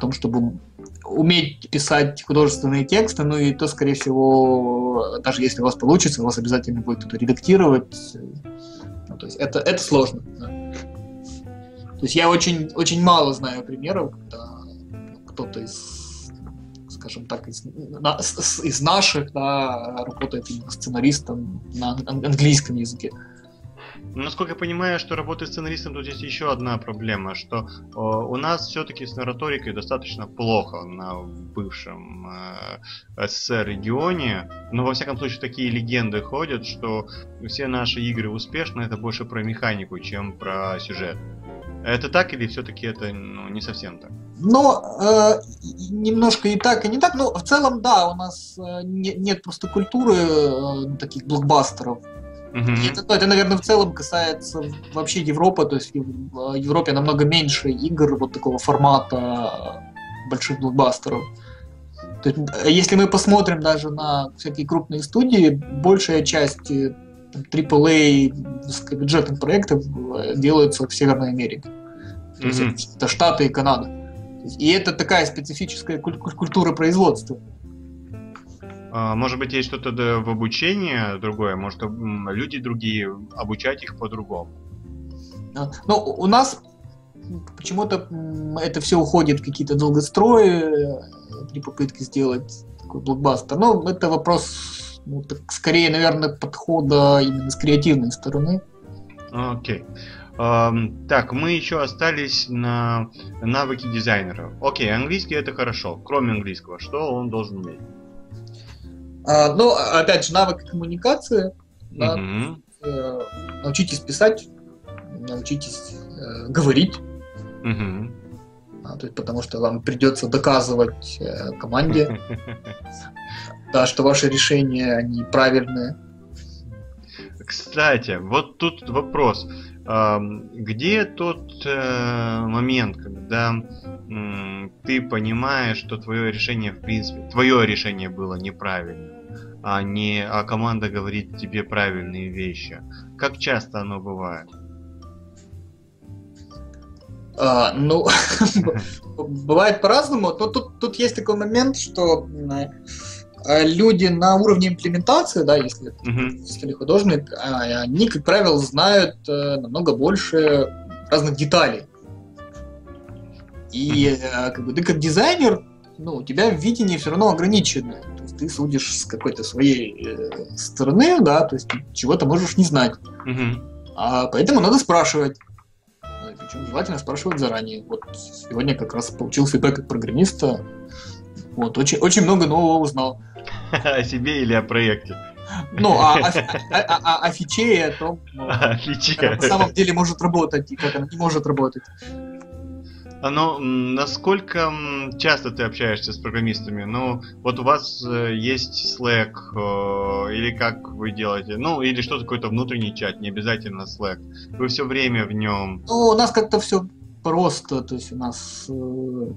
том, 0.00 0.12
чтобы 0.12 0.58
уметь 1.04 1.68
писать 1.70 2.22
художественные 2.22 2.84
тексты, 2.84 3.22
ну 3.22 3.36
и 3.36 3.52
то, 3.52 3.68
скорее 3.68 3.94
всего, 3.94 5.18
даже 5.22 5.42
если 5.42 5.60
у 5.60 5.64
вас 5.64 5.76
получится, 5.76 6.22
у 6.22 6.24
вас 6.24 6.38
обязательно 6.38 6.80
будет 6.80 7.00
кто-то 7.00 7.16
редактировать. 7.16 7.94
Ну, 9.08 9.16
то 9.16 9.26
есть 9.26 9.38
это, 9.38 9.60
это 9.60 9.82
сложно. 9.82 10.22
Да. 10.38 10.46
То 10.46 12.06
есть 12.06 12.14
я 12.14 12.30
очень, 12.30 12.70
очень 12.74 13.02
мало 13.02 13.34
знаю 13.34 13.62
примеров, 13.62 14.12
когда 14.12 14.60
кто-то 15.26 15.60
из, 15.60 15.99
скажем 17.00 17.26
так, 17.26 17.48
из, 17.48 17.64
на, 17.64 18.18
из 18.18 18.80
наших 18.80 19.32
да, 19.32 20.04
работает 20.04 20.46
сценаристом 20.68 21.62
на 21.74 21.96
английском 22.06 22.76
языке. 22.76 23.10
Насколько 24.14 24.52
я 24.52 24.58
понимаю, 24.58 24.98
что 24.98 25.14
работать 25.14 25.48
сценаристом 25.48 25.94
тут 25.94 26.06
есть 26.06 26.22
еще 26.22 26.50
одна 26.50 26.78
проблема, 26.78 27.34
что 27.34 27.68
э, 27.68 27.96
у 27.96 28.36
нас 28.36 28.68
все-таки 28.68 29.06
с 29.06 29.14
нараторикой 29.14 29.72
достаточно 29.72 30.26
плохо 30.26 30.84
на 30.84 31.22
бывшем 31.22 32.26
э, 32.28 33.26
СССР 33.26 33.68
регионе, 33.68 34.50
но 34.72 34.84
во 34.84 34.94
всяком 34.94 35.16
случае 35.16 35.40
такие 35.40 35.70
легенды 35.70 36.22
ходят, 36.22 36.66
что 36.66 37.06
все 37.46 37.68
наши 37.68 38.00
игры 38.00 38.30
успешны, 38.30 38.82
это 38.82 38.96
больше 38.96 39.24
про 39.24 39.44
механику, 39.44 39.98
чем 40.00 40.38
про 40.38 40.78
сюжет. 40.80 41.16
Это 41.84 42.08
так 42.08 42.34
или 42.34 42.46
все-таки 42.46 42.86
это 42.86 43.12
ну, 43.12 43.48
не 43.48 43.60
совсем 43.60 43.98
так? 43.98 44.10
Ну, 44.38 44.82
э, 45.00 45.40
немножко 45.90 46.48
и 46.48 46.56
так, 46.56 46.84
и 46.84 46.88
не 46.88 46.98
так. 46.98 47.14
Но 47.14 47.32
в 47.32 47.42
целом, 47.42 47.80
да, 47.80 48.10
у 48.10 48.14
нас 48.14 48.58
э, 48.58 48.82
не, 48.84 49.14
нет 49.14 49.42
просто 49.42 49.68
культуры 49.68 50.14
э, 50.14 50.96
таких 50.98 51.26
блокбастеров. 51.26 51.98
Mm-hmm. 52.52 52.90
Это, 52.90 53.04
ну, 53.08 53.14
это, 53.14 53.26
наверное, 53.26 53.56
в 53.56 53.60
целом 53.60 53.92
касается 53.92 54.62
вообще 54.92 55.20
Европы, 55.20 55.64
то 55.66 55.76
есть 55.76 55.92
в 55.94 56.54
Европе 56.54 56.92
намного 56.92 57.24
меньше 57.24 57.70
игр 57.70 58.16
вот 58.16 58.32
такого 58.32 58.58
формата 58.58 59.82
больших 60.30 60.58
блокбастеров. 60.60 61.22
То 62.22 62.30
есть, 62.30 62.40
если 62.64 62.96
мы 62.96 63.06
посмотрим 63.06 63.60
даже 63.60 63.90
на 63.90 64.32
всякие 64.36 64.66
крупные 64.66 65.02
студии, 65.02 65.50
большая 65.50 66.22
часть 66.22 66.70
AAA 67.32 68.96
бюджетных 68.96 69.40
проектов 69.40 69.84
э, 69.84 70.34
делаются 70.36 70.86
в 70.86 70.94
Северной 70.94 71.30
Америке. 71.30 71.70
То 72.40 72.48
mm-hmm. 72.48 72.96
это 72.96 73.08
Штаты 73.08 73.46
и 73.46 73.48
Канада. 73.48 73.90
И 74.58 74.68
это 74.70 74.92
такая 74.92 75.26
специфическая 75.26 75.98
культура 75.98 76.72
производства. 76.72 77.38
А, 78.92 79.14
может 79.14 79.38
быть, 79.38 79.52
есть 79.52 79.68
что-то 79.68 79.92
в 80.20 80.28
обучении 80.28 81.20
другое, 81.20 81.56
может, 81.56 81.80
люди 81.82 82.58
другие, 82.58 83.14
обучать 83.36 83.82
их 83.82 83.96
по-другому. 83.98 84.50
Ну, 85.86 85.94
у 85.96 86.26
нас 86.26 86.62
почему-то 87.56 88.08
это 88.62 88.80
все 88.80 88.98
уходит 88.98 89.40
в 89.40 89.44
какие-то 89.44 89.74
долгострои 89.74 90.48
э, 90.48 91.46
при 91.50 91.60
попытке 91.60 92.04
сделать 92.04 92.64
такой 92.80 93.00
блокбастер. 93.00 93.58
Но 93.58 93.82
это 93.88 94.08
вопрос, 94.08 94.79
ну, 95.10 95.22
так, 95.22 95.50
скорее, 95.50 95.90
наверное, 95.90 96.28
подхода 96.28 97.18
именно 97.20 97.50
с 97.50 97.56
креативной 97.56 98.12
стороны. 98.12 98.60
Окей. 99.32 99.80
Okay. 99.80 99.86
Um, 100.38 101.06
так, 101.06 101.32
мы 101.32 101.50
еще 101.50 101.82
остались 101.82 102.48
на 102.48 103.10
навыки 103.42 103.86
дизайнера. 103.92 104.56
Окей, 104.62 104.88
okay, 104.88 104.92
английский 104.92 105.34
это 105.34 105.52
хорошо. 105.52 105.96
Кроме 105.96 106.32
английского, 106.32 106.78
что 106.78 107.12
он 107.12 107.28
должен 107.28 107.58
уметь? 107.58 107.80
А, 109.26 109.52
ну, 109.54 109.74
опять 109.74 110.24
же, 110.24 110.32
навык 110.32 110.64
коммуникации. 110.64 111.52
Да, 111.90 112.16
э, 112.82 113.20
научитесь 113.64 113.98
писать, 113.98 114.48
научитесь 115.18 115.96
э, 116.18 116.46
говорить. 116.48 116.98
mm 117.62 118.10
А, 118.84 118.96
то 118.96 119.06
есть, 119.06 119.14
потому 119.14 119.42
что 119.42 119.60
вам 119.60 119.82
придется 119.82 120.26
доказывать 120.26 121.18
э, 121.20 121.50
команде, 121.58 122.18
да, 123.72 123.86
что 123.86 124.02
ваши 124.02 124.28
решения 124.28 124.94
они 124.96 125.24
правильные. 125.24 125.96
Кстати, 127.44 128.18
вот 128.20 128.58
тут 128.58 128.88
вопрос. 128.88 129.48
Где 129.84 131.04
тот 131.04 131.66
э, 131.66 132.40
момент, 132.46 132.96
когда 132.96 133.54
ты 134.84 135.02
понимаешь, 135.02 135.78
что 135.78 135.96
твое 135.96 136.30
решение, 136.30 136.72
в 136.72 136.80
принципе, 136.80 137.28
твое 137.30 137.66
решение 137.66 138.08
было 138.08 138.36
неправильным, 138.36 139.58
а 139.64 139.82
не, 139.82 140.24
а 140.24 140.44
команда 140.44 140.90
говорит 140.90 141.38
тебе 141.38 141.64
правильные 141.64 142.28
вещи? 142.28 142.80
Как 143.18 143.38
часто 143.38 143.80
оно 143.80 143.98
бывает? 143.98 144.48
А, 147.36 147.72
ну, 147.72 148.06
бывает 149.18 149.80
по-разному. 149.80 150.32
Тут, 150.32 150.52
тут, 150.52 150.78
тут 150.78 150.96
есть 150.96 151.16
такой 151.16 151.36
момент, 151.36 151.76
что 151.76 152.28
люди 153.46 154.06
на 154.06 154.36
уровне 154.36 154.68
имплементации, 154.68 155.42
да, 155.42 155.56
если, 155.56 155.92
uh-huh. 155.92 156.72
художник, 156.74 157.32
а, 157.32 157.82
они, 157.82 158.08
как 158.08 158.24
правило, 158.24 158.58
знают 158.58 159.16
э, 159.28 159.56
намного 159.60 159.94
больше 159.94 160.88
разных 161.10 161.36
деталей. 161.36 161.82
И 163.72 164.06
uh-huh. 164.06 164.52
как 164.52 164.66
бы 164.66 164.72
ты 164.72 164.82
как 164.82 164.98
дизайнер, 164.98 165.64
ну, 165.98 166.16
у 166.16 166.22
тебя 166.22 166.50
видение 166.50 166.98
все 166.98 167.10
равно 167.10 167.28
ограниченное. 167.30 168.02
То 168.02 168.22
есть 168.22 168.36
ты 168.38 168.48
судишь 168.48 168.98
с 168.98 169.04
какой-то 169.04 169.44
своей 169.44 170.06
э, 170.06 170.56
стороны, 170.56 171.20
да, 171.20 171.40
то 171.42 171.56
есть 171.56 171.68
чего-то 171.92 172.26
можешь 172.26 172.56
не 172.56 172.64
знать. 172.64 172.92
Uh-huh. 173.26 173.92
А 173.96 174.26
поэтому 174.26 174.60
надо 174.60 174.78
спрашивать. 174.78 175.38
Причем 176.38 176.66
желательно 176.66 176.98
спрашивать 176.98 177.38
заранее. 177.38 177.84
Вот 177.84 178.00
сегодня 178.14 178.74
как 178.74 178.94
раз 178.94 179.10
получил 179.10 179.46
фидбэк 179.46 179.80
от 179.80 179.88
программиста. 179.88 180.64
Вот, 181.60 181.76
очень, 181.76 181.98
очень 181.98 182.22
много 182.22 182.46
нового 182.46 182.78
узнал. 182.78 183.20
О 183.84 184.02
себе 184.02 184.42
или 184.42 184.54
о 184.54 184.62
проекте? 184.62 185.14
Ну, 185.72 185.98
а 185.98 186.14
о, 186.14 186.28
о, 186.70 186.96
о, 186.96 187.16
о 187.26 187.32
фиче 187.32 187.74
и 187.74 187.80
о 187.80 187.90
том, 187.90 188.20
ну, 188.32 188.46
как 189.16 189.22
она 189.22 189.36
на 189.36 189.42
самом 189.42 189.72
деле 189.72 189.92
может 189.92 190.22
работать 190.22 190.70
и 190.70 190.76
как 190.76 190.94
она 190.94 191.06
не 191.10 191.18
может 191.18 191.46
работать. 191.46 191.82
А 193.22 193.30
ну, 193.30 193.58
насколько 193.58 194.72
часто 195.18 195.50
ты 195.50 195.64
общаешься 195.64 196.12
с 196.12 196.18
программистами? 196.18 196.84
Ну, 196.84 197.20
вот 197.42 197.58
у 197.58 197.64
вас 197.64 198.02
э, 198.08 198.34
есть 198.34 198.98
Slack, 198.98 199.34
э, 199.54 200.34
или 200.34 200.56
как 200.56 200.88
вы 200.88 201.10
делаете? 201.10 201.58
Ну, 201.58 201.82
или 201.82 202.00
что-то 202.00 202.22
какой-то 202.22 202.48
внутренний 202.48 202.94
чат, 202.94 203.20
не 203.20 203.28
обязательно 203.28 203.82
Slack. 203.82 204.20
Вы 204.56 204.68
все 204.68 204.86
время 204.86 205.26
в 205.26 205.32
нем. 205.32 205.84
Ну, 205.86 206.08
у 206.08 206.14
нас 206.14 206.30
как-то 206.30 206.60
все 206.60 206.86
просто, 207.22 207.82
то 207.82 207.96
есть 207.96 208.12
у 208.12 208.16
нас 208.16 208.66
э, 208.70 209.32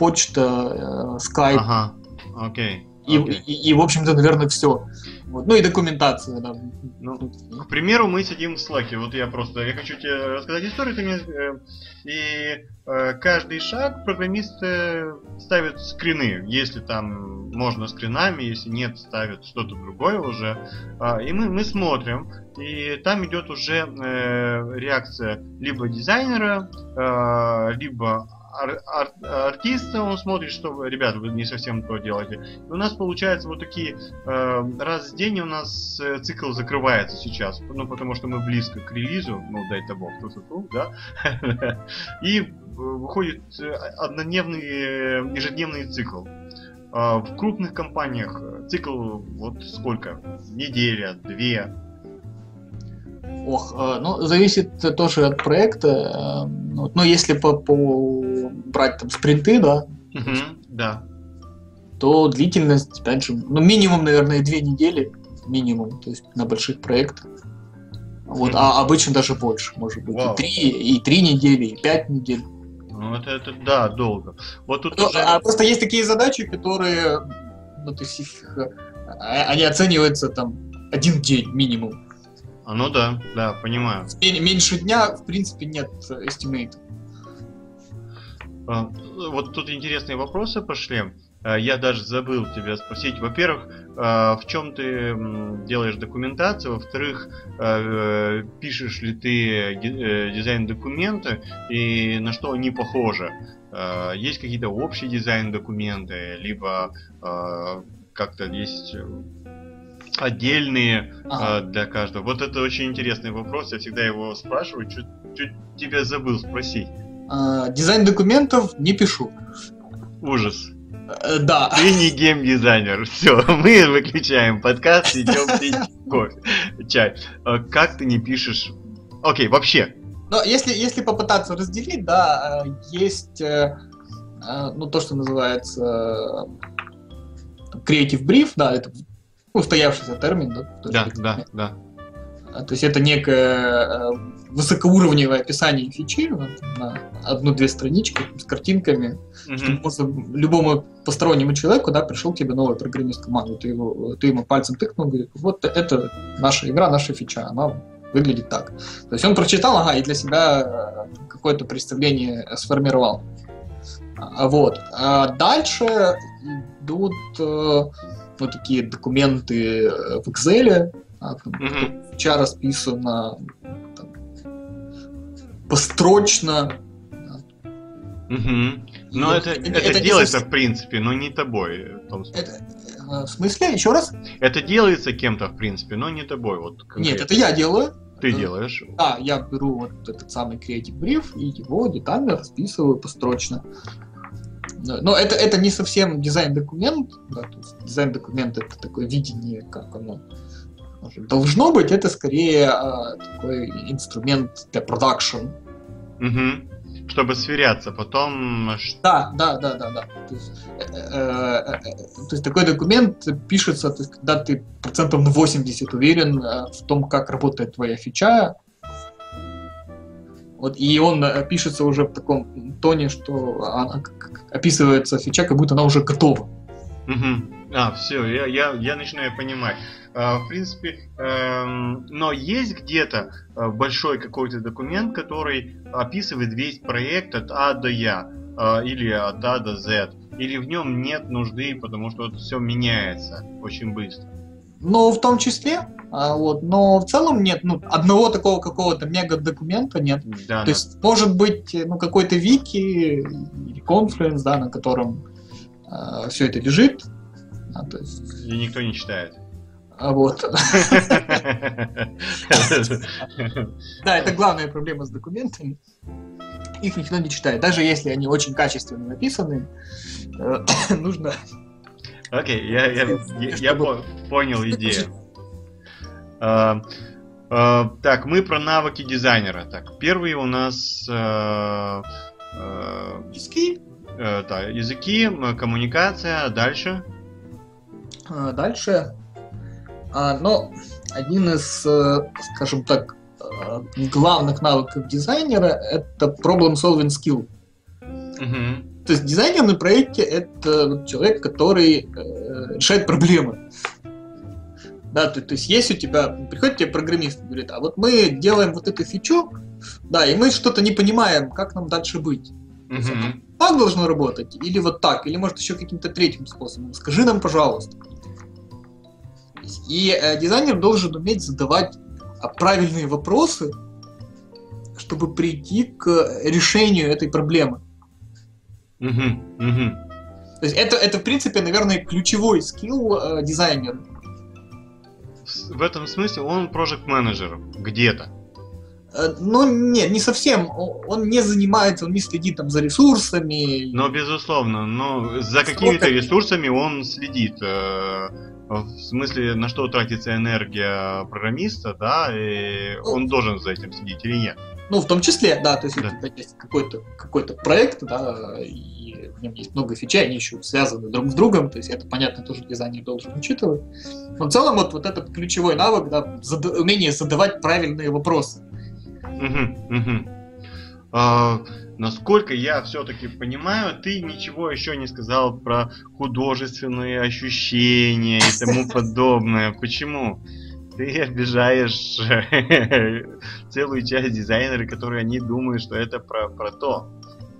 почта, 0.00 1.16
э, 1.16 1.18
скайп. 1.18 1.60
Ага, 1.60 1.94
окей. 2.34 2.86
И, 3.06 3.18
окей. 3.18 3.42
и, 3.46 3.70
и, 3.70 3.74
в 3.74 3.80
общем-то, 3.80 4.14
наверное, 4.14 4.48
все. 4.48 4.86
Вот. 5.26 5.46
Ну 5.46 5.54
и 5.54 5.62
документация, 5.62 6.40
да. 6.40 6.54
Ну, 7.00 7.30
К 7.64 7.68
примеру, 7.68 8.08
мы 8.08 8.24
сидим 8.24 8.56
в 8.56 8.58
Slack. 8.58 8.96
Вот 8.96 9.14
я 9.14 9.26
просто, 9.26 9.60
я 9.60 9.74
хочу 9.74 9.96
тебе 9.96 10.26
рассказать 10.26 10.64
историю, 10.64 10.96
ты 10.96 11.02
мне, 11.02 11.16
э, 11.16 11.58
и 12.04 12.64
э, 12.86 13.14
каждый 13.20 13.60
шаг 13.60 14.06
программисты 14.06 15.12
ставят 15.38 15.78
скрины, 15.80 16.44
если 16.46 16.80
там 16.80 17.50
можно 17.50 17.86
скринами, 17.86 18.44
если 18.44 18.70
нет, 18.70 18.98
ставят 18.98 19.44
что-то 19.44 19.74
другое 19.74 20.18
уже. 20.18 20.56
А, 20.98 21.20
и 21.20 21.32
мы, 21.32 21.50
мы 21.50 21.64
смотрим, 21.64 22.30
и 22.58 22.96
там 22.96 23.26
идет 23.26 23.50
уже 23.50 23.86
э, 23.86 24.78
реакция 24.78 25.42
либо 25.58 25.88
дизайнера, 25.88 26.70
э, 26.96 27.74
либо 27.76 28.26
ар- 28.52 28.80
ар- 28.86 29.12
артиста, 29.22 30.02
он 30.02 30.18
смотрит, 30.18 30.50
что, 30.50 30.84
ребят, 30.84 31.16
вы 31.16 31.28
не 31.28 31.44
совсем 31.44 31.82
то 31.82 31.98
делаете. 31.98 32.40
И 32.68 32.70
у 32.70 32.76
нас 32.76 32.92
получается 32.92 33.48
вот 33.48 33.60
такие, 33.60 33.96
э, 34.26 34.70
раз 34.78 35.12
в 35.12 35.16
день 35.16 35.40
у 35.40 35.46
нас 35.46 36.00
э, 36.00 36.18
цикл 36.18 36.52
закрывается 36.52 37.16
сейчас, 37.16 37.60
ну, 37.60 37.86
потому 37.86 38.14
что 38.14 38.26
мы 38.28 38.44
близко 38.44 38.80
к 38.80 38.92
релизу, 38.92 39.42
ну, 39.50 39.58
дай-то 39.68 39.94
бог, 39.94 40.10
ту 40.20 40.68
да, 40.72 40.90
и 42.22 42.40
э, 42.40 42.44
выходит 42.76 43.42
э, 43.60 43.72
однодневный, 43.98 45.34
ежедневный 45.34 45.86
цикл. 45.86 46.24
А 46.92 47.18
В 47.18 47.36
крупных 47.36 47.72
компаниях 47.72 48.42
цикл 48.68 49.18
вот 49.18 49.62
сколько? 49.62 50.20
Неделя, 50.50 51.14
две. 51.14 51.72
Ох, 53.46 53.74
э, 53.76 53.98
ну, 54.00 54.22
зависит 54.22 54.70
тоже 54.96 55.26
от 55.26 55.42
проекта. 55.42 55.88
э, 55.88 56.48
ну, 56.48 56.90
Но 56.94 57.04
если 57.04 57.32
по, 57.34 57.54
по 57.56 57.74
брать 58.66 58.98
там 58.98 59.10
спринты, 59.10 59.60
да, 59.60 59.84
Мгм, 60.12 60.36
Да. 60.68 61.04
то 61.98 62.28
длительность, 62.28 63.00
опять 63.00 63.24
же, 63.24 63.34
ну, 63.34 63.60
минимум, 63.60 64.04
наверное, 64.04 64.42
две 64.42 64.60
недели, 64.60 65.12
минимум, 65.46 66.00
то 66.00 66.10
есть 66.10 66.24
на 66.34 66.44
больших 66.46 66.80
проектах. 66.80 67.26
Вот, 68.26 68.54
а 68.54 68.80
обычно 68.80 69.12
даже 69.12 69.34
больше, 69.34 69.72
может 69.76 70.04
быть, 70.04 70.14
Вау. 70.14 70.34
и 70.34 70.36
три, 70.36 70.48
и 70.48 71.00
три 71.00 71.20
недели, 71.22 71.64
и 71.66 71.82
пять 71.82 72.08
недель. 72.08 72.42
Ну, 72.90 73.14
это, 73.14 73.30
это 73.30 73.52
да, 73.64 73.88
долго. 73.88 74.36
Вот 74.66 74.82
тут 74.82 74.96
Ну, 74.98 75.06
уже... 75.06 75.18
а 75.18 75.40
просто 75.40 75.64
есть 75.64 75.80
такие 75.80 76.04
задачи, 76.04 76.46
которые, 76.46 77.20
ну, 77.84 77.92
то 77.94 78.04
есть 78.04 78.20
их, 78.20 78.28
э, 78.58 78.70
они 79.48 79.62
оцениваются 79.64 80.28
там 80.28 80.56
один 80.92 81.20
день 81.22 81.48
минимум. 81.52 82.06
А, 82.70 82.74
ну 82.74 82.88
да, 82.88 83.20
да, 83.34 83.52
понимаю. 83.54 84.06
Мен- 84.20 84.44
Меньше 84.44 84.78
дня, 84.78 85.16
в 85.16 85.26
принципе, 85.26 85.66
нет 85.66 85.90
э, 86.08 86.24
estimate. 86.26 86.76
А, 88.68 88.84
Вот 88.84 89.52
тут 89.54 89.68
интересные 89.70 90.16
вопросы 90.16 90.62
пошли. 90.62 91.12
А, 91.42 91.58
Я 91.58 91.78
даже 91.78 92.04
забыл 92.04 92.44
тебя 92.54 92.76
спросить. 92.76 93.18
Во-первых, 93.18 93.66
а, 93.96 94.36
в 94.36 94.46
чем 94.46 94.72
ты 94.72 95.16
делаешь 95.66 95.96
документацию? 95.96 96.74
Во-вторых, 96.74 97.28
э, 97.58 98.44
пишешь 98.60 99.02
ли 99.02 99.14
ты 99.14 99.74
э, 99.74 100.32
дизайн-документы 100.32 101.42
и 101.70 102.20
на 102.20 102.32
что 102.32 102.52
они 102.52 102.70
похожи? 102.70 103.30
Есть 104.16 104.40
какие-то 104.40 104.68
общие 104.68 105.10
дизайн-документы, 105.10 106.36
либо 106.38 106.92
а, 107.20 107.82
как-то 108.12 108.44
есть 108.44 108.94
э, 108.94 109.06
отдельные 110.22 111.14
Ага. 111.24 111.56
а, 111.56 111.60
для 111.62 111.86
каждого? 111.86 112.22
Вот 112.24 112.42
это 112.42 112.60
очень 112.60 112.86
интересный 112.86 113.30
вопрос. 113.30 113.72
Я 113.72 113.78
всегда 113.78 114.02
его 114.04 114.34
спрашиваю. 114.34 114.88
Чуть, 114.88 115.06
чуть 115.36 115.52
тебя 115.76 116.04
забыл 116.04 116.38
спросить. 116.38 116.88
А, 117.28 117.68
Дизайн 117.68 118.04
документов 118.04 118.78
не 118.78 118.92
пишу. 118.92 119.30
Ужас. 120.22 120.68
Э, 121.22 121.38
Да. 121.38 121.70
Ты 121.76 121.90
не 121.92 122.10
геймдизайнер. 122.10 123.04
Все, 123.10 123.42
мы 123.48 123.86
выключаем 123.88 124.60
подкаст, 124.60 125.16
идем 125.16 125.58
пить 125.60 125.76
кофе, 126.08 126.40
чай. 126.88 127.14
А 127.44 127.58
Как 127.58 127.96
ты 127.96 128.04
не 128.04 128.18
пишешь? 128.18 128.70
Окей, 129.22 129.48
вообще. 129.48 129.94
Но 130.30 130.42
если, 130.44 130.72
если 130.72 131.02
попытаться 131.02 131.56
разделить, 131.56 132.04
да, 132.04 132.62
э, 132.64 132.70
есть, 132.92 133.40
э, 133.40 133.76
э, 134.48 134.70
ну, 134.76 134.86
то, 134.86 135.00
что 135.00 135.16
называется 135.16 135.84
э, 135.84 137.76
creative 137.84 138.24
brief, 138.24 138.52
да, 138.56 138.72
это 138.72 138.92
устоявшийся 139.52 140.16
термин, 140.16 140.50
да? 140.50 140.90
Да, 140.90 141.08
да, 141.16 141.44
да. 141.52 141.76
А, 142.52 142.62
То 142.64 142.72
есть 142.72 142.82
это 142.84 143.00
некое 143.00 143.86
э, 143.86 144.10
высокоуровневое 144.50 145.40
описание 145.40 145.90
фичи 145.90 146.28
ну, 146.30 146.48
на 146.78 146.98
одну-две 147.24 147.68
странички 147.68 148.22
с 148.36 148.44
картинками, 148.44 149.18
чтобы 149.56 149.74
Мгм. 149.74 149.82
можно 149.82 150.36
любому 150.36 150.84
постороннему 151.04 151.54
человеку, 151.54 151.90
да, 151.92 152.02
пришел 152.02 152.32
к 152.32 152.36
тебе 152.36 152.54
новый 152.54 152.76
программист 152.76 153.24
команды, 153.24 153.56
ты, 153.56 153.68
его, 153.68 154.16
ты 154.16 154.28
ему 154.28 154.44
пальцем 154.44 154.74
тыкнул, 154.74 155.06
говорит, 155.06 155.30
вот 155.34 155.64
это 155.64 156.10
наша 156.38 156.68
игра, 156.68 156.90
наша 156.90 157.14
фича, 157.14 157.46
она 157.46 157.80
выглядит 158.12 158.48
так. 158.48 158.72
То 159.08 159.12
есть 159.12 159.24
он 159.24 159.34
прочитал, 159.36 159.76
ага, 159.78 159.94
и 159.94 160.02
для 160.02 160.14
себя 160.14 161.06
э, 161.14 161.28
какое-то 161.28 161.64
представление 161.64 162.48
сформировал. 162.56 163.22
А, 164.18 164.48
Вот. 164.48 164.80
А 164.92 165.28
дальше 165.28 166.16
идут 166.82 167.12
э, 167.38 167.82
ну, 168.40 168.50
такие 168.50 168.82
документы 168.82 169.84
э, 169.84 170.20
в 170.22 170.28
Excel, 170.28 170.92
а, 171.20 171.34
там, 171.34 171.52
Мгм. 171.58 172.02
фича 172.12 172.36
расписана 172.36 173.36
там, 173.96 174.12
построчно, 175.68 176.72
Мгм. 178.28 178.86
Но 179.10 179.26
Вот 179.30 179.38
это, 179.38 179.50
это- 179.50 179.80
это, 179.80 179.98
не 179.98 180.04
делается, 180.04 180.34
совсем- 180.34 180.48
в 180.48 180.52
принципе, 180.52 181.00
но 181.00 181.12
не 181.12 181.30
тобой. 181.30 181.96
в 181.96 182.08
том 182.08 182.24
смысле. 182.24 182.44
Это, 182.44 182.64
э, 183.12 183.24
в 183.24 183.26
смысле? 183.26 183.72
Еще 183.72 183.90
раз? 183.90 184.12
Это 184.38 184.62
делается 184.62 185.12
кем-то, 185.12 185.48
в 185.48 185.56
принципе, 185.56 185.96
но 185.96 186.10
не 186.10 186.22
тобой. 186.22 186.60
Вот 186.60 186.84
Нет, 186.96 187.20
это 187.20 187.34
я 187.34 187.50
делаю. 187.50 187.92
Ты 188.20 188.28
э, 188.30 188.32
делаешь. 188.36 188.84
Да, 188.96 189.16
я 189.20 189.40
беру 189.40 189.80
вот 189.80 190.08
этот 190.08 190.30
самый 190.30 190.58
Creative 190.58 190.96
Brief 190.96 191.36
и 191.36 191.46
его 191.46 191.88
детально 191.88 192.36
расписываю 192.36 192.98
построчно. 192.98 193.64
Но 194.82 195.16
это, 195.16 195.34
это 195.34 195.58
не 195.58 195.70
совсем 195.70 196.20
дизайн-документ. 196.20 197.10
Да, 197.28 197.42
дизайн-документ 197.84 198.58
это 198.58 198.78
такое 198.78 199.06
видение, 199.06 199.62
как 199.70 199.94
оно 199.94 200.20
должно 201.28 201.72
быть. 201.72 201.90
Это 201.90 202.08
скорее 202.08 202.68
а, 202.68 203.16
такой 203.16 203.68
инструмент 203.90 204.68
для 204.72 204.80
продакшн. 204.80 205.48
Мгм. 206.18 206.68
Чтобы 207.08 207.34
сверяться 207.34 207.92
потом. 207.92 208.70
Да, 209.02 209.32
да, 209.34 209.58
да, 209.58 209.74
да, 209.74 209.90
да. 209.90 210.02
То 210.28 210.34
есть, 210.34 210.52
э, 210.78 210.96
э, 210.96 211.72
э, 211.72 212.28
то 212.28 212.32
есть 212.32 212.44
такой 212.44 212.64
документ 212.64 213.26
пишется, 213.48 213.90
то 213.90 214.02
есть, 214.02 214.12
когда 214.12 214.36
ты 214.44 214.64
процентов 214.82 215.22
на 215.22 215.30
80 215.30 215.92
уверен 215.94 216.42
э, 216.42 216.66
в 216.72 216.86
том, 216.86 217.08
как 217.08 217.30
работает 217.30 217.74
твоя 217.74 217.96
фича. 217.96 218.56
Вот, 220.60 220.76
и 220.78 220.98
он 220.98 221.24
э, 221.24 221.48
пишется 221.48 221.84
уже 221.84 222.04
в 222.04 222.12
таком 222.12 222.74
тоне, 222.82 223.08
что 223.08 223.62
она 223.62 224.02
описывается 224.50 225.18
фича, 225.18 225.44
как 225.44 225.56
будто 225.56 225.74
она 225.74 225.84
уже 225.84 226.02
готова. 226.02 226.48
Мгм. 227.06 227.68
А, 227.74 227.92
все, 227.92 228.26
я, 228.26 228.44
я, 228.44 228.72
я 228.72 228.96
начинаю 228.96 229.34
понимать. 229.36 229.76
А, 230.14 230.38
в 230.38 230.48
принципе, 230.48 231.08
эм, 231.16 232.04
но 232.10 232.32
есть 232.32 232.78
где-то 232.82 233.32
э, 233.56 233.68
большой 233.68 234.18
какой-то 234.18 234.60
документ, 234.60 235.14
который 235.14 235.76
описывает 235.94 236.52
весь 236.52 236.78
проект 236.78 237.34
от 237.34 237.50
А 237.50 237.72
до 237.72 237.88
Я, 237.88 238.28
э, 238.58 238.84
или 238.84 239.10
от 239.10 239.42
А 239.42 239.60
до 239.60 239.76
Z, 239.76 240.10
или 240.38 240.58
в 240.58 240.66
нем 240.66 241.00
нет 241.00 241.30
нужды, 241.30 241.74
потому 241.80 242.10
что 242.10 242.30
все 242.32 242.58
меняется 242.58 243.46
очень 243.62 243.94
быстро. 243.94 244.28
Ну, 244.80 245.12
в 245.12 245.20
том 245.20 245.38
числе, 245.38 245.88
а, 246.10 246.34
вот, 246.34 246.62
но 246.62 246.98
в 246.98 247.04
целом 247.06 247.42
нет, 247.42 247.60
ну, 247.62 247.80
одного 247.90 248.30
такого 248.30 248.60
какого-то 248.60 249.06
мега-документа 249.06 250.02
нет. 250.02 250.22
Да, 250.48 250.64
То 250.64 250.70
есть, 250.70 251.02
может 251.02 251.36
быть, 251.36 251.74
ну, 251.74 251.98
какой-то 251.98 252.36
вики 252.36 252.76
или 252.76 253.80
конференц, 253.80 254.42
да, 254.42 254.58
на 254.58 254.70
котором 254.70 255.26
все 256.28 256.46
это 256.46 256.60
лежит. 256.60 257.02
А, 257.74 257.84
то 257.84 257.98
есть, 257.98 258.46
и 258.46 258.56
никто 258.56 258.80
не 258.80 258.92
читает. 258.92 259.34
а, 259.98 260.12
вот. 260.12 260.42
Да, 264.04 264.18
это 264.18 264.32
главная 264.32 264.68
проблема 264.68 265.04
с 265.04 265.10
документами. 265.10 265.78
Их 266.82 266.96
никто 266.96 267.18
не 267.18 267.28
читает. 267.28 267.60
Даже 267.60 267.82
если 267.82 268.10
они 268.10 268.26
очень 268.26 268.54
качественно 268.54 269.08
написаны, 269.08 269.68
э, 270.38 270.64
нужно... 270.94 271.34
Окей, 272.30 272.70
я, 272.70 272.86
я, 272.86 273.04
я, 273.40 273.56
я 273.56 273.74
по- 273.74 274.02
понял 274.28 274.62
идею. 274.64 275.12
А, 276.40 276.80
а, 277.50 277.90
так, 278.02 278.24
мы 278.26 278.42
про 278.42 278.58
навыки 278.60 279.02
дизайнера. 279.02 279.64
Так, 279.64 279.98
первый 279.98 280.34
у 280.34 280.44
нас 280.46 281.08
а, 281.10 282.02
а, 282.54 283.22
Языки. 283.32 283.80
э, 284.18 284.42
да, 284.48 284.60
языки, 284.62 285.28
коммуникация, 285.58 286.48
дальше. 286.50 287.02
А, 288.28 288.52
Дальше. 288.52 289.14
А, 290.12 290.38
Но 290.38 290.72
один 291.12 291.48
из, 291.50 291.86
скажем 292.54 292.84
так, 292.84 293.16
главных 294.12 294.62
навыков 294.62 295.08
дизайнера 295.08 295.66
это 295.66 296.26
problem-solving 296.26 297.08
skill. 297.08 297.48
Мгм. 298.00 298.89
То 299.06 299.12
есть 299.12 299.24
дизайнер 299.24 299.62
на 299.64 299.74
проекте 299.74 300.22
это 300.22 301.04
человек, 301.06 301.42
который 301.42 302.00
э, 302.00 302.74
решает 302.74 303.06
проблемы. 303.06 303.70
Да, 305.12 305.26
то, 305.28 305.40
то 305.40 305.54
есть 305.54 305.68
есть 305.68 305.90
у 305.90 305.94
тебя, 305.94 306.28
приходит 306.28 306.76
тебе 306.76 306.90
программист 306.90 307.40
и 307.40 307.44
говорит, 307.44 307.70
а 307.72 307.80
вот 307.80 307.96
мы 307.96 308.30
делаем 308.30 308.72
вот 308.72 308.86
эту 308.86 309.04
фичу, 309.04 309.50
да, 310.04 310.24
и 310.24 310.36
мы 310.36 310.50
что-то 310.50 310.82
не 310.82 310.92
понимаем, 310.92 311.50
как 311.50 311.74
нам 311.74 311.88
дальше 311.88 312.20
быть. 312.20 312.52
Мгм. 312.88 313.44
Так 313.58 313.78
должно 313.78 314.06
работать, 314.06 314.56
или 314.56 314.78
вот 314.78 315.00
так, 315.00 315.26
или 315.26 315.36
может 315.36 315.58
еще 315.58 315.74
каким-то 315.74 316.10
третьим 316.10 316.46
способом. 316.46 316.94
Скажи 316.94 317.24
нам, 317.24 317.40
пожалуйста. 317.40 317.96
И 319.88 320.10
э, 320.10 320.38
дизайнер 320.40 320.78
должен 320.78 321.14
уметь 321.14 321.42
задавать 321.42 321.96
а, 322.40 322.48
правильные 322.48 323.06
вопросы, 323.06 323.72
чтобы 324.96 325.34
прийти 325.34 325.84
к 325.84 326.40
решению 326.44 327.10
этой 327.10 327.28
проблемы. 327.28 327.80
Мгм. 329.00 329.42
Мгм. 329.58 329.96
То 330.60 330.66
есть 330.66 330.76
это, 330.76 330.96
это 330.96 331.18
в 331.18 331.24
принципе, 331.24 331.62
наверное, 331.62 332.04
ключевой 332.04 332.60
скилл 332.62 333.16
э, 333.16 333.42
дизайнера. 333.42 333.98
В 335.70 335.82
этом 335.82 336.06
смысле 336.06 336.42
он 336.42 336.68
project 336.68 337.06
менеджер 337.06 337.58
где-то. 337.78 338.28
Э, 339.14 339.34
Но 339.40 339.64
нет, 339.68 340.10
не 340.10 340.20
совсем. 340.20 340.68
Он 340.70 341.28
не 341.28 341.40
занимается, 341.42 342.04
он 342.04 342.12
не 342.12 342.20
следит 342.20 342.56
там 342.56 342.68
за 342.70 342.80
ресурсами. 342.82 343.90
Но, 343.92 344.08
безусловно, 344.10 344.86
но 344.86 345.40
за 345.40 345.64
какими-то 345.64 346.08
ресурсами 346.08 346.68
он 346.68 347.04
следит. 347.04 347.54
э, 347.62 348.28
В 348.68 348.88
смысле, 349.00 349.54
на 349.54 349.68
что 349.68 349.88
тратится 349.88 350.36
энергия 350.36 351.24
программиста, 351.24 351.94
да, 351.94 352.28
и 352.32 352.98
он 353.02 353.26
должен 353.26 353.58
за 353.58 353.70
этим 353.72 353.92
следить 353.92 354.24
или 354.24 354.36
нет. 354.36 354.58
Ну, 354.90 355.00
в 355.00 355.06
том 355.06 355.20
числе, 355.20 355.60
да, 355.62 355.76
то 355.76 355.86
есть 355.86 355.96
Да. 356.00 356.10
тебя 356.10 356.32
есть 356.36 356.58
какой-то 356.58 357.02
какой 357.16 357.44
проект, 357.44 358.02
да, 358.02 358.56
и 358.60 359.30
в 359.36 359.40
нем 359.42 359.54
есть 359.54 359.72
много 359.74 359.94
фичей, 359.94 360.24
они 360.24 360.34
еще 360.34 360.60
связаны 360.62 361.08
друг 361.08 361.30
с 361.30 361.34
другом, 361.34 361.70
то 361.70 361.78
есть 361.78 361.90
это, 361.90 362.06
понятно, 362.06 362.44
тоже 362.44 362.64
дизайнер 362.64 363.04
должен 363.04 363.32
учитывать. 363.38 363.82
Но 364.38 364.46
в 364.46 364.50
целом 364.50 364.76
вот, 364.76 364.92
вот 364.92 365.06
этот 365.06 365.32
ключевой 365.32 365.76
навык, 365.76 366.10
да, 366.10 366.40
зада- 366.42 366.76
умение 366.80 367.12
задавать 367.12 367.60
правильные 367.60 368.10
вопросы. 368.10 368.62
Мгм, 369.22 369.76
мгм. 369.88 370.28
А, 371.12 371.60
насколько 371.98 372.54
я 372.54 372.82
все-таки 372.82 373.28
понимаю, 373.28 374.00
ты 374.00 374.20
ничего 374.22 374.70
еще 374.70 374.96
не 374.96 375.06
сказал 375.06 375.56
про 375.58 375.92
художественные 376.18 377.20
ощущения 377.20 378.38
и 378.38 378.58
тому 378.64 378.88
подобное. 378.92 379.72
Почему? 379.72 380.40
Ты 381.00 381.18
обижаешь 381.22 382.18
целую 383.70 384.04
часть 384.04 384.34
дизайнеров, 384.34 384.86
которые 384.86 385.22
они 385.22 385.40
думают, 385.40 385.80
что 385.80 385.94
это 385.94 386.20
про, 386.20 386.50
про 386.50 386.70
то. 386.72 387.08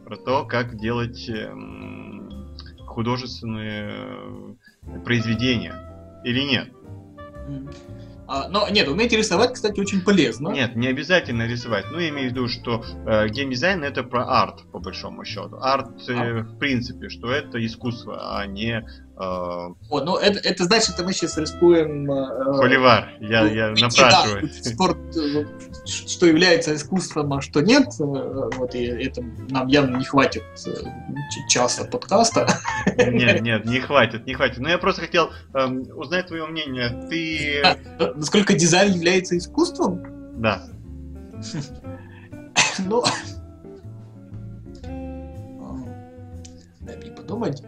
Про 0.05 0.17
то, 0.19 0.45
как 0.45 0.77
делать 0.77 1.27
эм, 1.27 2.55
художественные 2.87 3.93
э, 4.83 5.01
произведения. 5.07 5.75
Или 6.23 6.41
нет? 6.43 6.69
А, 8.29 8.49
но 8.51 8.69
нет, 8.69 8.89
уметь 8.89 9.13
рисовать, 9.15 9.55
кстати, 9.55 9.81
очень 9.81 10.03
полезно. 10.03 10.51
Нет, 10.51 10.77
не 10.77 10.89
обязательно 10.89 11.47
рисовать. 11.49 11.87
Ну, 11.91 11.99
я 11.99 12.11
имею 12.11 12.29
в 12.29 12.33
виду, 12.33 12.47
что 12.47 12.85
э, 13.07 13.27
геймдизайн 13.29 13.83
это 13.85 14.03
про 14.03 14.43
арт, 14.43 14.71
по 14.71 14.81
большому 14.81 15.25
счету. 15.25 15.57
Арт, 15.57 16.09
э, 16.11 16.43
в 16.43 16.59
принципе, 16.59 17.09
что 17.09 17.31
это 17.31 17.65
искусство, 17.65 18.37
а 18.39 18.47
не 18.47 18.87
О, 19.23 19.75
ну 19.91 20.17
это, 20.17 20.39
это 20.39 20.65
значит, 20.65 20.95
что 20.95 21.05
мы 21.05 21.13
сейчас 21.13 21.37
рискуем... 21.37 22.11
э, 22.11 22.55
холивар. 22.57 23.11
Я, 23.21 23.45
я 23.47 23.69
уйти, 23.69 23.83
напрашиваюсь. 23.83 24.63
да, 24.63 24.71
спорт, 24.71 24.97
э, 25.15 25.45
что 25.85 26.25
является 26.25 26.75
искусством, 26.75 27.31
а 27.35 27.43
что 27.43 27.61
нет. 27.61 27.89
э, 28.01 28.03
Вот, 28.03 28.75
и 28.75 28.85
это 28.87 29.23
нам 29.51 29.69
явно 29.69 29.99
не 29.99 30.05
хватит 30.05 30.43
э, 30.67 30.71
часа 31.51 31.85
подкаста. 31.85 32.49
Нет, 32.97 33.43
нет, 33.43 33.67
не 33.67 33.81
хватит, 33.81 34.27
не 34.27 34.33
хватит. 34.33 34.59
Но 34.59 34.71
я 34.71 34.79
просто 34.79 35.03
хотел 35.03 35.31
эм, 35.53 35.87
узнать 35.99 36.29
твое 36.29 36.47
мнение. 36.47 37.07
Ты... 37.11 37.61
А, 37.63 37.77
Насколько 38.15 38.55
дизайн 38.55 38.95
является 38.95 39.37
искусством? 39.37 40.03
Да. 40.41 40.63
Ну... 42.79 43.05
Дай 46.81 46.97
мне 46.97 47.11
подумать. 47.11 47.63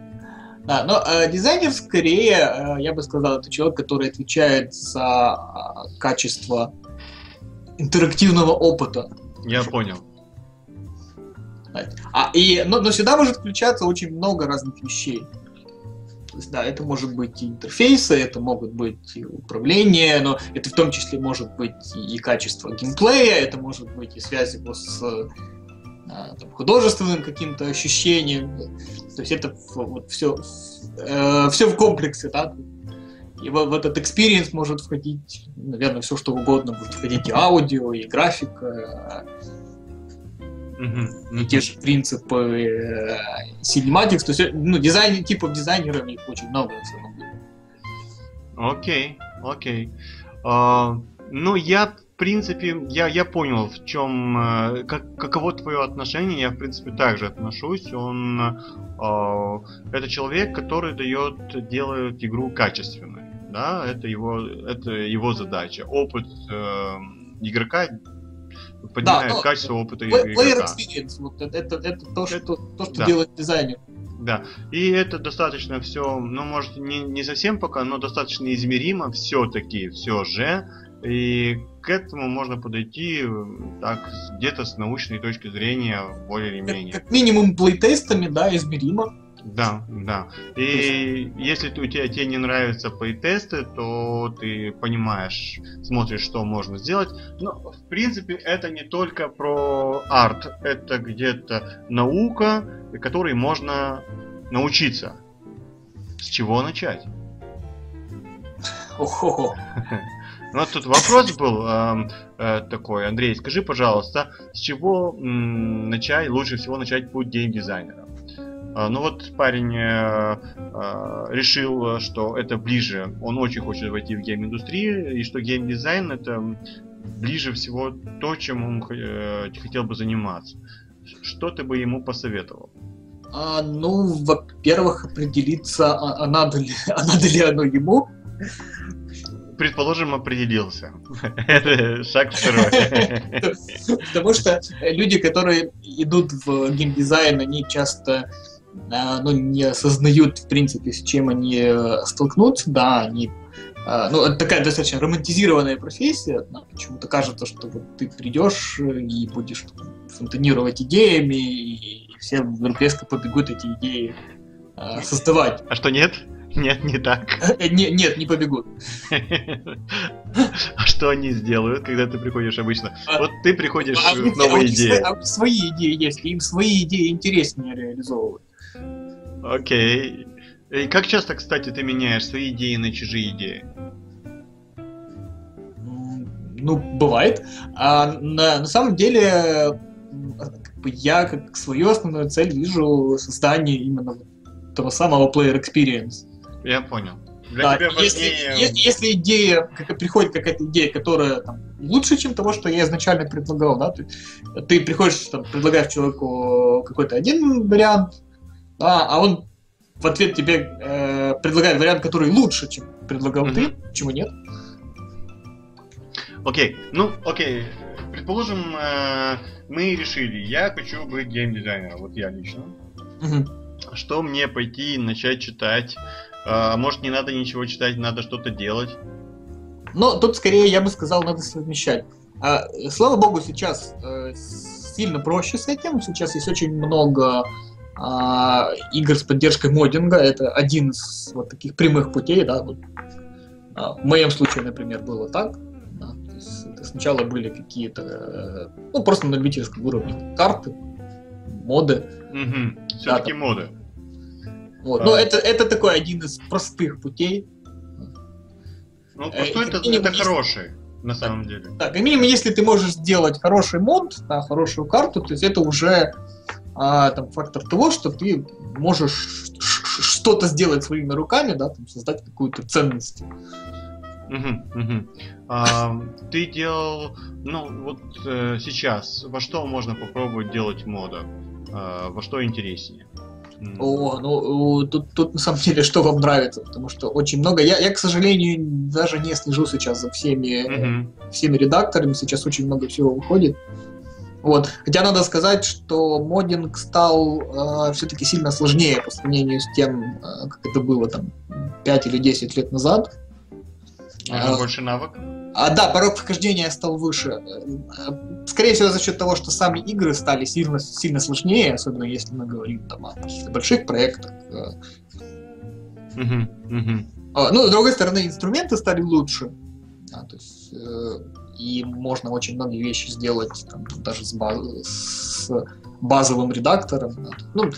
Да, 0.65 0.85
но 0.85 1.03
э, 1.05 1.29
дизайнер 1.29 1.71
скорее, 1.71 2.77
э, 2.77 2.81
я 2.81 2.93
бы 2.93 3.03
сказал, 3.03 3.39
это 3.39 3.49
человек, 3.49 3.75
который 3.75 4.09
отвечает 4.09 4.73
за 4.73 5.37
э, 5.37 5.97
качество 5.99 6.73
интерактивного 7.77 8.51
опыта. 8.51 9.09
Я 9.45 9.63
понял. 9.63 9.97
А, 12.13 12.29
и, 12.33 12.63
но, 12.65 12.79
но 12.79 12.91
сюда 12.91 13.17
может 13.17 13.37
включаться 13.37 13.85
очень 13.85 14.15
много 14.15 14.45
разных 14.45 14.81
вещей. 14.81 15.23
То 16.31 16.37
есть, 16.37 16.51
да, 16.51 16.63
это 16.63 16.83
может 16.83 17.13
быть 17.15 17.43
и 17.43 17.47
интерфейсы, 17.47 18.15
это 18.15 18.39
могут 18.39 18.71
быть 18.71 19.15
и 19.15 19.25
управление, 19.25 20.19
но 20.21 20.39
это 20.53 20.69
в 20.69 20.73
том 20.73 20.91
числе 20.91 21.19
может 21.19 21.55
быть 21.57 21.95
и 21.95 22.17
качество 22.19 22.73
геймплея, 22.73 23.35
это 23.35 23.59
может 23.59 23.93
быть 23.95 24.15
и 24.15 24.19
связь 24.19 24.55
его 24.55 24.73
с 24.73 25.03
там, 26.07 26.51
художественным 26.51 27.23
каким-то 27.23 27.65
ощущением. 27.65 28.57
То 29.15 29.21
есть 29.21 29.31
это 29.31 29.55
вот 29.75 30.11
все, 30.11 30.35
все 30.37 31.67
в 31.67 31.75
комплексе, 31.75 32.29
да. 32.29 32.55
И 33.43 33.49
в, 33.49 33.53
в 33.53 33.73
этот 33.73 33.97
experience 33.97 34.49
может 34.53 34.81
входить, 34.81 35.49
наверное, 35.55 36.01
все 36.01 36.15
что 36.15 36.33
угодно. 36.33 36.73
Может 36.73 36.93
входить 36.93 37.27
и 37.27 37.31
аудио, 37.31 37.93
и 37.93 38.07
графика, 38.07 39.25
Мгм, 40.83 41.37
и 41.37 41.45
те 41.45 41.61
же 41.61 41.79
принципы 41.79 42.35
э, 42.35 43.17
Cinematics, 43.61 44.25
то 44.25 44.31
есть, 44.31 44.39
э, 44.39 44.51
ну, 44.53 44.77
дизайн, 44.79 45.23
типов 45.23 45.53
дизайнеров 45.53 46.05
их 46.07 46.19
очень 46.27 46.49
много 46.49 46.73
на 46.73 46.83
самом 46.83 47.15
деле. 47.15 47.41
Окей, 48.57 49.17
окей. 49.43 49.93
А, 50.43 50.99
ну, 51.31 51.55
я, 51.55 51.95
принципе, 52.23 52.73
я, 52.89 53.07
я 53.07 53.25
понял, 53.25 53.67
в 53.67 53.83
чем, 53.83 54.37
э, 54.37 54.83
как, 54.85 55.17
каково 55.17 55.51
твое 55.51 55.83
отношение, 55.83 56.39
я, 56.39 56.49
в 56.51 56.57
принципе, 56.57 56.91
также 56.91 57.27
отношусь. 57.27 57.91
Он, 57.91 58.39
а, 58.39 59.59
это 59.91 60.07
человек, 60.07 60.55
который 60.55 60.93
дает, 60.93 61.67
делает 61.67 62.23
игру 62.23 62.49
качественной, 62.49 63.23
да, 63.51 63.85
это 63.85 64.07
его, 64.07 64.39
это 64.39 64.91
его 64.91 65.33
задача. 65.33 65.83
Опыт 65.85 66.25
э, 66.49 66.95
игрока 67.41 67.89
поднимает 68.93 69.33
ну, 69.33 69.41
качество 69.41 69.73
опыта 69.73 70.05
Play- 70.05 70.33
Player 70.33 70.53
игрока. 70.53 70.65
experience, 70.65 71.19
вот 71.19 71.41
это, 71.41 71.57
это, 71.57 71.75
это 71.75 72.05
то, 72.05 72.23
Это- 72.23 72.37
что, 72.37 72.55
то, 72.55 72.85
что 72.85 72.95
да. 72.95 73.05
делает 73.05 73.35
дизайнер. 73.35 73.79
Да, 74.21 74.45
и 74.71 74.91
это 74.91 75.19
достаточно 75.19 75.81
все, 75.81 76.17
ну, 76.19 76.43
может, 76.45 76.77
не, 76.77 76.99
не 76.99 77.23
совсем 77.23 77.59
пока, 77.59 77.83
но 77.83 77.97
достаточно 77.97 78.53
измеримо 78.53 79.11
все-таки, 79.11 79.89
все 79.89 80.23
же. 80.23 80.65
И 81.03 81.59
к 81.81 81.89
этому 81.89 82.29
можно 82.29 82.57
подойти 82.57 83.23
так, 83.81 84.09
где-то 84.37 84.63
с 84.63 84.77
научной 84.77 85.19
точки 85.19 85.49
зрения, 85.49 86.01
более 86.27 86.53
или 86.53 86.61
менее. 86.61 86.93
как 86.93 87.11
минимум 87.11 87.55
плейтестами, 87.55 88.27
да, 88.27 88.55
измеримо. 88.55 89.13
Да, 89.43 89.83
да. 89.89 90.29
И 90.55 91.33
если 91.37 91.69
у 91.69 91.87
тебя 91.87 92.07
тебе 92.07 92.25
не 92.27 92.37
нравятся 92.37 92.89
плейтесты, 92.89 93.65
то 93.65 94.33
ты 94.39 94.71
понимаешь, 94.71 95.59
смотришь, 95.83 96.21
что 96.21 96.45
можно 96.45 96.77
сделать. 96.77 97.09
Но, 97.41 97.71
в 97.71 97.89
принципе, 97.89 98.35
это 98.35 98.69
не 98.69 98.83
только 98.83 99.27
про 99.27 100.03
арт, 100.09 100.49
это 100.63 100.97
где-то 100.97 101.85
наука, 101.89 102.63
которой 103.01 103.33
можно 103.33 104.03
научиться. 104.51 105.17
С 106.21 106.27
чего 106.27 106.61
начать? 106.61 107.03
Охо. 108.97 109.57
Ну, 110.53 110.59
Вот 110.59 110.69
тут 110.69 110.85
вопрос 110.85 111.35
был 111.35 111.67
эм, 111.67 112.11
э, 112.37 112.61
такой, 112.69 113.07
Андрей, 113.07 113.35
скажи, 113.35 113.63
пожалуйста, 113.63 114.31
с 114.53 114.59
чего 114.59 115.15
м, 115.17 115.89
начать, 115.89 116.29
лучше 116.29 116.57
всего 116.57 116.77
начать 116.77 117.11
путь 117.11 117.27
геймдизайнера? 117.27 118.07
А, 118.75 118.89
ну 118.89 118.99
вот 118.99 119.35
парень 119.35 119.75
э, 119.75 120.37
э, 120.57 121.25
решил, 121.31 121.99
что 121.99 122.37
это 122.37 122.57
ближе, 122.57 123.15
он 123.21 123.39
очень 123.39 123.61
хочет 123.61 123.89
войти 123.89 124.15
в 124.15 124.21
гейм-индустрию, 124.21 125.17
и 125.17 125.23
что 125.23 125.41
геймдизайн 125.41 126.11
это 126.11 126.39
ближе 127.17 127.51
всего 127.53 127.91
то, 128.21 128.35
чем 128.35 128.63
он 128.63 128.83
э, 128.91 129.51
хотел 129.59 129.83
бы 129.83 129.95
заниматься. 129.95 130.57
Что 131.23 131.49
ты 131.49 131.63
бы 131.63 131.77
ему 131.77 132.03
посоветовал? 132.03 132.69
А, 133.33 133.63
ну, 133.63 134.23
во-первых, 134.23 135.05
определиться, 135.05 135.93
а, 135.93 136.23
а 136.23 136.27
надо, 136.27 136.59
ли, 136.59 136.71
а 136.95 137.03
надо 137.05 137.27
ли 137.27 137.41
оно 137.41 137.63
ему. 137.63 138.07
Предположим, 139.63 140.13
определился. 140.13 140.91
Шаг 142.03 142.33
второй. 142.33 142.65
Потому 144.13 144.33
что 144.33 144.59
люди, 144.81 145.17
которые 145.19 145.71
идут 145.81 146.33
в 146.33 146.69
геймдизайн, 146.71 147.39
они 147.39 147.65
часто 147.69 148.29
а, 148.91 149.21
ну, 149.21 149.31
не 149.31 149.63
осознают, 149.63 150.39
в 150.39 150.49
принципе, 150.49 150.91
с 150.91 151.01
чем 151.01 151.29
они 151.29 151.61
э, 151.63 152.01
столкнутся. 152.05 152.71
Да, 152.71 153.03
они 153.03 153.31
а, 153.85 154.09
ну, 154.09 154.23
это 154.23 154.35
такая 154.35 154.65
достаточно 154.65 154.99
романтизированная 154.99 155.77
профессия. 155.77 156.45
Нам 156.51 156.65
почему-то 156.69 157.07
кажется, 157.07 157.45
что 157.45 157.69
вот 157.69 157.95
ты 157.95 158.09
придешь 158.09 158.81
и 158.81 159.29
будешь 159.29 159.63
фонтанировать 160.09 160.81
идеями, 160.81 161.35
и 161.35 162.17
все 162.19 162.41
вдруг 162.41 162.81
резко 162.81 163.05
побегут 163.05 163.49
эти 163.49 163.67
идеи 163.79 164.13
а, 164.75 165.01
создавать. 165.01 165.63
А 165.69 165.75
что 165.75 165.89
нет? 165.89 166.15
Нет, 166.55 166.83
не 166.83 166.97
так. 166.99 167.27
Э, 167.59 167.67
не, 167.67 167.89
нет, 167.91 168.17
не 168.17 168.25
побегут. 168.25 168.65
А 170.75 170.85
что 170.85 171.09
они 171.09 171.31
сделают, 171.31 171.83
когда 171.85 172.07
ты 172.07 172.17
приходишь 172.17 172.57
обычно? 172.59 172.97
А, 173.07 173.19
Вот 173.19 173.31
ты 173.43 173.53
приходишь 173.53 173.97
А 174.03 174.15
с 174.15 174.35
новой 174.35 174.61
а 174.61 174.63
них 174.63 174.71
идеей. 174.73 174.89
свои- 174.97 175.01
а 175.01 175.21
Свои 175.21 175.59
идеи 175.69 176.03
есть, 176.03 176.25
им 176.25 176.39
свои 176.39 176.83
идеи 176.83 177.09
интереснее 177.09 177.75
реализовывать. 177.75 178.41
Окей. 179.43 180.27
И 180.71 180.87
как 180.87 181.05
часто, 181.05 181.35
кстати, 181.35 181.69
ты 181.69 181.83
меняешь 181.83 182.25
свои 182.25 182.49
идеи 182.51 182.75
на 182.77 182.91
чужие 182.91 183.29
идеи? 183.35 183.65
М, 185.85 186.27
Ну, 186.57 186.77
бывает. 186.77 187.43
А 187.75 188.13
на, 188.19 188.59
на 188.59 188.65
самом 188.65 188.95
деле, 188.95 189.79
я 190.85 191.25
как 191.25 191.55
свою 191.55 191.89
основную 191.89 192.29
цель 192.29 192.49
вижу 192.53 193.17
создание 193.19 193.77
именно 193.77 194.17
того 194.75 194.89
самого 194.89 195.31
player 195.31 195.59
experience. 195.61 196.25
Я 196.63 196.81
понял. 196.81 197.13
Для 197.49 197.63
Да, 197.63 197.75
тебя 197.77 197.89
если, 198.01 198.29
важнее... 198.29 198.67
е- 198.67 198.71
если 198.73 199.11
идея, 199.11 199.69
как, 199.75 199.97
приходит 199.99 200.33
какая-то 200.33 200.65
идея, 200.65 200.91
которая 200.91 201.41
там, 201.41 201.59
лучше, 201.79 202.17
чем 202.17 202.33
того, 202.33 202.53
что 202.53 202.69
я 202.69 202.83
изначально 202.83 203.29
предлагал, 203.29 203.77
да, 203.77 203.91
ты, 203.91 204.07
ты 204.67 204.81
приходишь, 204.81 205.27
там, 205.27 205.43
предлагаешь 205.43 205.91
человеку 205.91 206.83
какой-то 206.87 207.15
один 207.15 207.67
вариант, 207.67 208.23
да, 208.79 209.05
а 209.07 209.19
он 209.19 209.47
в 209.95 210.07
ответ 210.07 210.33
тебе 210.35 210.67
э, 210.81 211.33
предлагает 211.43 211.77
вариант, 211.79 212.01
который 212.01 212.31
лучше, 212.31 212.67
чем 212.67 212.85
предлагал 213.07 213.45
Мгм. 213.45 213.53
ты, 213.55 213.69
почему 213.69 214.09
нет? 214.11 214.29
Окей, 216.45 216.75
ну, 216.91 217.11
окей. 217.25 217.63
Предположим, 218.11 218.75
э, 218.75 219.37
мы 219.69 219.95
решили, 219.95 220.39
я 220.45 220.71
хочу 220.71 221.05
быть 221.05 221.27
геймдизайнером, 221.27 221.99
вот 221.99 222.15
я 222.15 222.29
лично. 222.29 222.63
Мгм. 223.21 223.47
Что 223.93 224.21
мне 224.23 224.47
пойти 224.47 224.97
начать 224.97 225.41
читать? 225.41 225.95
А 226.45 226.77
может, 226.77 227.01
не 227.01 227.09
надо 227.09 227.33
ничего 227.33 227.65
читать, 227.65 227.97
надо 227.97 228.21
что-то 228.21 228.49
делать? 228.49 228.97
Но 229.93 230.17
тут 230.19 230.35
скорее 230.35 230.67
я 230.67 230.81
бы 230.81 230.89
сказал, 230.89 231.23
надо 231.23 231.41
совмещать. 231.41 232.05
А, 232.41 232.63
слава 232.89 233.15
богу, 233.15 233.41
сейчас 233.41 233.95
э, 234.03 234.33
сильно 234.35 235.19
проще 235.19 235.57
с 235.57 235.67
этим. 235.67 236.01
Сейчас 236.01 236.35
есть 236.35 236.47
очень 236.47 236.75
много 236.75 237.43
а, 237.95 238.71
игр 238.91 239.15
с 239.15 239.23
поддержкой 239.23 239.71
моддинга. 239.71 240.17
Это 240.17 240.49
один 240.49 240.89
из 240.89 241.31
вот 241.33 241.49
таких 241.49 241.75
прямых 241.75 242.11
путей, 242.11 242.43
да. 242.43 242.63
Вот. 242.63 242.77
А, 243.75 243.93
в 243.93 244.03
моем 244.03 244.31
случае, 244.31 244.63
например, 244.63 245.03
было 245.03 245.29
так. 245.29 245.57
да, 245.93 246.07
то 246.07 246.35
есть 246.35 246.65
это 246.65 246.83
сначала 246.83 247.23
были 247.23 247.49
какие-то, 247.49 248.01
э, 248.01 248.67
ну 248.93 249.03
просто 249.03 249.27
на 249.27 249.35
любительском 249.35 249.85
уровне 249.85 250.35
карты, 250.35 250.75
моды. 251.63 252.03
Угу. 252.31 252.97
Все-таки 252.99 253.31
Да, 253.31 253.37
моды. 253.37 253.69
Вот. 254.83 255.01
А. 255.01 255.05
Но 255.05 255.15
это, 255.15 255.37
это 255.37 255.65
такой 255.65 255.95
один 255.95 256.19
из 256.19 256.39
простых 256.49 257.01
путей. 257.01 257.47
Ну, 259.15 259.29
Э, 259.29 259.51
просто 259.53 259.77
это, 259.77 259.81
минимум, 259.81 260.05
это 260.05 260.09
если- 260.09 260.23
хороший, 260.23 260.71
на 261.03 261.15
самом 261.15 261.43
деле. 261.43 261.65
Так, 261.79 261.93
как 261.93 262.01
минимум, 262.01 262.23
если 262.25 262.49
ты 262.51 262.63
можешь 262.63 262.93
сделать 262.93 263.39
хороший 263.41 263.79
мод, 263.79 264.15
да, 264.27 264.41
хорошую 264.41 264.87
карту, 264.87 265.21
то 265.21 265.33
есть 265.33 265.43
это 265.43 265.61
уже 265.61 266.13
а, 266.75 267.11
там, 267.11 267.31
фактор 267.31 267.61
того, 267.67 267.91
что 267.91 268.09
ты 268.09 268.43
можешь 268.77 269.51
что-то 269.59 270.47
сделать 270.47 270.83
своими 270.83 271.13
руками, 271.13 271.53
да, 271.53 271.69
там, 271.69 271.87
создать 271.87 272.25
какую-то 272.25 272.67
ценность. 272.67 273.23
А, 275.47 275.95
ты 276.31 276.47
делал, 276.47 277.15
ну 277.43 277.83
вот 277.83 277.99
э, 278.25 278.57
сейчас, 278.59 279.23
во 279.25 279.39
что 279.39 279.67
можно 279.67 279.93
попробовать 279.93 280.51
делать 280.51 280.87
мода? 280.87 281.19
А, 281.71 282.09
во 282.09 282.21
что 282.23 282.43
интереснее? 282.43 283.05
О, 283.79 284.19
ну 284.19 284.85
тут, 284.87 285.11
тут 285.13 285.33
на 285.33 285.39
самом 285.39 285.59
деле 285.59 285.83
что 285.83 286.03
вам 286.03 286.17
нравится, 286.17 286.61
потому 286.61 286.89
что 286.89 287.09
очень 287.09 287.39
много. 287.39 287.63
Я, 287.63 287.77
я, 287.77 287.91
к 287.91 287.97
сожалению, 287.97 288.57
даже 288.91 289.19
не 289.19 289.35
слежу 289.35 289.65
сейчас 289.65 290.01
за 290.01 290.09
всеми, 290.11 290.67
мгм. 290.67 291.13
всеми 291.31 291.57
редакторами, 291.57 292.13
сейчас 292.13 292.45
очень 292.45 292.65
много 292.65 292.87
всего 292.87 293.13
выходит. 293.13 293.55
Вот. 294.41 294.69
Хотя 294.85 295.03
надо 295.03 295.23
сказать, 295.23 295.63
что 295.63 296.21
моддинг 296.21 296.77
стал 296.77 297.91
все-таки 297.93 298.25
сильно 298.25 298.51
сложнее 298.51 299.01
по 299.01 299.09
сравнению 299.09 299.61
с 299.61 299.65
тем, 299.73 300.17
э, 300.17 300.49
как 300.49 300.59
это 300.65 300.81
было 300.81 301.07
там 301.07 301.31
5 301.85 302.07
или 302.07 302.17
10 302.17 302.57
лет 302.57 302.71
назад. 302.71 303.17
А, 304.29 304.53
А, 304.53 304.57
больше 304.57 304.81
навык? 304.81 305.11
А, 305.55 305.69
да, 305.75 305.87
порог 305.89 306.17
вхождения 306.17 306.69
стал 306.69 306.97
выше. 306.97 307.29
Э, 307.31 308.45
Скорее 308.47 308.73
всего, 308.73 308.89
за 308.89 308.99
счет 308.99 309.17
того, 309.17 309.35
что 309.35 309.51
сами 309.51 309.79
игры 309.79 310.13
стали 310.13 310.45
сильно, 310.45 310.79
сильно 310.79 311.19
сложнее, 311.19 311.73
особенно 311.75 312.03
если 312.03 312.33
мы 312.35 312.45
говорим 312.45 312.87
там, 312.87 313.05
о 313.05 313.13
каких-то 313.13 313.51
больших 313.51 313.85
проектах. 313.85 314.31
э. 314.51 314.71
А, 317.35 317.51
Ну, 317.51 317.67
с 317.67 317.71
другой 317.71 317.91
стороны, 317.93 318.25
инструменты 318.27 318.77
стали 318.77 319.01
лучше. 319.01 319.51
Да, 320.11 320.21
то 320.23 320.35
есть, 320.35 320.71
э, 320.73 321.19
и 321.57 321.83
можно 321.83 322.29
очень 322.29 322.55
многие 322.55 322.83
вещи 322.83 323.09
сделать 323.09 323.65
там, 323.69 323.83
даже 324.03 324.23
с, 324.25 324.33
баз- 324.33 324.83
с 324.83 325.51
базовым 326.01 326.51
редактором. 326.51 327.11
да. 327.23 327.31
Ну, 327.55 327.71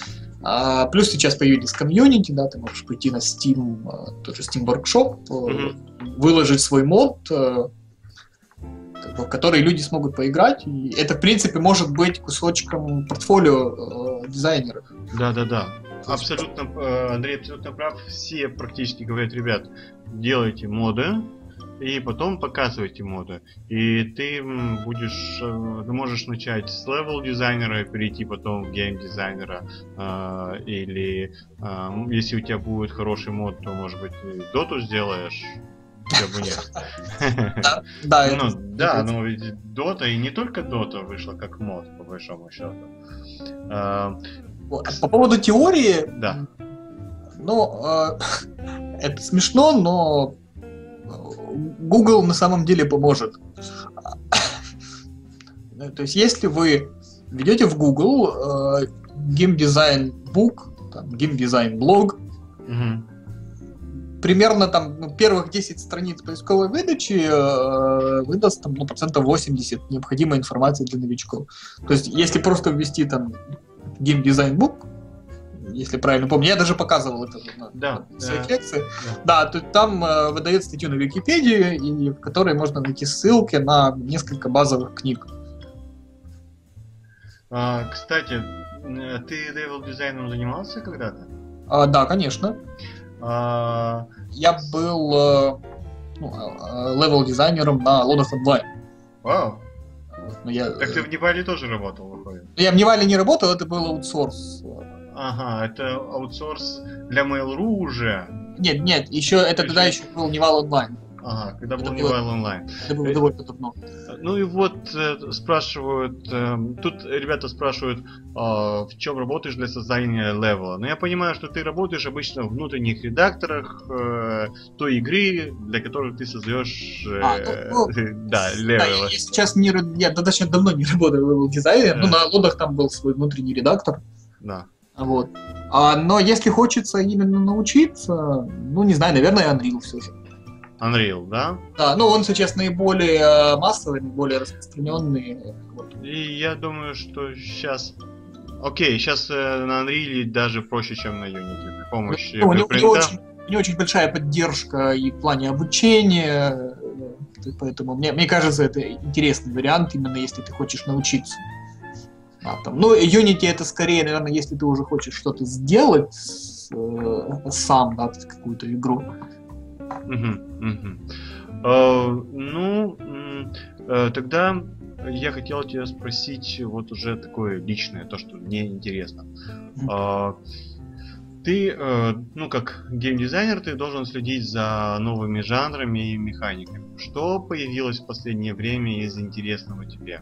а, 0.48 0.86
плюс 0.86 1.10
сейчас 1.10 1.36
появились 1.36 1.72
комьюнити, 1.72 2.32
да, 2.32 2.48
ты 2.48 2.60
можешь 2.60 2.86
пойти 2.86 3.10
на 3.10 3.18
Steam, 3.18 3.82
э, 3.84 4.24
тот 4.24 4.36
же 4.36 4.44
Steam 4.44 4.64
Workshop, 4.64 5.26
Мгм. 5.30 6.16
выложить 6.20 6.62
свой 6.62 6.84
мод, 6.84 7.18
э, 7.32 7.68
в 9.18 9.28
который 9.28 9.62
люди 9.62 9.82
смогут 9.82 10.16
поиграть. 10.16 10.68
И 10.68 10.94
это, 10.96 11.16
в 11.16 11.20
принципе, 11.20 11.58
может 11.60 11.92
быть 11.92 12.20
кусочком 12.20 13.08
портфолио 13.08 14.22
э, 14.24 14.28
дизайнеров. 14.28 14.86
Да, 15.18 15.34
да, 15.34 15.46
да. 15.46 15.68
Абсолютно, 16.06 17.14
Андрей 17.16 17.38
абсолютно 17.38 17.72
прав. 17.72 18.00
Все 18.08 18.48
практически 18.48 19.04
говорят, 19.04 19.34
ребят, 19.34 19.68
делайте 20.14 20.68
моды 20.68 21.24
и 21.80 22.00
потом 22.00 22.40
показывайте 22.40 23.04
моды. 23.04 23.42
И 23.70 24.04
ты 24.04 24.42
будешь, 24.44 25.40
э, 25.42 25.84
ты 25.86 25.92
можешь 25.92 26.26
начать 26.28 26.70
с 26.70 26.86
левел 26.88 27.22
дизайнера, 27.22 27.84
перейти 27.84 28.24
потом 28.26 28.64
в 28.64 28.72
гейм 28.72 28.98
дизайнера, 29.00 29.68
э, 29.98 30.64
или 30.66 31.34
э, 31.60 31.90
если 32.14 32.38
у 32.38 32.42
тебя 32.42 32.58
будет 32.58 32.92
хороший 32.92 33.34
мод, 33.34 33.58
то 33.64 33.74
может 33.74 34.00
быть 34.02 34.14
Доту 34.54 34.80
сделаешь. 34.80 35.44
Почему 36.10 36.36
бы 36.36 36.42
нет? 36.44 36.72
Да, 38.04 38.28
Ну, 38.28 38.48
это- 38.48 38.56
да, 38.58 39.02
это- 39.02 39.12
но 39.12 39.26
ведь 39.26 39.74
Дота 39.74 40.06
и 40.06 40.18
не 40.18 40.30
только 40.30 40.62
Дота 40.62 41.00
вышла 41.00 41.34
как 41.34 41.60
мод, 41.60 41.86
по 41.98 42.04
большому 42.04 42.50
счету. 42.52 42.76
А. 43.72 44.18
По 45.02 45.08
поводу 45.08 45.38
теории, 45.40 46.06
Да. 46.20 46.46
ну, 47.40 47.82
э, 47.86 48.20
это 49.02 49.22
смешно, 49.22 49.72
но 49.74 50.36
Google 51.80 52.24
на 52.24 52.34
самом 52.34 52.66
деле 52.66 52.86
поможет. 52.86 53.36
Э, 55.80 55.90
То 55.90 56.02
есть, 56.04 56.16
если 56.16 56.48
вы 56.48 56.90
ведете 57.32 57.66
в 57.66 57.78
Google 57.78 58.82
э, 58.82 58.88
геймдизайн 59.28 60.12
бук, 60.34 60.70
геймдизайн 61.06 61.78
блог, 61.78 62.18
Мгм. 62.68 63.08
примерно 64.22 64.68
там 64.68 65.00
ну, 65.00 65.16
первых 65.16 65.50
10 65.52 65.80
страниц 65.80 66.22
поисковой 66.22 66.70
выдачи 66.70 67.28
э, 67.30 68.24
выдаст 68.24 68.64
там, 68.64 68.74
ну, 68.74 68.86
процентов 68.86 69.26
80 69.26 69.92
необходимой 69.92 70.38
информации 70.40 70.86
для 70.86 71.00
новичков. 71.00 71.48
То 71.88 71.94
есть, 71.94 72.08
если 72.08 72.40
просто 72.40 72.72
ввести 72.72 73.06
там 73.06 73.34
game 74.00 74.23
design 74.23 74.58
book, 74.58 74.86
если 75.72 75.98
правильно 75.98 76.28
помню, 76.28 76.48
я 76.48 76.56
даже 76.56 76.76
показывал 76.76 77.26
это 77.26 77.38
на, 77.58 77.72
Да, 77.74 78.06
на 78.10 78.20
своих 78.20 78.48
да, 78.48 78.54
лекциях, 78.54 78.84
да, 79.24 79.46
то 79.46 79.62
там 79.62 80.04
э, 80.04 80.32
выдает 80.32 80.64
статью 80.64 80.90
на 80.90 80.96
Википедию, 80.96 81.76
и 81.76 82.10
в 82.10 82.20
которой 82.20 82.54
можно 82.54 82.82
найти 82.82 83.06
ссылки 83.06 83.56
на 83.58 83.94
несколько 83.98 84.50
базовых 84.50 84.96
книг. 84.96 85.26
А, 87.50 87.86
кстати, 87.90 88.34
э, 88.34 89.20
ты 89.28 89.36
левел 89.54 89.84
дизайном 89.84 90.30
занимался 90.30 90.82
когда-то? 90.82 91.28
А, 91.68 91.86
да, 91.86 92.06
конечно. 92.06 92.58
А, 93.22 94.08
Я 94.32 94.60
был 94.72 95.14
э, 95.14 95.58
ну, 96.20 96.32
левел-дизайнером 97.02 97.80
на 97.80 98.04
Аллодах 98.04 98.32
Онлайн. 98.34 98.64
вау. 99.24 99.62
Вот, 100.26 100.38
но 100.44 100.52
я, 100.52 100.72
Так 100.72 100.92
ты 100.94 101.02
в 101.02 101.10
Нивале 101.10 101.44
тоже 101.44 101.68
работал, 101.68 102.08
выходит? 102.08 102.46
Я 102.56 102.72
в 102.72 102.76
Нивале 102.76 103.06
не 103.06 103.16
работал, 103.16 103.54
это 103.54 103.66
был 103.66 103.86
аутсорс. 103.86 104.64
Ага, 105.16 105.66
это 105.66 105.96
аутсорс 105.96 106.82
для 107.10 107.24
Mail.ru 107.24 107.64
уже. 107.80 108.28
Нет, 108.60 108.82
нет, 108.82 109.10
еще 109.10 109.38
это 109.38 109.62
То 109.64 109.68
тогда 109.68 109.86
еще 109.86 110.04
был 110.14 110.30
Нивал 110.30 110.64
Онлайн. 110.64 110.98
Ага, 111.28 111.58
когда 111.58 111.76
был 111.78 111.86
Это 111.86 111.94
не 111.96 112.02
было- 112.04 112.12
Nival 112.12 112.34
Online. 112.36 112.72
Это 112.86 112.96
было 112.96 113.08
Э, 113.08 113.14
довольно 113.16 113.44
давно. 113.44 113.74
Ну 114.22 114.38
и 114.38 114.44
вот 114.44 114.94
э, 114.94 115.32
спрашивают, 115.32 116.32
эм, 116.32 116.76
тут 116.76 117.04
ребята 117.04 117.48
спрашивают, 117.48 118.06
а, 118.36 118.86
в 118.86 118.96
чем 119.00 119.18
работаешь 119.18 119.56
для 119.56 119.68
создания 119.68 120.34
левела. 120.34 120.78
Ну 120.78 120.86
я 120.86 120.96
понимаю, 120.96 121.34
что 121.34 121.48
ты 121.48 121.64
работаешь 121.64 122.06
обычно 122.06 122.44
в 122.44 122.50
внутренних 122.50 123.04
редакторах 123.04 123.86
э, 123.90 124.48
той 124.78 124.98
игры, 124.98 125.52
для 125.68 125.80
которой 125.82 126.16
ты 126.16 126.28
создаешь, 126.28 127.04
э, 127.08 127.20
А, 127.24 127.38
ну, 127.72 127.88
да, 128.30 128.52
Да, 128.52 128.54
левелы. 128.56 129.10
я 129.12 129.18
сейчас 129.18 129.56
не, 129.56 129.70
я 129.98 130.10
достаточно 130.12 130.46
давно 130.48 130.72
не 130.74 130.86
работаю 130.94 131.50
дизайнере, 131.50 131.96
ну 131.96 132.04
Да. 132.04 132.20
на 132.20 132.26
лодах 132.26 132.56
там 132.56 132.76
был 132.76 132.92
свой 132.92 133.16
внутренний 133.16 133.56
редактор, 133.56 134.00
Да. 134.42 134.68
Вот. 134.98 135.30
А, 135.72 135.96
но 135.98 136.20
если 136.20 136.50
хочется 136.50 137.00
именно 137.00 137.40
научиться, 137.40 138.48
ну 138.48 138.84
не 138.84 138.94
знаю, 138.94 139.14
наверное, 139.14 139.54
Unreal 139.54 139.80
все 139.82 140.00
же. 140.00 140.12
Unreal, 140.80 141.28
да? 141.28 141.58
Да, 141.78 141.96
ну 141.96 142.08
он 142.08 142.24
сейчас 142.24 142.56
наиболее 142.56 143.20
э, 143.20 143.58
массовый, 143.58 144.02
наиболее 144.02 144.40
распространенный. 144.40 145.54
Вот. 145.74 145.94
И 146.04 146.38
я 146.38 146.56
думаю, 146.56 146.96
что 146.96 147.34
сейчас... 147.34 147.94
Окей, 148.64 148.98
сейчас 148.98 149.30
на 149.30 149.84
Unreal 149.84 150.26
даже 150.26 150.62
проще, 150.62 150.96
чем 150.96 151.20
на 151.20 151.26
Unity. 151.26 151.78
При 151.78 151.90
помощи 151.92 152.38
Ну, 152.38 152.48
у, 152.48 152.54
него, 152.54 152.68
очень, 152.68 153.20
него 153.50 153.60
очень 153.60 153.76
большая 153.76 154.12
поддержка 154.12 154.92
и 154.92 155.12
в 155.12 155.20
плане 155.20 155.50
обучения, 155.50 156.78
э, 157.46 157.52
поэтому 157.60 157.96
мне, 157.96 158.12
мне 158.14 158.28
кажется, 158.28 158.64
это 158.64 158.82
интересный 158.82 159.54
вариант, 159.54 159.96
именно 159.96 160.18
если 160.18 160.42
ты 160.42 160.52
хочешь 160.52 160.86
научиться. 160.86 161.36
А, 162.46 162.62
там, 162.64 162.80
ну, 162.80 162.96
Unity 162.96 163.48
это 163.48 163.66
скорее, 163.66 164.04
наверное, 164.04 164.32
если 164.32 164.56
ты 164.56 164.66
уже 164.66 164.84
хочешь 164.84 165.16
что-то 165.16 165.46
сделать 165.46 166.16
э, 166.72 167.50
сам, 167.50 167.96
да, 167.96 168.08
какую-то 168.08 168.72
игру. 168.72 169.04
Э, 171.64 172.10
Ну, 172.34 172.98
э, 173.88 174.12
тогда 174.14 174.64
я 175.10 175.32
хотел 175.32 175.64
тебя 175.64 175.86
спросить 175.86 176.62
вот 176.64 176.92
уже 176.92 177.16
такое 177.18 177.60
личное, 177.60 178.06
то, 178.06 178.18
что 178.18 178.38
мне 178.38 178.68
интересно. 178.68 179.26
А, 179.90 180.36
Ты, 181.44 181.70
э, 181.70 182.14
ну, 182.34 182.50
как 182.50 182.88
геймдизайнер, 182.92 183.60
ты 183.62 183.76
должен 183.76 184.06
следить 184.06 184.50
за 184.50 184.98
новыми 185.00 185.42
жанрами 185.42 186.14
и 186.14 186.18
механиками. 186.18 186.98
Что 186.98 187.40
появилось 187.40 188.00
в 188.00 188.08
последнее 188.08 188.56
время 188.56 189.04
из 189.04 189.18
интересного 189.20 189.86
тебе? 189.86 190.22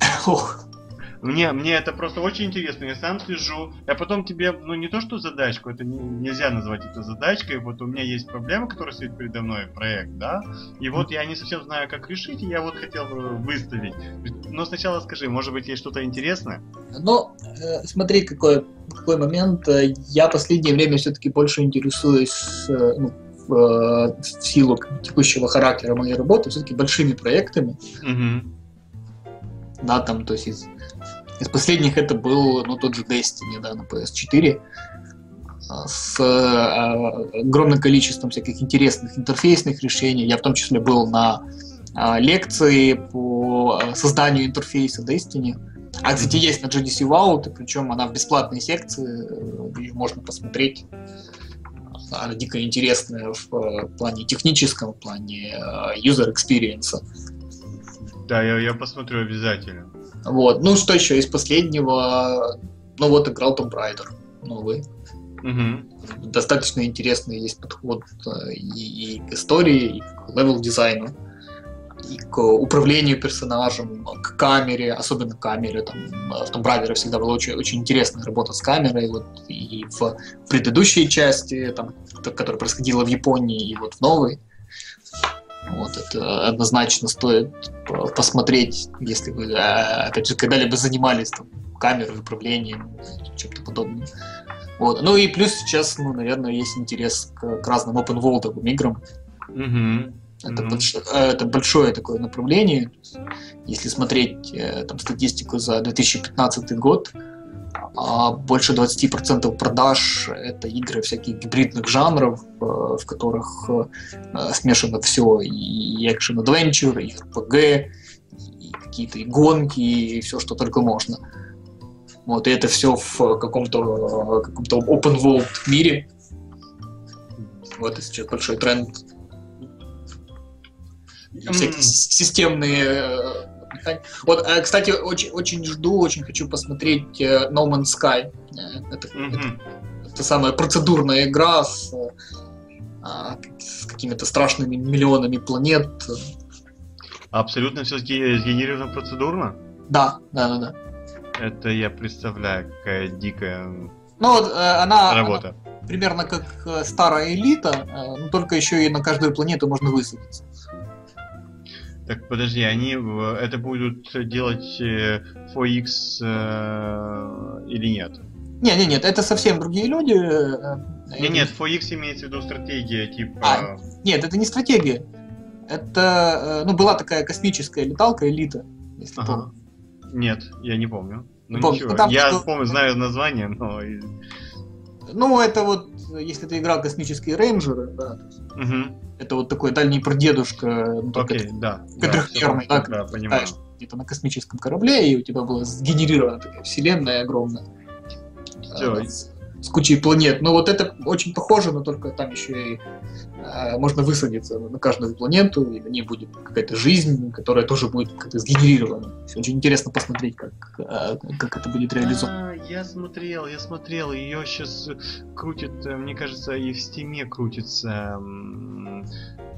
Ох, 0.26 0.64
Мне, 1.22 1.52
мне 1.52 1.74
это 1.74 1.92
просто 1.92 2.20
очень 2.22 2.46
интересно, 2.46 2.84
я 2.86 2.94
сам 2.94 3.20
слежу. 3.20 3.74
Я 3.86 3.94
потом 3.94 4.24
тебе, 4.24 4.52
ну 4.52 4.74
не 4.74 4.88
то 4.88 5.02
что 5.02 5.18
задачку, 5.18 5.68
это 5.68 5.84
не- 5.84 5.98
нельзя 5.98 6.48
назвать 6.50 6.82
это 6.84 7.02
задачкой. 7.02 7.58
Вот 7.58 7.82
у 7.82 7.86
меня 7.86 8.02
есть 8.02 8.26
проблема, 8.26 8.66
которая 8.68 8.94
стоит 8.94 9.18
передо 9.18 9.42
мной, 9.42 9.66
проект, 9.66 10.16
да. 10.16 10.40
И 10.80 10.88
вот 10.88 11.10
я 11.10 11.24
не 11.26 11.36
совсем 11.36 11.62
знаю, 11.62 11.90
как 11.90 12.08
решить, 12.08 12.42
и 12.42 12.46
я 12.46 12.62
вот 12.62 12.74
хотел 12.76 13.04
выставить. 13.38 13.92
Но 14.48 14.64
сначала 14.64 15.00
скажи, 15.00 15.28
может 15.28 15.52
быть, 15.52 15.68
есть 15.68 15.82
что-то 15.82 16.02
интересное? 16.02 16.62
Ну, 16.98 17.32
э, 17.42 17.82
смотри, 17.84 18.22
какой, 18.22 18.64
какой 18.90 19.18
момент. 19.18 19.68
Э, 19.68 19.92
Я 20.08 20.28
последнее 20.28 20.74
время 20.74 20.96
все-таки 20.96 21.28
больше 21.28 21.60
интересуюсь 21.60 22.64
э, 22.70 22.94
ну, 22.98 23.12
в, 23.46 24.16
в 24.22 24.24
силу 24.42 24.78
текущего 25.02 25.48
характера 25.48 25.94
моей 25.94 26.14
работы, 26.14 26.48
все-таки 26.48 26.74
большими 26.74 27.12
проектами. 27.12 27.76
Угу. 28.02 28.59
Да, 29.82 30.00
там, 30.00 30.24
то 30.24 30.34
есть 30.34 30.46
из, 30.46 30.66
из 31.40 31.48
последних 31.48 31.96
это 31.96 32.14
был, 32.14 32.64
ну, 32.64 32.76
тот 32.76 32.94
же 32.94 33.02
Destiny, 33.02 33.60
да, 33.62 33.74
на 33.74 33.82
PS4, 33.82 34.60
а, 35.68 35.88
с 35.88 36.20
э, 36.20 37.40
огромным 37.40 37.80
количеством 37.80 38.30
всяких 38.30 38.60
интересных 38.60 39.18
интерфейсных 39.18 39.82
решений. 39.82 40.26
Я 40.26 40.36
в 40.36 40.42
том 40.42 40.54
числе 40.54 40.80
был 40.80 41.06
на 41.06 41.42
а, 41.94 42.18
лекции 42.18 42.94
по 42.94 43.80
созданию 43.94 44.46
интерфейса 44.46 45.02
Destiny. 45.02 45.54
А, 46.02 46.14
кстати, 46.14 46.36
есть 46.36 46.62
на 46.62 46.68
GDC 46.68 47.06
Vault, 47.06 47.46
и 47.46 47.54
причем 47.54 47.92
она 47.92 48.06
в 48.06 48.12
бесплатной 48.12 48.60
секции, 48.60 49.26
э, 49.28 49.80
ее 49.80 49.92
можно 49.92 50.22
посмотреть. 50.22 50.86
Она 52.12 52.34
дико 52.34 52.62
интересная 52.62 53.32
в 53.32 53.54
э, 53.54 53.86
плане 53.98 54.24
техническом, 54.24 54.92
в 54.92 54.96
плане 54.98 55.52
э, 55.52 56.00
user 56.00 56.32
experience. 56.32 56.94
Да, 58.30 58.42
я, 58.42 58.58
я 58.60 58.74
посмотрю 58.74 59.22
обязательно. 59.22 59.90
Вот. 60.24 60.62
Ну, 60.62 60.76
что 60.76 60.94
еще 60.94 61.18
из 61.18 61.26
последнего? 61.26 62.60
Ну, 62.96 63.08
вот 63.08 63.28
играл 63.28 63.56
Tomb 63.56 63.72
Raider 63.72 64.06
новый. 64.44 64.84
Угу. 65.42 66.28
Достаточно 66.30 66.84
интересный 66.84 67.40
есть 67.40 67.60
подход 67.60 68.04
э, 68.26 68.52
и, 68.52 69.16
и 69.16 69.18
к 69.18 69.32
истории, 69.32 69.96
и 69.96 70.00
к 70.00 70.36
левел-дизайну, 70.36 71.08
и 72.08 72.18
к 72.18 72.38
управлению 72.38 73.20
персонажем, 73.20 74.04
к 74.22 74.36
камере, 74.36 74.92
особенно 74.92 75.34
камере. 75.34 75.82
Там, 75.82 76.06
в 76.06 76.50
Tomb 76.52 76.62
Raider 76.62 76.94
всегда 76.94 77.18
была 77.18 77.32
очень, 77.32 77.54
очень 77.54 77.80
интересная 77.80 78.22
работа 78.22 78.52
с 78.52 78.62
камерой. 78.62 79.08
Вот, 79.08 79.26
и 79.48 79.84
в 79.90 80.16
предыдущей 80.48 81.08
части, 81.08 81.72
там, 81.76 81.94
которая 82.22 82.58
происходила 82.58 83.04
в 83.04 83.08
Японии, 83.08 83.70
и 83.70 83.74
вот 83.74 83.94
в 83.94 84.00
новой. 84.00 84.38
Вот, 85.68 85.96
это 85.96 86.48
однозначно 86.48 87.08
стоит 87.08 87.50
по- 87.86 88.06
посмотреть, 88.08 88.88
если 89.00 89.30
вы, 89.30 89.52
э, 89.52 89.56
опять 89.56 90.26
же, 90.26 90.34
когда-либо 90.34 90.76
занимались 90.76 91.30
там, 91.30 91.48
камерой, 91.78 92.18
управлением, 92.18 92.96
чем-то 93.36 93.62
подобным. 93.62 94.04
Вот. 94.78 95.02
Ну 95.02 95.16
и 95.16 95.28
плюс 95.28 95.52
сейчас, 95.52 95.98
ну, 95.98 96.12
наверное, 96.12 96.50
есть 96.52 96.76
интерес 96.78 97.32
к, 97.34 97.58
к 97.62 97.66
разным 97.68 97.98
open 97.98 98.20
world 98.20 98.66
играм. 98.68 99.02
Угу. 99.48 100.14
Это, 100.42 100.62
Мгм. 100.62 100.68
больш- 100.68 101.02
э, 101.14 101.18
это 101.32 101.44
большое 101.44 101.92
такое 101.92 102.18
направление. 102.18 102.90
Если 103.66 103.88
смотреть 103.90 104.52
э, 104.54 104.84
там, 104.84 104.98
статистику 104.98 105.58
за 105.58 105.80
2015 105.82 106.78
год, 106.78 107.12
а 107.96 108.32
больше 108.32 108.72
20% 108.72 109.56
продаж 109.56 110.28
это 110.28 110.68
игры 110.68 111.02
всяких 111.02 111.38
гибридных 111.38 111.88
жанров, 111.88 112.42
э, 112.42 112.64
в 112.64 113.04
которых 113.04 113.68
э, 113.68 114.52
смешано 114.54 115.00
все 115.00 115.40
и 115.40 116.06
экшен 116.08 116.38
adventure, 116.38 117.02
и 117.02 117.14
RPG, 117.14 117.90
и 118.60 118.72
какие-то 118.72 119.18
и 119.18 119.24
гонки, 119.24 119.80
и 119.80 120.20
все, 120.20 120.38
что 120.38 120.54
только 120.54 120.80
можно. 120.80 121.18
Вот, 122.26 122.46
и 122.46 122.50
это 122.50 122.68
все 122.68 122.94
в 122.94 123.38
каком-то 123.38 124.40
каком-то 124.40 124.78
open 124.78 125.20
world 125.20 125.48
мире. 125.66 126.08
Вот 127.78 127.92
это 127.92 128.02
сейчас 128.02 128.26
большой 128.26 128.56
тренд. 128.56 128.96
Всякие 131.50 131.82
системные 131.82 132.84
э, 132.84 133.49
Вот, 134.24 134.46
э, 134.46 134.60
кстати, 134.62 134.90
очень, 134.90 135.30
очень 135.30 135.64
жду, 135.64 135.98
очень 136.00 136.22
хочу 136.24 136.48
посмотреть 136.48 137.20
э, 137.20 137.48
No 137.50 137.66
Man's 137.68 137.84
Sky. 137.96 138.32
Э, 138.56 138.78
Это, 138.92 139.08
это, 139.08 139.18
Мгм. 139.18 139.60
это 140.12 140.22
самая 140.24 140.52
процедурная 140.52 141.24
игра 141.28 141.64
с, 141.64 141.92
а, 143.02 143.38
с 143.58 143.86
какими-то 143.86 144.26
страшными 144.26 144.76
миллионами 144.76 145.38
планет. 145.38 145.88
Абсолютно 147.30 147.84
все 147.84 147.98
сгенерировано 147.98 148.92
процедурно? 148.92 149.54
Да, 149.88 150.18
да, 150.32 150.48
да, 150.48 150.58
да. 150.58 150.74
Это 151.40 151.68
я 151.70 151.88
представляю, 151.90 152.70
какая 152.78 153.08
дикая 153.08 153.66
Ну 153.66 153.92
вот 154.32 154.52
она, 154.52 155.14
работа. 155.14 155.48
она 155.50 155.86
примерно 155.86 156.24
как 156.24 156.44
старая 156.84 157.32
элита, 157.32 157.86
но 158.18 158.28
только 158.28 158.56
еще 158.56 158.84
и 158.84 158.90
на 158.90 159.00
каждую 159.02 159.34
планету 159.34 159.66
можно 159.68 159.90
высадиться. 159.90 160.44
Так, 162.06 162.28
подожди, 162.28 162.62
они 162.62 162.96
в- 162.96 163.34
это 163.40 163.58
будут 163.58 164.08
делать 164.28 164.80
э, 164.80 165.20
4X 165.54 166.20
э, 166.22 167.66
или 167.68 167.86
нет? 167.88 168.12
Не, 168.62 168.76
не, 168.76 168.86
нет, 168.86 169.04
это 169.04 169.22
совсем 169.22 169.58
другие 169.60 169.86
люди. 169.86 170.12
э, 170.12 171.16
э, 171.16 171.20
Не, 171.20 171.28
нет, 171.28 171.48
4X 171.58 171.94
имеется 171.94 172.26
в 172.26 172.28
виду 172.28 172.42
стратегия, 172.42 173.06
типа... 173.06 173.40
А. 173.42 173.76
Нет, 174.04 174.24
это 174.24 174.36
не 174.36 174.44
стратегия. 174.44 175.04
Это, 175.68 176.62
э, 176.62 176.68
ну, 176.68 176.76
была 176.76 176.94
такая 176.94 177.24
космическая 177.24 177.84
леталка 177.84 178.28
элита, 178.28 178.64
если 178.98 179.20
Ага. 179.20 179.34
помнишь. 179.52 180.12
Нет, 180.12 180.42
я 180.62 180.76
не 180.76 180.86
помню. 180.88 181.26
Ну 181.48 181.60
помню. 181.60 181.76
ничего, 181.76 181.90
Ну, 181.92 181.96
там 181.96 182.10
я 182.10 182.30
что- 182.30 182.40
помню, 182.40 182.64
знаю 182.66 182.96
название, 182.96 183.48
но... 183.48 183.80
Ну, 185.12 185.40
это 185.40 185.64
вот, 185.64 185.90
если 186.18 186.46
ты 186.46 186.58
играл 186.58 186.80
космические 186.82 187.36
рейнджеры, 187.36 187.88
да, 187.88 188.16
то 188.16 188.24
есть 188.26 188.40
Мгм. 188.54 188.96
это 189.18 189.34
вот 189.36 189.48
такой 189.48 189.70
дальний 189.72 190.00
прадедушка, 190.00 191.00
ну, 191.02 191.12
Окей, 191.14 191.48
да. 191.52 191.84
Четырехмерный, 191.94 192.66
да, 192.68 192.80
да, 192.80 192.98
да, 192.98 193.04
понимаю. 193.04 193.46
где-то 193.76 193.96
на 193.96 194.04
космическом 194.04 194.58
корабле, 194.58 195.10
и 195.10 195.16
у 195.16 195.22
тебя 195.22 195.42
была 195.42 195.64
сгенерирована 195.64 196.38
такая 196.38 196.62
вселенная 196.62 197.22
огромная. 197.22 197.64
Всё. 198.62 199.02
С- 199.60 199.68
кучей 199.68 199.96
планет. 200.00 200.42
Но 200.42 200.52
вот 200.52 200.68
это 200.68 200.94
очень 201.04 201.34
похоже, 201.34 201.72
но 201.72 201.80
только 201.80 202.10
там 202.10 202.30
еще 202.30 202.74
и 202.74 202.80
э, 203.44 203.78
можно 203.78 204.02
высадиться 204.02 204.58
на 204.58 204.78
каждую 204.78 205.14
планету, 205.14 205.62
и 205.64 205.80
на 205.80 205.88
ней 205.88 206.02
будет 206.02 206.28
какая-то 206.36 206.76
жизнь, 206.76 207.30
которая 207.32 207.66
тоже 207.66 207.88
будет 207.88 208.12
как-то 208.12 208.38
сгенерирована. 208.38 209.12
Очень 209.36 209.56
интересно 209.56 209.90
посмотреть, 209.90 210.36
как, 210.36 210.52
э, 210.78 211.16
как 211.38 211.56
это 211.56 211.68
будет 211.68 211.92
реализовано. 211.92 212.50
А, 212.50 212.54
я 212.54 212.84
смотрел, 212.84 213.46
я 213.46 213.58
смотрел, 213.58 214.12
ее 214.12 214.44
сейчас 214.46 214.88
крутит, 215.34 215.86
э, 215.86 215.96
мне 215.96 216.14
кажется, 216.14 216.52
и 216.52 216.72
в 216.72 216.80
стиме 216.80 217.26
крутится 217.26 218.20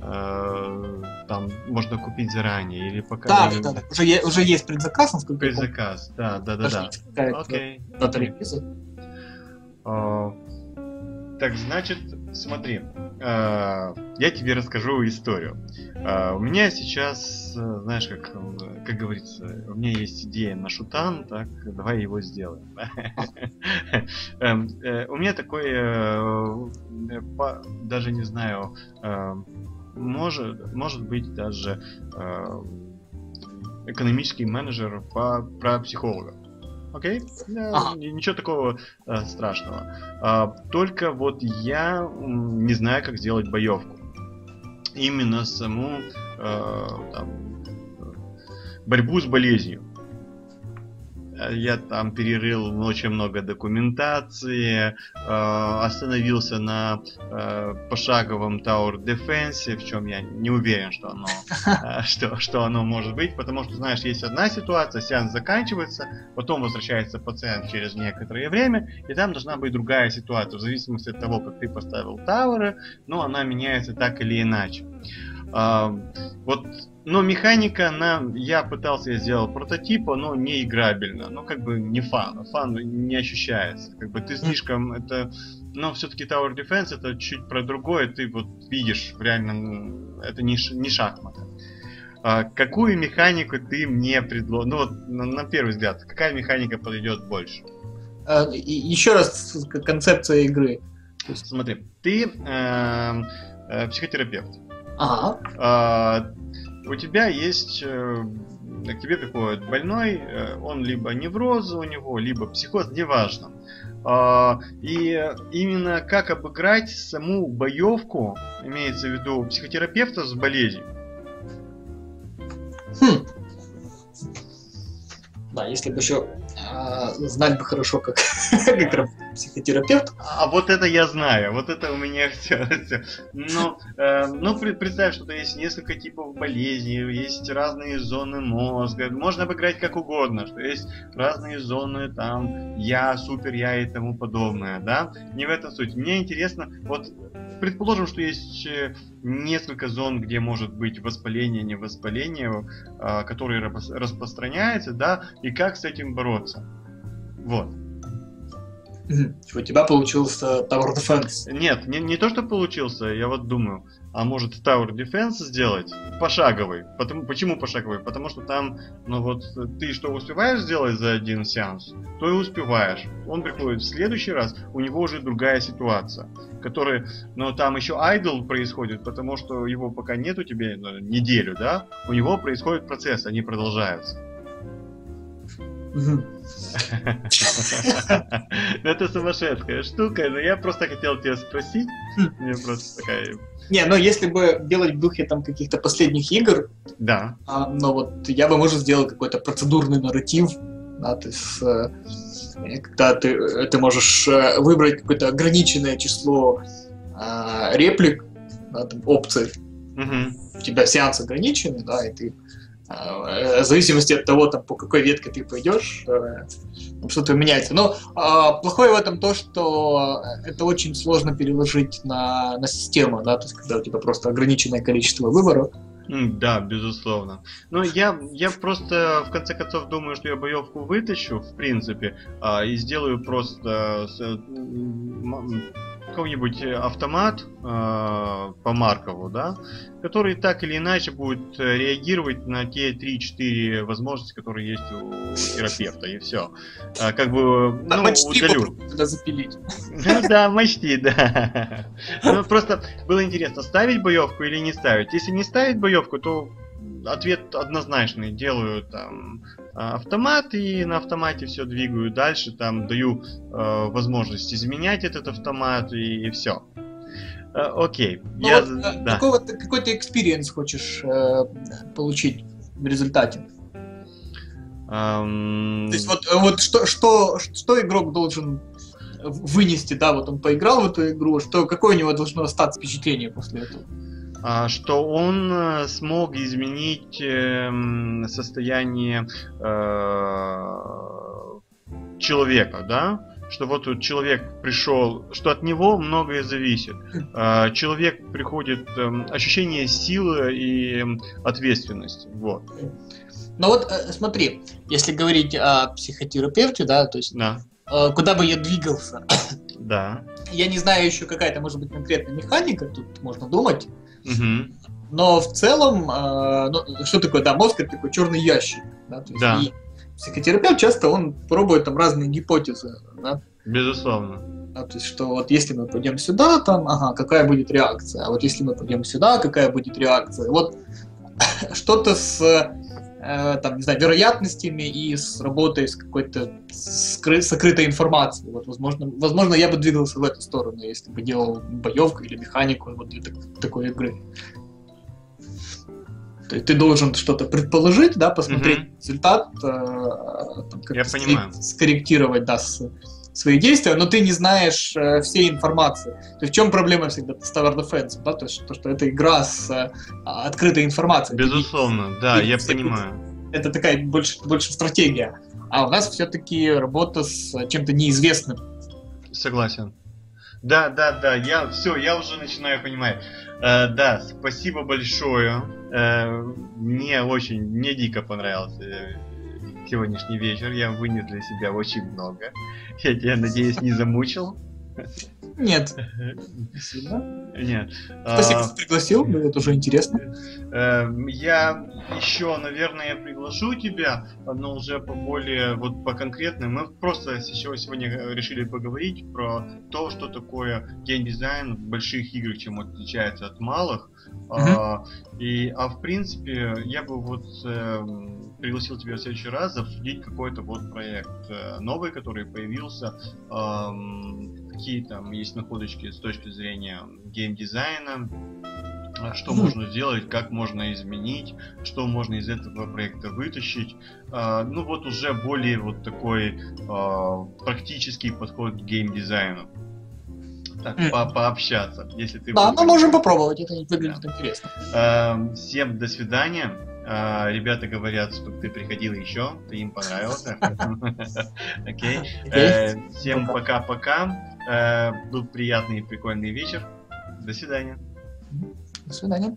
э, 0.02 1.02
там 1.28 1.50
можно 1.68 1.98
купить 1.98 2.32
заранее 2.32 2.88
или 2.88 3.00
пока. 3.00 3.28
Да, 3.28 3.52
да, 3.62 3.72
да, 3.72 3.82
уже, 3.90 4.20
уже 4.24 4.42
есть 4.42 4.66
предзаказ, 4.66 5.12
насколько 5.12 5.40
Предзаказ, 5.40 6.12
да, 6.16 6.38
да, 6.38 6.56
да, 6.56 6.90
да. 7.14 7.38
Окей. 7.40 7.80
Okay. 8.00 8.81
Uh, 9.84 11.38
так, 11.38 11.56
значит, 11.56 11.98
смотри, 12.32 12.82
uh, 13.18 14.16
я 14.18 14.30
тебе 14.30 14.54
расскажу 14.54 15.04
историю. 15.04 15.56
Uh, 15.96 16.36
у 16.36 16.38
меня 16.38 16.70
сейчас, 16.70 17.54
знаешь, 17.54 18.06
как, 18.06 18.32
как 18.86 18.96
говорится, 18.96 19.44
у 19.68 19.74
меня 19.74 19.90
есть 19.90 20.24
идея 20.24 20.54
на 20.54 20.68
шутан, 20.68 21.24
так, 21.24 21.48
давай 21.64 22.00
его 22.02 22.20
сделаем. 22.20 22.76
Эм, 24.40 24.68
э, 24.82 25.06
у 25.08 25.16
меня 25.16 25.32
такой, 25.32 25.64
э, 25.66 26.68
даже 27.84 28.12
не 28.12 28.22
знаю, 28.22 28.76
может, 29.96 30.72
может 30.72 31.08
быть 31.08 31.34
даже 31.34 31.82
экономический 33.86 34.46
менеджер 34.46 35.00
по, 35.12 35.42
про 35.60 35.80
психолога. 35.80 36.34
Окей? 36.92 37.20
Okay? 37.20 37.70
Ага. 37.72 37.96
Ничего 37.96 38.34
такого 38.34 38.78
э, 39.06 39.24
страшного. 39.24 39.96
А, 40.20 40.48
только 40.70 41.12
вот 41.12 41.42
я 41.42 42.08
не 42.20 42.74
знаю, 42.74 43.04
как 43.04 43.18
сделать 43.18 43.50
боевку. 43.50 43.96
Именно 44.94 45.44
саму 45.44 46.00
э, 46.38 46.88
там, 47.12 47.64
борьбу 48.86 49.20
с 49.20 49.26
болезнью. 49.26 49.82
Я 51.50 51.78
там 51.78 52.14
перерыл 52.14 52.78
очень 52.84 53.08
много 53.08 53.40
документации, 53.40 54.88
э, 54.88 54.94
остановился 55.24 56.58
на 56.58 57.00
э, 57.18 57.74
пошаговом 57.88 58.58
Tower 58.58 58.96
Defense, 59.02 59.76
в 59.76 59.84
чем 59.84 60.06
я 60.06 60.20
не 60.20 60.50
уверен, 60.50 60.92
что 60.92 61.08
оно, 61.08 61.26
э, 61.66 62.02
что, 62.02 62.36
что 62.36 62.64
оно 62.64 62.84
может 62.84 63.14
быть, 63.14 63.34
потому 63.34 63.64
что, 63.64 63.74
знаешь, 63.74 64.00
есть 64.00 64.22
одна 64.22 64.50
ситуация, 64.50 65.00
сеанс 65.00 65.32
заканчивается, 65.32 66.06
потом 66.36 66.60
возвращается 66.60 67.18
пациент 67.18 67.70
через 67.70 67.94
некоторое 67.94 68.50
время, 68.50 68.90
и 69.08 69.14
там 69.14 69.32
должна 69.32 69.56
быть 69.56 69.72
другая 69.72 70.10
ситуация, 70.10 70.58
в 70.58 70.60
зависимости 70.60 71.08
от 71.08 71.20
того, 71.20 71.40
как 71.40 71.60
ты 71.60 71.68
поставил 71.68 72.18
тауры, 72.26 72.76
но 73.06 73.22
она 73.22 73.42
меняется 73.42 73.94
так 73.94 74.20
или 74.20 74.42
иначе. 74.42 74.84
Вот 75.52 76.66
но 77.04 77.20
механика, 77.20 77.88
она, 77.88 78.22
я 78.34 78.62
пытался, 78.62 79.10
я 79.12 79.18
сделал 79.18 79.52
прототип, 79.52 80.06
но 80.06 80.36
не 80.36 80.62
играбельно, 80.62 81.30
ну 81.30 81.44
как 81.44 81.64
бы 81.64 81.80
не 81.80 82.00
фан, 82.00 82.44
фан 82.52 82.74
не 82.74 83.16
ощущается, 83.16 83.96
как 83.98 84.10
бы 84.12 84.20
ты 84.20 84.36
слишком, 84.36 84.92
это, 84.92 85.32
но 85.74 85.92
все-таки 85.94 86.24
Tower 86.24 86.54
Defense 86.54 86.94
это 86.94 87.18
чуть 87.18 87.48
про 87.48 87.62
другое, 87.62 88.06
ты 88.06 88.28
вот 88.28 88.46
видишь 88.70 89.14
реально, 89.18 90.22
это 90.22 90.42
не, 90.42 90.56
не 90.74 90.88
шахматы. 90.90 91.40
А, 92.22 92.44
какую 92.44 92.96
механику 92.96 93.58
ты 93.58 93.88
мне 93.88 94.22
предложил, 94.22 94.68
ну 94.68 94.76
вот 94.76 95.08
на, 95.08 95.24
на 95.24 95.44
первый 95.44 95.70
взгляд, 95.70 96.04
какая 96.04 96.32
механика 96.32 96.78
подойдет 96.78 97.26
больше? 97.26 97.64
А, 98.26 98.48
еще 98.52 99.14
раз 99.14 99.66
концепция 99.84 100.42
игры. 100.42 100.78
Смотри, 101.34 101.84
ты 102.00 102.26
э, 102.26 103.22
э, 103.70 103.88
психотерапевт. 103.88 104.71
Ага. 104.98 105.40
А, 105.58 106.32
у 106.86 106.94
тебя 106.96 107.26
есть 107.26 107.82
э, 107.84 108.24
к 108.84 109.00
тебе 109.00 109.16
приходит 109.16 109.68
больной, 109.68 110.14
э, 110.14 110.56
он 110.60 110.84
либо 110.84 111.12
невроз 111.14 111.72
у 111.72 111.82
него, 111.82 112.18
либо 112.18 112.46
психоз, 112.46 112.90
неважно. 112.90 113.50
А, 114.04 114.58
и 114.80 115.12
именно 115.52 116.00
как 116.00 116.30
обыграть 116.30 116.90
саму 116.90 117.46
боевку, 117.46 118.36
имеется 118.64 119.08
в 119.08 119.12
виду 119.12 119.44
психотерапевта 119.44 120.24
с 120.24 120.34
болезнью. 120.34 120.84
Хм. 123.00 123.26
Да, 125.52 125.66
если 125.66 125.90
бы 125.90 125.98
еще 125.98 126.26
а, 126.70 127.12
знать 127.14 127.58
бы 127.58 127.64
хорошо, 127.64 128.00
как, 128.00 128.16
как 128.66 129.08
психотерапевт. 129.34 130.12
А 130.18 130.46
вот 130.46 130.70
это 130.70 130.86
я 130.86 131.06
знаю, 131.06 131.52
вот 131.52 131.68
это 131.68 131.92
у 131.92 131.96
меня 131.96 132.30
все. 132.40 132.66
Но, 133.32 133.78
э, 133.96 134.26
ну, 134.26 134.58
представь, 134.58 135.14
что 135.14 135.32
есть 135.32 135.56
несколько 135.56 135.94
типов 135.94 136.34
болезней, 136.34 137.12
есть 137.12 137.48
разные 137.50 137.98
зоны 137.98 138.40
мозга, 138.40 139.10
можно 139.10 139.44
обыграть 139.44 139.78
как 139.78 139.96
угодно, 139.96 140.46
что 140.46 140.60
есть 140.60 140.88
разные 141.14 141.58
зоны, 141.58 142.12
там, 142.12 142.76
я, 142.76 143.16
супер 143.16 143.54
я 143.54 143.80
и 143.80 143.86
тому 143.86 144.16
подобное, 144.16 144.80
да? 144.80 145.12
Не 145.34 145.46
в 145.46 145.50
этом 145.50 145.70
суть. 145.70 145.94
Мне 145.94 146.18
интересно, 146.18 146.68
вот 146.82 147.06
предположим, 147.60 148.08
что 148.08 148.20
есть 148.20 148.66
э, 148.66 148.94
несколько 149.22 149.88
зон, 149.88 150.20
где 150.20 150.40
может 150.40 150.72
быть 150.74 150.98
воспаление, 150.98 151.62
не 151.62 151.76
воспаление, 151.76 152.66
а, 152.98 153.22
которые 153.22 153.60
распространяются, 153.60 154.92
да, 154.92 155.22
и 155.42 155.52
как 155.52 155.76
с 155.76 155.84
этим 155.84 156.16
бороться. 156.16 156.66
Вот. 157.38 157.72
У 159.54 159.60
тебя 159.60 159.84
получился 159.84 160.66
Tower 160.70 160.94
Defense? 160.96 161.52
Нет, 161.52 161.86
не, 161.86 162.00
не 162.00 162.16
то, 162.16 162.28
что 162.28 162.42
получился, 162.42 163.06
я 163.06 163.28
вот 163.28 163.48
думаю, 163.48 163.84
а 164.12 164.24
может 164.24 164.54
Tower 164.66 164.90
Defense 164.90 165.44
сделать 165.44 165.92
пошаговый. 166.20 166.84
Потому, 166.98 167.26
почему 167.26 167.58
пошаговый? 167.58 168.00
Потому 168.00 168.28
что 168.28 168.42
там, 168.42 168.78
ну 169.06 169.22
вот, 169.22 169.44
ты 169.78 169.92
что 169.92 170.12
успеваешь 170.12 170.60
сделать 170.60 170.98
за 170.98 171.12
один 171.12 171.44
сеанс, 171.44 171.94
то 172.20 172.28
и 172.28 172.32
успеваешь. 172.32 173.04
Он 173.26 173.42
приходит 173.42 173.80
в 173.80 173.86
следующий 173.86 174.32
раз, 174.32 174.54
у 174.74 174.80
него 174.80 175.00
уже 175.00 175.20
другая 175.20 175.60
ситуация, 175.60 176.28
которая, 176.62 177.06
но 177.36 177.52
там 177.52 177.76
еще 177.76 177.98
айдл 177.98 178.44
происходит, 178.44 179.04
потому 179.04 179.36
что 179.36 179.66
его 179.66 179.90
пока 179.90 180.16
нет 180.16 180.38
у 180.38 180.44
тебя 180.44 180.76
ну, 180.76 180.98
неделю, 180.98 181.54
да, 181.58 181.86
у 182.08 182.12
него 182.12 182.38
происходит 182.38 182.86
процесс, 182.86 183.26
они 183.26 183.42
продолжаются. 183.42 184.18
Это 188.84 189.08
сумасшедшая 189.08 189.82
штука, 189.82 190.28
но 190.30 190.38
я 190.38 190.56
просто 190.56 190.86
хотел 190.88 191.20
тебя 191.20 191.36
спросить. 191.36 191.88
Мне 192.38 192.54
просто 192.64 193.00
такая 193.00 193.34
не, 193.70 193.84
но 193.86 193.96
если 193.96 194.26
бы 194.26 194.60
делать 194.64 194.94
в 194.96 194.98
духе 194.98 195.24
там 195.24 195.42
каких-то 195.42 195.78
последних 195.78 196.30
игр, 196.32 196.68
да. 196.98 197.36
А, 197.46 197.68
но 197.68 197.94
вот 197.94 198.28
я 198.28 198.48
бы, 198.48 198.58
может, 198.58 198.80
сделал 198.80 199.06
какой-то 199.06 199.38
процедурный 199.38 200.00
нарратив, 200.00 200.50
да, 201.00 201.16
то 201.16 201.28
есть, 201.28 201.62
э, 201.62 201.88
когда 202.82 203.14
ты, 203.14 203.66
ты 203.66 203.78
можешь 203.78 204.28
э, 204.28 204.58
выбрать 204.58 205.00
какое-то 205.00 205.28
ограниченное 205.28 205.96
число 205.96 206.60
э, 206.60 207.76
реплик, 207.76 208.24
да, 208.72 208.84
там, 208.84 209.00
опций. 209.06 209.52
Угу. 209.96 210.58
У 210.58 210.60
тебя 210.60 210.84
сеанс 210.86 211.20
ограниченный, 211.20 211.82
да, 211.82 212.06
и 212.06 212.12
ты 212.12 212.34
Э, 212.34 212.61
в 212.88 213.64
зависимости 213.64 214.12
от 214.12 214.24
того, 214.24 214.46
там, 214.48 214.62
по 214.64 214.74
какой 214.74 215.02
ветке 215.02 215.30
ты 215.30 215.44
пойдешь, 215.44 216.04
э, 216.06 216.46
что-то 217.08 217.34
меняется. 217.34 217.74
Но 217.74 217.96
а, 218.14 218.54
плохое 218.54 218.90
в 218.90 218.96
этом 218.96 219.18
то, 219.18 219.34
что 219.34 220.22
это 220.44 220.64
очень 220.64 220.94
сложно 220.94 221.34
переложить 221.34 222.04
на, 222.04 222.58
на 222.58 222.66
систему, 222.66 223.22
да, 223.22 223.36
то 223.36 223.44
есть 223.44 223.54
когда 223.54 223.78
у 223.78 223.82
тебя 223.82 223.98
просто 223.98 224.28
ограниченное 224.28 224.82
количество 224.82 225.30
выборов. 225.30 225.72
Да, 226.08 226.60
безусловно. 226.60 227.42
Но 227.70 227.84
я, 227.84 228.18
я 228.32 228.50
просто 228.50 229.24
в 229.26 229.30
конце 229.30 229.54
концов 229.54 229.88
думаю, 229.88 230.16
что 230.16 230.28
я 230.28 230.36
боевку 230.36 230.80
вытащу, 230.80 231.40
в 231.40 231.56
принципе, 231.56 232.16
а, 232.40 232.64
и 232.64 232.76
сделаю 232.76 233.22
просто 233.22 234.08
какой-нибудь 236.08 236.62
э, 236.62 236.74
автомат 236.74 237.42
э, 237.42 237.62
по 237.62 238.72
Маркову, 238.72 239.30
да, 239.30 239.56
который 240.02 240.34
так 240.34 240.62
или 240.62 240.76
иначе 240.76 241.10
будет 241.10 241.58
э, 241.58 241.76
реагировать 241.76 242.46
на 242.46 242.64
те 242.64 242.92
3-4 242.92 243.84
возможности, 243.84 244.34
которые 244.34 244.70
есть 244.70 244.92
у 244.92 245.10
терапевта, 245.56 246.06
и 246.06 246.18
все. 246.18 246.52
А, 247.00 247.12
как 247.12 247.30
бы, 247.30 247.72
ну, 247.72 247.94
а 247.94 248.00
удалю. 248.00 248.76
Тогда 248.88 249.06
запилить. 249.06 249.56
Ну 249.90 250.28
да, 250.28 250.50
мочти, 250.50 250.96
да. 250.98 251.86
Ну, 252.22 252.44
просто 252.44 252.82
было 253.06 253.24
интересно, 253.24 253.62
ставить 253.62 254.02
боевку 254.02 254.42
или 254.42 254.58
не 254.58 254.72
ставить. 254.72 255.12
Если 255.12 255.30
не 255.30 255.44
ставить 255.44 255.78
боевку, 255.78 256.18
то 256.18 256.48
ответ 257.06 257.54
однозначный. 257.54 258.32
Делаю 258.32 258.82
там 258.84 259.44
автомат 259.74 260.54
и 260.54 260.84
на 260.84 260.98
автомате 260.98 261.46
все 261.46 261.64
двигаю 261.64 262.10
дальше, 262.12 262.52
там 262.52 262.86
даю 262.86 263.22
э, 263.22 263.86
возможность 263.90 264.52
изменять 264.52 265.04
этот 265.04 265.28
автомат 265.28 265.92
и, 265.92 266.26
и 266.26 266.30
все. 266.30 266.62
Э, 267.54 267.70
окей. 267.74 268.20
Ну, 268.38 268.48
я, 268.48 268.60
вот, 268.60 268.70
э, 268.70 269.02
да. 269.04 269.14
какой, 269.14 269.30
вот, 269.30 269.50
какой 269.50 269.80
ты 269.80 269.94
experience 269.94 270.50
хочешь 270.50 271.02
э, 271.04 271.44
получить 271.94 272.44
в 272.76 272.86
результате? 272.86 273.46
Um... 274.88 275.88
То 275.88 275.94
есть 275.94 276.06
вот, 276.06 276.26
вот 276.34 276.60
что, 276.60 276.84
что, 276.84 277.38
что 277.38 277.80
игрок 277.80 278.12
должен 278.12 278.60
вынести, 279.22 279.94
да, 279.94 280.12
вот 280.12 280.28
он 280.28 280.40
поиграл 280.40 280.82
в 280.82 280.90
эту 280.90 281.10
игру, 281.10 281.40
что 281.40 281.66
какое 281.66 281.96
у 281.96 281.98
него 281.98 282.12
должно 282.12 282.42
остаться 282.42 282.78
впечатление 282.78 283.30
после 283.30 283.62
этого? 283.62 283.84
А, 284.42 284.68
что 284.68 285.06
он 285.06 285.52
э, 285.52 285.88
смог 285.88 286.34
изменить 286.34 287.20
э, 287.20 287.70
состояние 288.26 289.28
э, 289.60 290.82
человека, 292.18 292.84
да? 292.88 293.28
Что 293.50 293.66
вот 293.66 294.00
человек 294.00 294.62
пришел, 294.62 295.24
что 295.32 295.50
от 295.50 295.62
него 295.62 295.98
многое 295.98 296.42
зависит. 296.42 296.96
Э, 297.34 297.70
человек 297.72 298.32
приходит 298.32 298.88
э, 298.96 299.10
ощущение 299.30 299.86
силы 299.86 300.54
и 300.54 301.04
ответственности, 301.44 302.28
вот. 302.34 302.62
Ну 303.58 303.68
вот 303.68 303.92
э, 303.92 304.12
смотри, 304.12 304.62
если 304.88 305.12
говорить 305.12 305.54
о 305.54 305.88
психотерапевте, 305.88 306.84
да, 306.84 307.06
то 307.06 307.18
есть 307.18 307.34
да. 307.34 307.60
Куда 308.14 308.34
бы 308.34 308.46
я 308.46 308.56
двигался. 308.56 309.26
Да. 309.78 310.24
Я 310.52 310.68
не 310.68 310.78
знаю 310.78 311.04
еще 311.04 311.26
какая-то, 311.26 311.60
может 311.60 311.80
быть, 311.80 311.90
конкретная 311.90 312.34
механика, 312.34 312.86
тут 312.86 313.20
можно 313.20 313.48
думать. 313.48 313.88
Угу. 314.24 314.92
Но 315.12 315.40
в 315.40 315.52
целом, 315.52 316.10
э, 316.10 316.70
ну, 316.70 317.04
что 317.04 317.20
такое, 317.20 317.42
да, 317.42 317.54
мозг 317.54 317.80
это 317.80 317.90
такой 317.90 318.10
черный 318.10 318.40
ящик. 318.40 318.82
Да, 319.08 319.20
то 319.20 319.32
есть 319.32 319.40
да. 319.40 319.60
И 319.60 319.72
психотерапевт 320.16 320.78
часто 320.78 321.08
он 321.08 321.34
пробует 321.34 321.84
там 321.84 321.96
разные 321.96 322.28
гипотезы. 322.28 322.96
Да? 323.22 323.42
Безусловно. 323.64 324.40
Да, 324.74 324.84
то 324.84 324.94
есть, 324.94 325.06
что 325.06 325.26
вот 325.26 325.50
если 325.50 325.74
мы 325.74 325.86
пойдем 325.86 326.16
сюда, 326.16 326.58
там, 326.60 326.88
ага, 326.88 327.12
какая 327.12 327.46
будет 327.46 327.70
реакция, 327.70 328.24
а 328.24 328.30
вот 328.30 328.42
если 328.42 328.64
мы 328.64 328.74
пойдем 328.74 329.04
сюда, 329.04 329.38
какая 329.38 329.70
будет 329.70 329.98
реакция. 329.98 330.50
Вот 330.50 330.78
что-то 331.74 332.14
с 332.14 332.72
там, 333.22 333.76
не 333.76 333.82
знаю, 333.82 334.00
вероятностями 334.00 334.82
и 334.82 335.16
с 335.16 335.40
работой 335.40 335.86
с 335.86 335.94
какой-то 335.94 336.52
скры- 336.70 337.40
сокрытой 337.40 337.86
информацией. 337.86 338.50
Вот, 338.50 338.66
возможно, 338.66 339.10
возможно, 339.16 339.54
я 339.54 339.68
бы 339.68 339.76
двигался 339.76 340.18
в 340.18 340.24
эту 340.24 340.40
сторону, 340.40 340.82
если 340.82 341.10
бы 341.12 341.22
делал 341.22 341.60
боевку 341.60 342.24
или 342.24 342.36
механику 342.36 342.92
вот 342.96 343.10
для 343.10 343.22
так- 343.22 343.60
такой 343.60 343.88
игры. 343.88 344.20
То 346.48 346.56
есть 346.56 346.66
ты 346.66 346.74
должен 346.74 347.14
что-то 347.14 347.44
предположить, 347.46 348.16
да, 348.16 348.30
посмотреть 348.30 348.80
mm-hmm. 348.80 348.98
результат, 348.98 349.48
э, 349.62 349.68
там, 350.70 350.82
я 350.90 351.04
понимаю. 351.04 351.52
скорректировать, 351.54 352.44
да, 352.44 352.58
с, 352.58 352.82
свои 353.32 353.58
действия, 353.58 353.94
но 353.94 354.06
ты 354.06 354.20
не 354.20 354.32
знаешь 354.32 354.94
э, 354.96 355.20
всей 355.22 355.50
информации. 355.50 356.10
То 356.10 356.38
есть 356.42 356.52
в 356.52 356.54
чем 356.54 356.70
проблема 356.70 357.08
всегда 357.08 357.34
с 357.40 357.54
Tower 357.54 357.74
Defense? 357.76 358.22
Да? 358.22 358.34
То, 358.34 358.46
есть, 358.46 358.66
то, 358.66 358.74
что 358.74 358.90
это 358.90 359.08
игра 359.08 359.44
с 359.44 359.70
э, 359.70 359.90
открытой 360.24 360.84
информацией. 360.84 361.38
Безусловно, 361.38 362.18
да, 362.20 362.40
я 362.40 362.58
понимаю. 362.58 363.50
Это 363.52 363.70
такая 363.70 364.04
больше, 364.04 364.38
больше 364.44 364.72
стратегия. 364.72 365.38
А 365.70 365.86
у 365.86 365.90
нас 365.90 366.10
все-таки 366.10 366.70
работа 366.70 367.22
с 367.24 367.54
чем-то 367.68 367.92
неизвестным. 367.92 368.58
Согласен. 369.32 369.94
Да, 370.62 370.90
да, 370.90 371.12
да, 371.12 371.34
я 371.34 371.68
все, 371.70 371.96
я 371.96 372.18
уже 372.18 372.36
начинаю 372.36 372.82
понимать. 372.82 373.22
Э, 373.60 373.88
да, 373.88 374.20
спасибо 374.20 374.82
большое. 374.82 375.62
Э, 375.92 376.30
мне 376.76 377.22
очень, 377.22 377.62
мне 377.62 377.94
дико 377.94 378.22
понравился 378.22 378.82
э, 378.82 379.16
сегодняшний 379.92 380.38
вечер. 380.38 380.72
Я 380.72 380.90
вынес 380.90 381.26
для 381.26 381.42
себя 381.42 381.70
очень 381.70 382.02
много. 382.02 382.50
Я 383.02 383.14
тебя, 383.14 383.36
надеюсь, 383.36 383.80
не 383.82 383.92
замучил. 383.92 384.58
Нет. 385.58 385.94
Нет. 387.56 387.92
Спасибо, 388.22 388.62
что 388.62 388.74
пригласил, 388.74 389.24
это 389.24 389.58
уже 389.58 389.74
интересно. 389.74 390.34
Эм, 390.72 391.26
я 391.26 391.86
еще, 392.16 392.56
наверное, 392.56 393.16
приглашу 393.16 393.74
тебя, 393.74 394.28
но 394.46 394.74
уже 394.74 394.98
по 394.98 395.14
более, 395.14 395.76
вот 395.76 396.04
по 396.04 396.14
конкретным. 396.14 396.74
Мы 396.74 396.88
просто 396.88 397.40
сегодня 397.40 398.08
решили 398.34 398.64
поговорить 398.64 399.30
про 399.32 399.66
то, 399.90 400.10
что 400.10 400.28
такое 400.28 400.88
геймдизайн 401.04 401.76
в 401.76 401.80
больших 401.80 402.34
играх, 402.34 402.58
чем 402.58 402.80
отличается 402.80 403.46
от 403.46 403.60
малых. 403.60 404.10
Uh-huh. 404.48 405.04
и, 405.38 405.68
а 405.70 405.88
в 405.88 406.00
принципе, 406.00 406.74
я 406.84 407.02
бы 407.02 407.20
вот 407.20 407.44
э, 407.64 408.00
пригласил 408.62 408.96
тебя 408.96 409.16
в 409.16 409.18
следующий 409.18 409.48
раз 409.48 409.76
обсудить 409.76 410.22
какой-то 410.22 410.62
вот 410.62 410.90
проект 410.92 411.50
э, 411.50 411.80
новый, 411.80 412.12
который 412.12 412.46
появился. 412.46 413.18
Какие 414.72 415.04
там 415.04 415.32
есть 415.32 415.56
находочки 415.56 416.10
с 416.10 416.18
точки 416.18 416.48
зрения 416.48 417.00
геймдизайна, 417.26 418.30
а 419.20 419.34
что 419.34 419.52
можно 419.52 419.86
сделать, 419.86 420.28
как 420.28 420.50
можно 420.50 420.92
изменить, 420.92 421.54
что 421.84 422.06
можно 422.06 422.34
из 422.36 422.48
этого 422.48 422.90
проекта 422.90 423.28
вытащить. 423.30 423.94
А, 424.32 424.64
ну 424.64 424.84
вот 424.84 425.06
уже 425.06 425.32
более 425.32 425.78
вот 425.78 426.02
такой 426.02 426.58
а, 426.88 427.44
практический 427.64 428.30
подход 428.30 428.74
к 428.74 428.84
геймдизайну. 428.84 429.68
Так, 430.82 430.96
по 431.12 431.26
пообщаться, 431.26 432.08
если 432.16 432.40
ты... 432.40 432.52
Да, 432.52 432.72
мы 432.72 432.84
можем 432.84 433.12
попробовать, 433.12 433.60
это 433.60 433.74
выглядит 433.74 434.20
да. 434.20 434.32
интересно. 434.32 434.70
А, 434.94 435.54
всем 435.54 435.98
до 435.98 436.08
свидания. 436.08 436.91
А, 437.04 437.50
ребята 437.50 437.86
говорят, 437.86 438.34
что 438.34 438.50
ты 438.50 438.70
приходил 438.70 439.12
еще, 439.12 439.58
ты 439.68 439.76
им 439.76 439.90
понравился. 439.90 440.56
Окей. 441.86 442.20
Э, 442.46 442.94
всем 443.10 443.46
пока-пока. 443.46 444.56
Э, 444.68 445.30
был 445.30 445.44
приятный 445.44 445.98
и 445.98 446.02
прикольный 446.02 446.50
вечер. 446.50 446.86
До 447.40 447.52
свидания. 447.52 447.98
До 449.06 449.12
свидания. 449.12 449.56